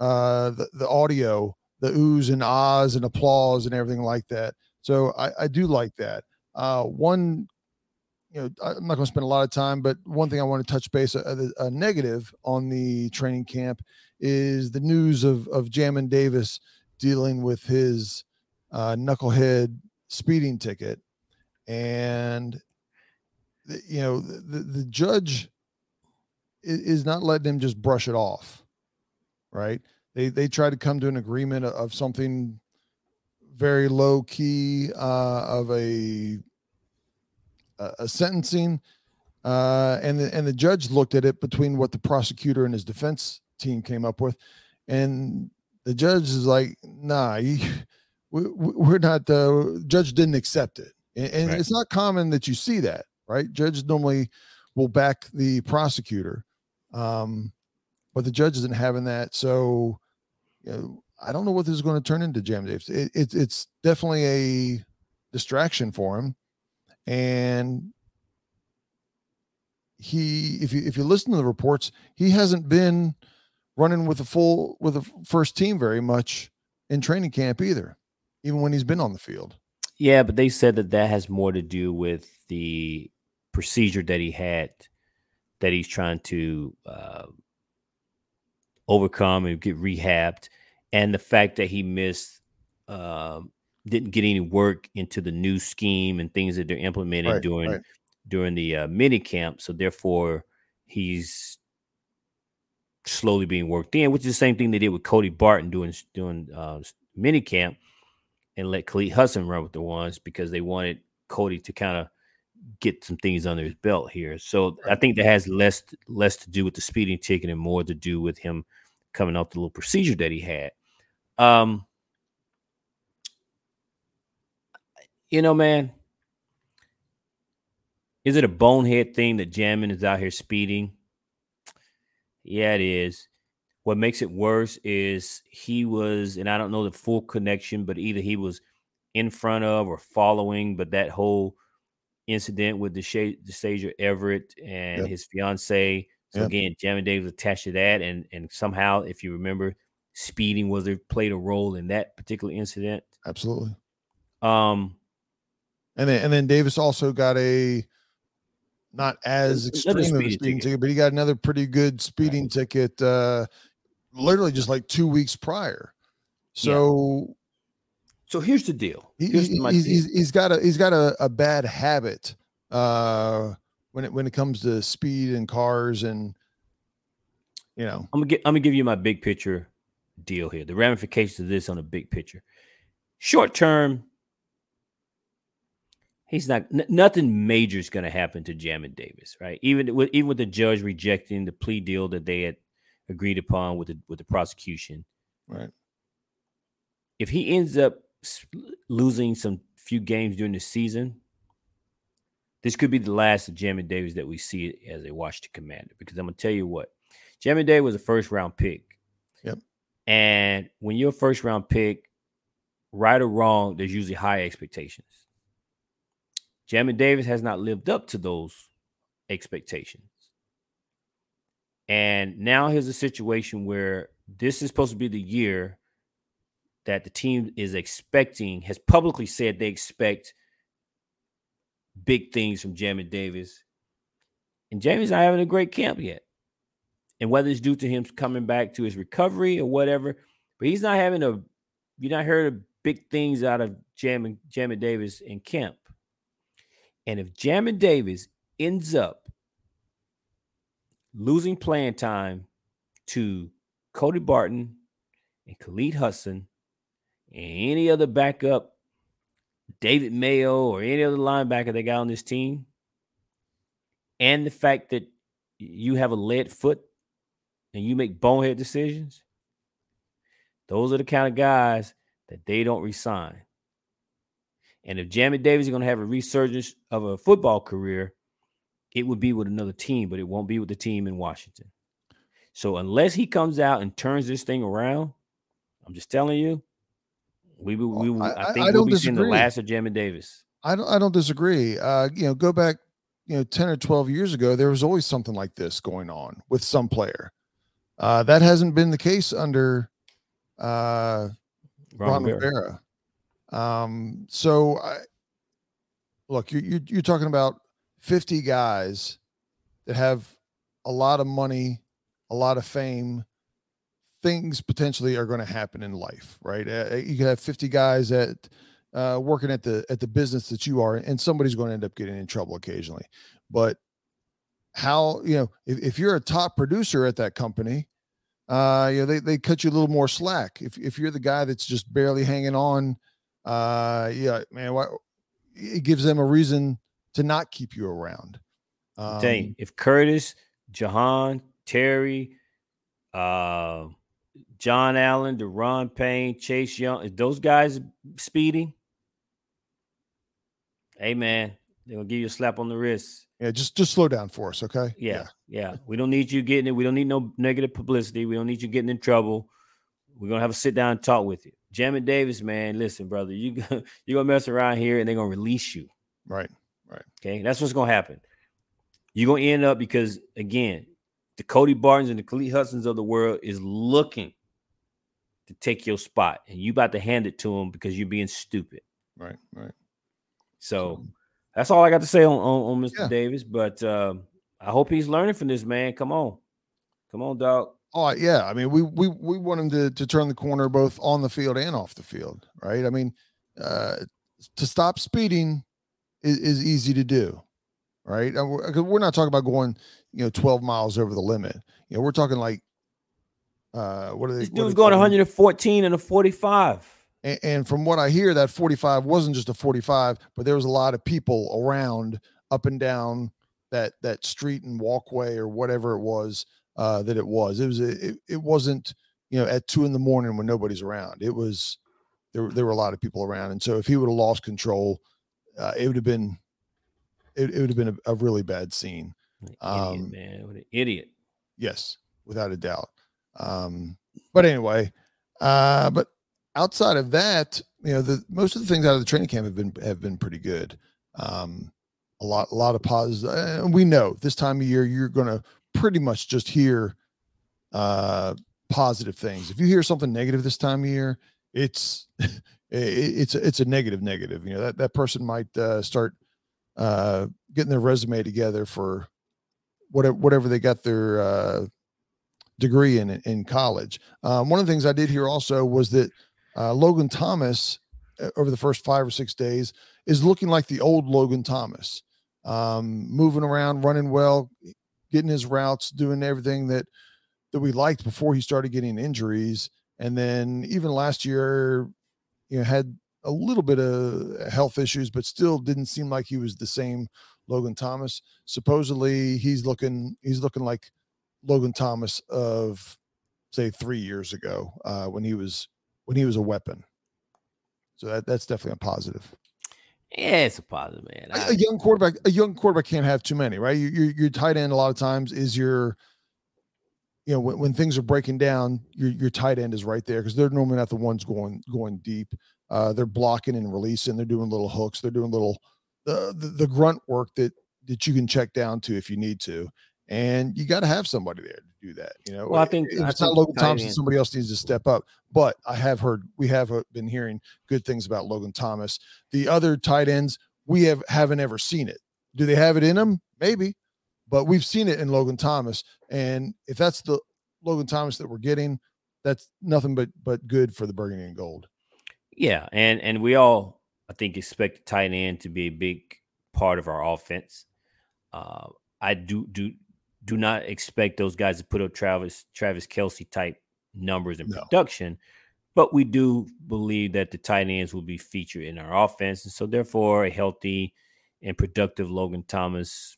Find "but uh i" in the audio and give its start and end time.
383.44-384.70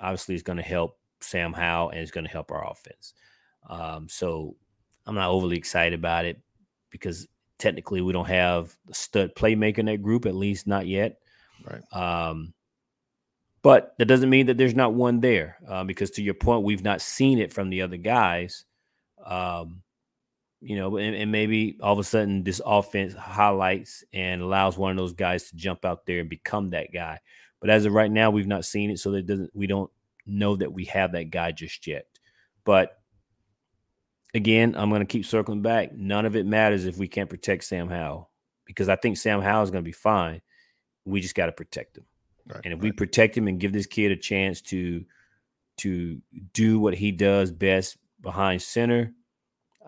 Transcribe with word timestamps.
obviously 0.00 0.34
is 0.34 0.42
going 0.42 0.56
to 0.56 0.62
help 0.62 0.98
Sam 1.20 1.52
Howell 1.52 1.90
and 1.90 2.00
it's 2.00 2.10
going 2.10 2.24
to 2.24 2.30
help 2.30 2.50
our 2.50 2.68
offense. 2.68 3.14
Um, 3.68 4.08
so 4.08 4.56
I'm 5.06 5.14
not 5.14 5.28
overly 5.30 5.56
excited 5.56 5.98
about 5.98 6.24
it 6.24 6.40
because 6.90 7.28
technically 7.58 8.00
we 8.00 8.12
don't 8.12 8.26
have 8.26 8.74
a 8.90 8.94
stud 8.94 9.34
playmaker 9.36 9.78
in 9.78 9.86
that 9.86 10.02
group, 10.02 10.26
at 10.26 10.34
least 10.34 10.66
not 10.66 10.86
yet. 10.86 11.18
Right. 11.64 11.82
Um, 11.92 12.54
but 13.62 13.94
that 13.98 14.06
doesn't 14.06 14.30
mean 14.30 14.46
that 14.46 14.56
there's 14.56 14.74
not 14.74 14.94
one 14.94 15.20
there, 15.20 15.58
uh, 15.68 15.84
because 15.84 16.10
to 16.12 16.22
your 16.22 16.34
point, 16.34 16.64
we've 16.64 16.84
not 16.84 17.00
seen 17.00 17.38
it 17.38 17.52
from 17.52 17.70
the 17.70 17.82
other 17.82 17.96
guys. 17.96 18.64
Um, 19.24 19.82
you 20.60 20.76
know, 20.76 20.96
and, 20.98 21.14
and 21.14 21.32
maybe 21.32 21.78
all 21.82 21.92
of 21.92 21.98
a 21.98 22.04
sudden 22.04 22.44
this 22.44 22.60
offense 22.64 23.14
highlights 23.14 24.04
and 24.12 24.42
allows 24.42 24.76
one 24.76 24.90
of 24.90 24.96
those 24.96 25.14
guys 25.14 25.48
to 25.48 25.56
jump 25.56 25.84
out 25.84 26.04
there 26.06 26.20
and 26.20 26.28
become 26.28 26.70
that 26.70 26.92
guy. 26.92 27.18
But 27.60 27.70
as 27.70 27.84
of 27.84 27.92
right 27.92 28.10
now, 28.10 28.30
we've 28.30 28.46
not 28.46 28.64
seen 28.64 28.90
it, 28.90 28.98
so 28.98 29.10
that 29.12 29.26
doesn't 29.26 29.50
we 29.54 29.66
don't 29.66 29.90
know 30.26 30.56
that 30.56 30.72
we 30.72 30.84
have 30.86 31.12
that 31.12 31.30
guy 31.30 31.52
just 31.52 31.86
yet. 31.86 32.06
But 32.64 32.98
again, 34.34 34.74
I'm 34.76 34.90
going 34.90 35.00
to 35.00 35.06
keep 35.06 35.26
circling 35.26 35.62
back. 35.62 35.92
None 35.94 36.26
of 36.26 36.36
it 36.36 36.46
matters 36.46 36.86
if 36.86 36.98
we 36.98 37.08
can't 37.08 37.30
protect 37.30 37.64
Sam 37.64 37.88
Howell 37.88 38.30
because 38.64 38.88
I 38.88 38.96
think 38.96 39.16
Sam 39.16 39.40
Howell 39.40 39.64
is 39.64 39.70
going 39.70 39.84
to 39.84 39.88
be 39.88 39.92
fine. 39.92 40.40
We 41.04 41.20
just 41.20 41.34
got 41.34 41.46
to 41.46 41.52
protect 41.52 41.98
him. 41.98 42.04
Right. 42.52 42.60
And 42.64 42.74
if 42.74 42.80
we 42.80 42.92
protect 42.92 43.36
him 43.36 43.48
and 43.48 43.60
give 43.60 43.72
this 43.72 43.86
kid 43.86 44.12
a 44.12 44.16
chance 44.16 44.60
to 44.62 45.04
to 45.78 46.20
do 46.52 46.78
what 46.78 46.94
he 46.94 47.10
does 47.10 47.50
best 47.50 47.96
behind 48.20 48.60
center, 48.60 49.12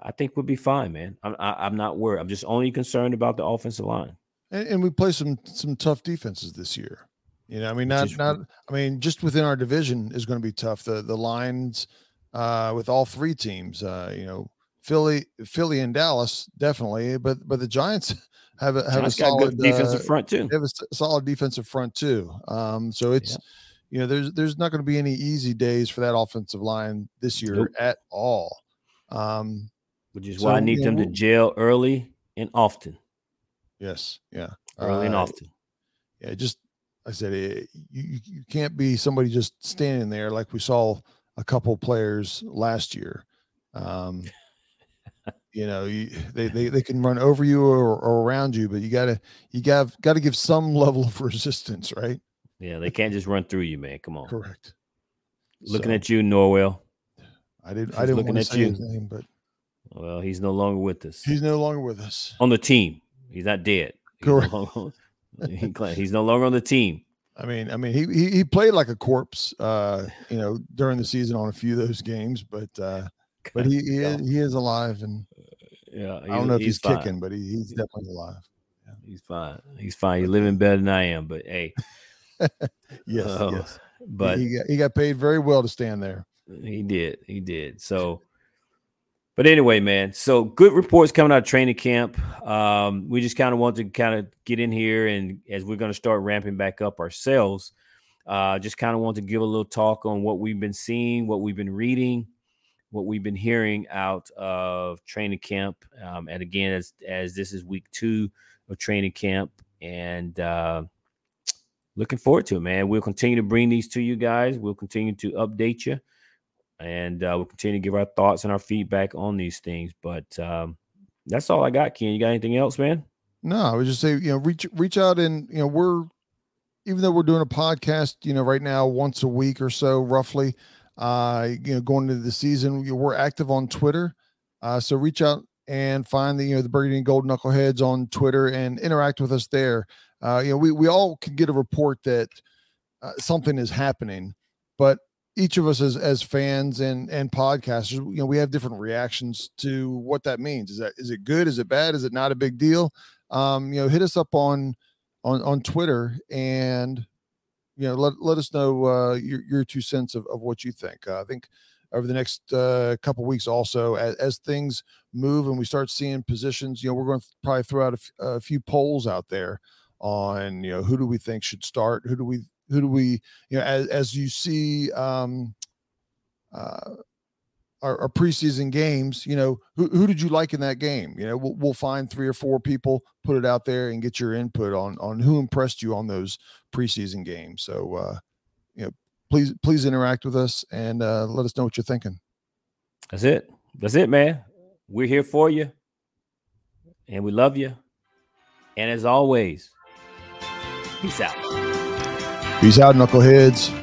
I 0.03 0.11
think 0.13 0.37
we'll 0.37 0.45
be 0.45 0.57
fine, 0.57 0.93
man. 0.93 1.17
I'm 1.23 1.37
I, 1.39 1.67
I'm 1.67 1.77
not 1.77 1.99
worried. 1.99 2.21
I'm 2.21 2.29
just 2.29 2.45
only 2.47 2.71
concerned 2.71 3.15
about 3.15 3.37
the 3.37 3.45
offensive 3.45 3.87
line. 3.87 4.17
and, 4.51 4.69
and 4.69 4.83
we 4.83 4.91
play 4.91 5.13
some 5.13 5.39
some 5.45 5.77
tough 5.77 6.03
defenses 6.03 6.53
this 6.53 6.77
year. 6.77 7.09
You 7.49 7.61
know, 7.61 7.71
I 7.71 7.75
mean, 7.75 7.89
not 7.89 8.17
not. 8.17 8.39
I 8.69 8.73
mean, 8.73 9.01
just 9.01 9.23
within 9.23 9.45
our 9.45 9.57
division 9.57 10.11
is 10.15 10.25
going 10.25 10.41
to 10.41 10.43
be 10.43 10.53
tough. 10.53 10.85
The 10.85 11.03
the 11.03 11.17
lines 11.17 11.87
uh, 12.33 12.73
with 12.75 12.89
all 12.89 13.05
three 13.05 13.35
teams. 13.35 13.83
Uh, 13.83 14.15
you 14.17 14.25
know, 14.25 14.51
Philly, 14.83 15.27
Philly, 15.45 15.81
and 15.81 15.95
Dallas 15.95 16.47
definitely, 16.59 17.17
but 17.19 17.39
but 17.47 17.61
the 17.61 17.69
Giants 17.69 18.15
have 18.61 18.77
a 18.77 18.83
have 18.91 19.01
Giants 19.01 19.19
a 19.21 19.23
solid 19.23 19.59
defensive 19.59 20.01
uh, 20.01 20.05
front 20.05 20.29
too. 20.29 20.49
they 20.49 20.57
have 20.57 20.63
a 20.65 20.95
solid 20.95 21.25
defensive 21.25 21.67
front 21.67 21.95
too. 21.95 22.33
Um, 22.49 22.93
so 22.93 23.13
it's 23.13 23.33
Yeah. 23.33 23.37
you 23.91 23.99
know 24.01 24.07
there's 24.07 24.33
there's 24.33 24.59
not 24.59 24.71
going 24.71 24.81
to 24.81 24.85
be 24.87 24.99
any 24.99 25.15
easy 25.15 25.55
days 25.55 25.89
for 25.89 26.01
that 26.01 26.17
offensive 26.17 26.61
line 26.63 27.09
this 27.21 27.41
year 27.43 27.55
Nope. 27.57 27.69
at 27.79 27.99
all. 28.11 28.57
Um, 29.11 29.71
Which 30.13 30.27
is 30.27 30.39
so, 30.41 30.47
why 30.47 30.57
I 30.57 30.61
need 30.61 30.83
them 30.83 30.97
to 30.97 31.07
jail 31.07 31.53
early 31.57 32.11
and 32.37 32.51
often. 32.55 32.99
yes, 33.79 34.21
yeah, 34.33 34.51
Early 34.79 35.07
and 35.07 35.15
Uh, 35.15 35.19
often. 35.23 35.51
yeah, 36.21 36.35
just 36.35 36.59
like 37.05 37.13
I 37.13 37.17
said, 37.17 37.33
eh, 37.35 37.61
you 37.91 38.03
you 38.03 38.21
you 38.25 38.43
can't 38.51 38.77
be 38.77 38.97
somebody 38.97 39.29
just 39.29 39.55
standing 39.65 40.09
there 40.09 40.31
like 40.31 40.53
we 40.53 40.59
saw 40.61 40.99
a 41.37 41.45
couple 41.45 41.77
players 41.77 42.43
last 42.47 42.95
year. 42.95 43.25
Um, 43.75 44.23
you 45.53 45.67
know, 45.67 45.85
you, 45.85 46.11
they, 46.35 46.49
they 46.49 46.69
they 46.69 46.83
can 46.83 47.03
run 47.03 47.19
over 47.19 47.45
you 47.45 47.63
or, 47.65 47.97
or 47.99 48.23
around 48.23 48.57
you, 48.57 48.69
but 48.69 48.81
you 48.81 48.89
gotta 48.89 49.21
you 49.51 49.63
got 49.63 50.01
got 50.01 50.15
to 50.15 50.21
give 50.21 50.37
some 50.37 50.75
level 50.85 51.05
of 51.05 51.21
resistance, 51.21 51.93
right? 51.97 52.21
Yeah, 52.59 52.79
they 52.79 52.91
can't 52.91 53.13
just 53.13 53.27
run 53.27 53.45
through 53.45 53.63
you, 53.63 53.79
man. 53.79 53.99
Come 53.99 54.17
on. 54.17 54.29
Correct. 54.29 54.75
Looking 55.63 55.91
So, 55.91 55.95
at 55.95 56.09
you, 56.09 56.23
Norwell. 56.23 56.81
I 57.65 57.75
didn't 57.75 57.91
he's 57.91 57.99
I 57.99 58.01
didn't 58.07 58.17
looking 58.17 58.35
want 58.35 58.47
to 58.47 58.51
at 58.51 58.55
say 58.55 58.59
you. 58.61 58.67
his 58.69 58.81
name, 58.81 59.07
but 59.11 59.25
Well, 59.93 60.21
he's 60.21 60.41
no 60.41 60.53
longer 60.53 60.81
with 60.81 61.05
us. 61.05 61.23
he's 61.23 61.43
no 61.43 61.59
longer 61.61 61.81
with 61.81 62.01
us. 62.01 62.35
on 62.41 62.49
the 62.49 62.59
team. 62.59 63.01
He's 63.31 63.45
not 63.45 63.63
dead. 63.63 63.93
He's 64.19 64.27
no 64.27 64.41
Correct. 64.41 64.53
longer- 64.77 65.95
he's 65.95 66.13
no 66.13 66.25
longer 66.25 66.47
on 66.47 66.53
the 66.53 66.61
team. 66.61 67.03
I 67.37 67.47
mean, 67.47 67.71
I 67.71 67.77
mean, 67.77 67.93
he, 67.95 68.05
he 68.13 68.31
he 68.31 68.45
played 68.45 68.75
like 68.75 68.89
a 68.89 68.97
corpse, 68.97 69.55
uh, 69.59 70.07
you 70.29 70.37
know, 70.37 70.59
during 70.75 70.99
the 70.99 71.05
season 71.05 71.35
on 71.35 71.49
a 71.49 71.53
few 71.53 71.81
of 71.81 71.87
those 71.89 72.03
games, 72.03 72.43
but 72.43 72.69
uh, 72.79 73.09
but 73.55 73.65
he 73.65 73.79
he 73.81 73.99
is, 73.99 74.29
he 74.29 74.39
is 74.39 74.53
alive, 74.55 75.03
and 75.03 75.25
yeah, 75.93 76.21
I 76.23 76.27
don't 76.29 76.47
know 76.49 76.55
if 76.55 76.63
he's, 76.63 76.79
fine. 76.79 76.99
kicking, 76.99 77.21
but 77.21 77.33
he, 77.33 77.39
he's 77.39 77.71
definitely 77.71 78.11
alive. 78.11 78.37
He's 79.07 79.21
fine. 79.23 79.61
He's 79.79 79.95
fine. 79.95 80.21
He's 80.21 80.29
living 80.29 80.57
better 80.57 80.77
than 80.77 80.89
I 80.89 81.05
am. 81.05 81.27
But 81.27 81.43
hey, 81.47 81.73
Yes, 83.07 83.27
Oh, 83.27 83.51
yes. 83.53 83.79
but 84.07 84.39
he, 84.39 84.49
he 84.49 84.57
got 84.57 84.67
he 84.69 84.77
got 84.77 84.95
paid 84.95 85.17
very 85.17 85.39
well 85.39 85.63
to 85.63 85.69
stand 85.69 86.03
there. 86.03 86.27
he 86.63 86.83
did. 86.83 87.19
He 87.27 87.41
did. 87.41 87.81
So 87.81 88.23
But 89.37 89.47
anyway, 89.47 89.81
man, 89.81 90.13
so 90.13 90.45
good 90.45 90.73
reports 90.73 91.13
coming 91.13 91.33
out 91.33 91.39
of 91.39 91.45
training 91.45 91.77
camp. 91.77 92.19
Um, 92.47 93.09
we 93.09 93.21
just 93.21 93.37
kind 93.37 93.53
of 93.55 93.59
want 93.59 93.77
to 93.77 93.85
kind 93.85 94.15
of 94.15 94.27
get 94.45 94.61
in 94.61 94.71
here 94.73 95.07
and 95.07 95.39
as 95.51 95.65
we're 95.65 95.77
going 95.77 95.91
to 95.91 95.95
start 95.97 96.21
ramping 96.23 96.57
back 96.57 96.83
up 96.83 97.01
ourselves, 97.01 97.73
uh, 98.27 98.59
just 98.59 98.77
kind 98.77 98.95
of 98.95 99.01
want 99.01 99.17
to 99.17 99.23
give 99.23 99.41
a 99.41 99.45
little 99.45 99.65
talk 99.65 100.05
on 100.05 100.23
what 100.23 100.39
we've 100.39 100.61
been 100.61 100.73
seeing, 100.75 101.27
what 101.27 101.41
we've 101.41 101.57
been 101.57 101.73
reading, 101.75 102.27
what 102.93 103.07
we've 103.07 103.23
been 103.23 103.35
hearing 103.35 103.87
out 103.91 104.31
of 104.37 105.05
training 105.05 105.41
camp. 105.41 105.85
Um, 106.01 106.29
and 106.29 106.43
again, 106.43 106.73
as 106.73 106.95
as 107.07 107.35
this 107.35 107.53
is 107.53 107.65
week 107.65 107.91
two 107.91 108.31
of 108.71 108.79
training 108.79 109.13
camp, 109.13 109.51
and 109.81 110.39
uh, 110.39 110.85
looking 111.97 112.19
forward 112.19 112.47
to 112.47 112.57
it, 112.57 112.61
man. 112.61 112.89
We'll 112.89 113.03
continue 113.03 113.37
to 113.37 113.43
bring 113.43 113.69
these 113.69 113.89
to 113.89 114.01
you 114.01 114.15
guys. 114.15 114.59
We'll 114.59 114.75
continue 114.75 115.15
to 115.17 115.33
update 115.33 115.87
you 115.87 115.99
and 116.83 117.23
uh, 117.23 117.35
we'll 117.37 117.47
continue 117.47 117.79
to 117.79 117.83
give 117.83 117.95
our 117.95 118.05
thoughts 118.05 118.45
and 118.45 118.53
our 118.53 118.59
feedback 118.59 119.15
on 119.15 119.37
these 119.37 119.61
things. 119.61 119.93
But 120.03 120.39
um, 120.39 120.77
that's 121.27 121.51
all 121.51 121.65
I 121.65 121.71
got, 121.71 121.95
Ken. 121.95 122.13
You 122.13 122.21
got 122.21 122.29
anything 122.29 122.57
else, 122.57 122.79
man? 122.79 123.05
No, 123.43 123.57
I 123.57 123.75
would 123.75 123.87
just 123.87 124.01
say, 124.01 124.13
you 124.13 124.31
know, 124.31 124.37
reach 124.39 124.67
reach 124.73 124.99
out 124.99 125.19
and 125.19 125.49
you 125.51 125.59
know, 125.59 125.67
we're 125.67 126.05
even 126.85 127.01
though 127.01 127.11
we're 127.11 127.23
doing 127.23 127.43
a 127.43 127.47
podcast, 127.47 128.17
you 128.23 128.35
know, 128.35 128.43
right 128.43 128.63
now 128.63 128.87
once 128.87 129.23
a 129.23 129.29
week 129.29 129.61
or 129.61 129.71
so, 129.71 130.01
roughly, 130.01 130.55
uh, 131.03 131.49
you 131.65 131.75
know, 131.75 131.81
going 131.81 132.09
into 132.09 132.23
the 132.23 132.31
season, 132.31 132.87
we're 132.97 133.17
active 133.17 133.51
on 133.51 133.67
Twitter. 133.67 134.15
Uh, 134.63 134.79
so 134.79 134.95
reach 134.95 135.21
out 135.21 135.43
and 135.67 136.07
find 136.07 136.39
the 136.39 136.45
you 136.45 136.55
know 136.55 136.63
the 136.63 136.69
Burgundy 136.69 136.97
and 136.97 137.05
Gold 137.05 137.27
Knuckleheads 137.27 137.83
on 137.83 138.07
Twitter 138.07 138.47
and 138.47 138.79
interact 138.79 139.21
with 139.21 139.33
us 139.33 139.49
there. 139.49 139.85
Uh, 140.23 140.41
you 140.45 140.51
know, 140.51 140.57
we 140.57 140.71
we 140.71 140.87
all 140.87 141.17
can 141.17 141.35
get 141.35 141.49
a 141.49 141.53
report 141.53 141.99
that 142.05 142.29
uh, 143.03 143.11
something 143.19 143.59
is 143.59 143.69
happening, 143.69 144.33
but 144.79 145.01
each 145.37 145.57
of 145.57 145.67
us 145.67 145.81
as 145.81 145.97
as 145.97 146.23
fans 146.23 146.79
and 146.79 147.11
and 147.11 147.33
podcasters 147.33 147.93
you 147.95 148.19
know 148.19 148.27
we 148.27 148.37
have 148.37 148.51
different 148.51 148.79
reactions 148.79 149.51
to 149.57 149.91
what 149.99 150.23
that 150.23 150.39
means 150.39 150.71
is 150.71 150.77
that 150.79 150.93
is 150.99 151.11
it 151.11 151.25
good 151.25 151.49
is 151.49 151.59
it 151.59 151.67
bad 151.67 151.95
is 151.95 152.05
it 152.05 152.13
not 152.13 152.31
a 152.31 152.35
big 152.35 152.59
deal 152.59 152.93
um 153.31 153.73
you 153.73 153.81
know 153.81 153.89
hit 153.89 154.03
us 154.03 154.15
up 154.15 154.29
on 154.33 154.75
on 155.25 155.41
on 155.41 155.63
twitter 155.63 156.19
and 156.31 157.07
you 157.77 157.89
know 157.89 157.95
let, 157.95 158.15
let 158.21 158.39
us 158.39 158.53
know 158.53 158.85
uh 158.85 159.15
your, 159.15 159.41
your 159.49 159.65
two 159.65 159.81
cents 159.81 160.15
of, 160.15 160.27
of 160.27 160.41
what 160.41 160.65
you 160.65 160.73
think. 160.73 161.07
Uh, 161.07 161.21
i 161.21 161.25
think 161.25 161.49
over 161.95 162.07
the 162.07 162.15
next 162.15 162.51
uh, 162.55 162.97
couple 163.03 163.23
weeks 163.23 163.47
also 163.47 163.97
as, 163.97 164.15
as 164.15 164.39
things 164.39 164.83
move 165.13 165.47
and 165.47 165.59
we 165.59 165.65
start 165.65 165.91
seeing 165.91 166.23
positions 166.23 166.83
you 166.83 166.89
know 166.89 166.95
we're 166.95 167.05
going 167.05 167.21
to 167.21 167.27
probably 167.43 167.63
throw 167.63 167.87
out 167.87 167.93
a, 167.93 167.99
f- 167.99 168.11
a 168.19 168.41
few 168.41 168.59
polls 168.61 169.07
out 169.07 169.29
there 169.29 169.61
on 170.03 170.63
you 170.65 170.71
know 170.71 170.83
who 170.83 170.99
do 170.99 171.07
we 171.07 171.17
think 171.17 171.43
should 171.43 171.65
start? 171.65 172.03
Who 172.05 172.17
do 172.17 172.25
we 172.25 172.41
who 172.69 172.81
do 172.81 172.89
we 172.89 173.21
you 173.49 173.59
know 173.59 173.63
as, 173.63 173.87
as 173.89 174.15
you 174.15 174.29
see 174.29 174.91
um 174.93 175.55
uh 176.53 176.97
our, 177.83 178.01
our, 178.03 178.09
preseason 178.09 178.71
games, 178.71 179.27
you 179.27 179.37
know, 179.37 179.59
who, 179.77 179.89
who 179.89 180.07
did 180.07 180.21
you 180.21 180.29
like 180.29 180.55
in 180.55 180.61
that 180.61 180.79
game? 180.79 181.15
You 181.19 181.27
know, 181.27 181.37
we'll, 181.37 181.55
we'll, 181.55 181.75
find 181.75 182.09
three 182.09 182.29
or 182.29 182.33
four 182.33 182.61
people, 182.61 183.03
put 183.25 183.37
it 183.37 183.45
out 183.45 183.65
there, 183.65 183.91
and 183.91 184.01
get 184.01 184.21
your 184.21 184.35
input 184.35 184.73
on 184.73 184.97
on 184.99 185.21
who 185.21 185.39
impressed 185.39 185.83
you 185.83 185.95
on 185.95 186.07
those 186.07 186.39
preseason 186.75 187.25
games. 187.25 187.63
So, 187.63 187.95
uh, 187.95 188.19
you 188.75 188.85
know, 188.85 188.91
please 189.31 189.55
please 189.63 189.85
interact 189.85 190.25
with 190.25 190.37
us 190.37 190.65
and 190.71 191.03
uh, 191.03 191.27
let 191.27 191.45
us 191.45 191.57
know 191.57 191.65
what 191.65 191.77
you're 191.77 191.85
thinking. 191.85 192.19
That's 193.11 193.25
it. 193.25 193.51
That's 193.79 193.95
it, 193.95 194.09
man. 194.09 194.45
We're 194.89 195.07
here 195.07 195.25
for 195.25 195.51
you, 195.51 195.73
and 197.09 197.25
we 197.25 197.33
love 197.33 197.57
you. 197.57 197.75
And 198.77 198.91
as 198.91 199.05
always, 199.05 199.71
peace 201.01 201.21
out. 201.21 201.35
Peace 202.61 202.79
out, 202.79 202.95
knuckleheads. 202.95 203.82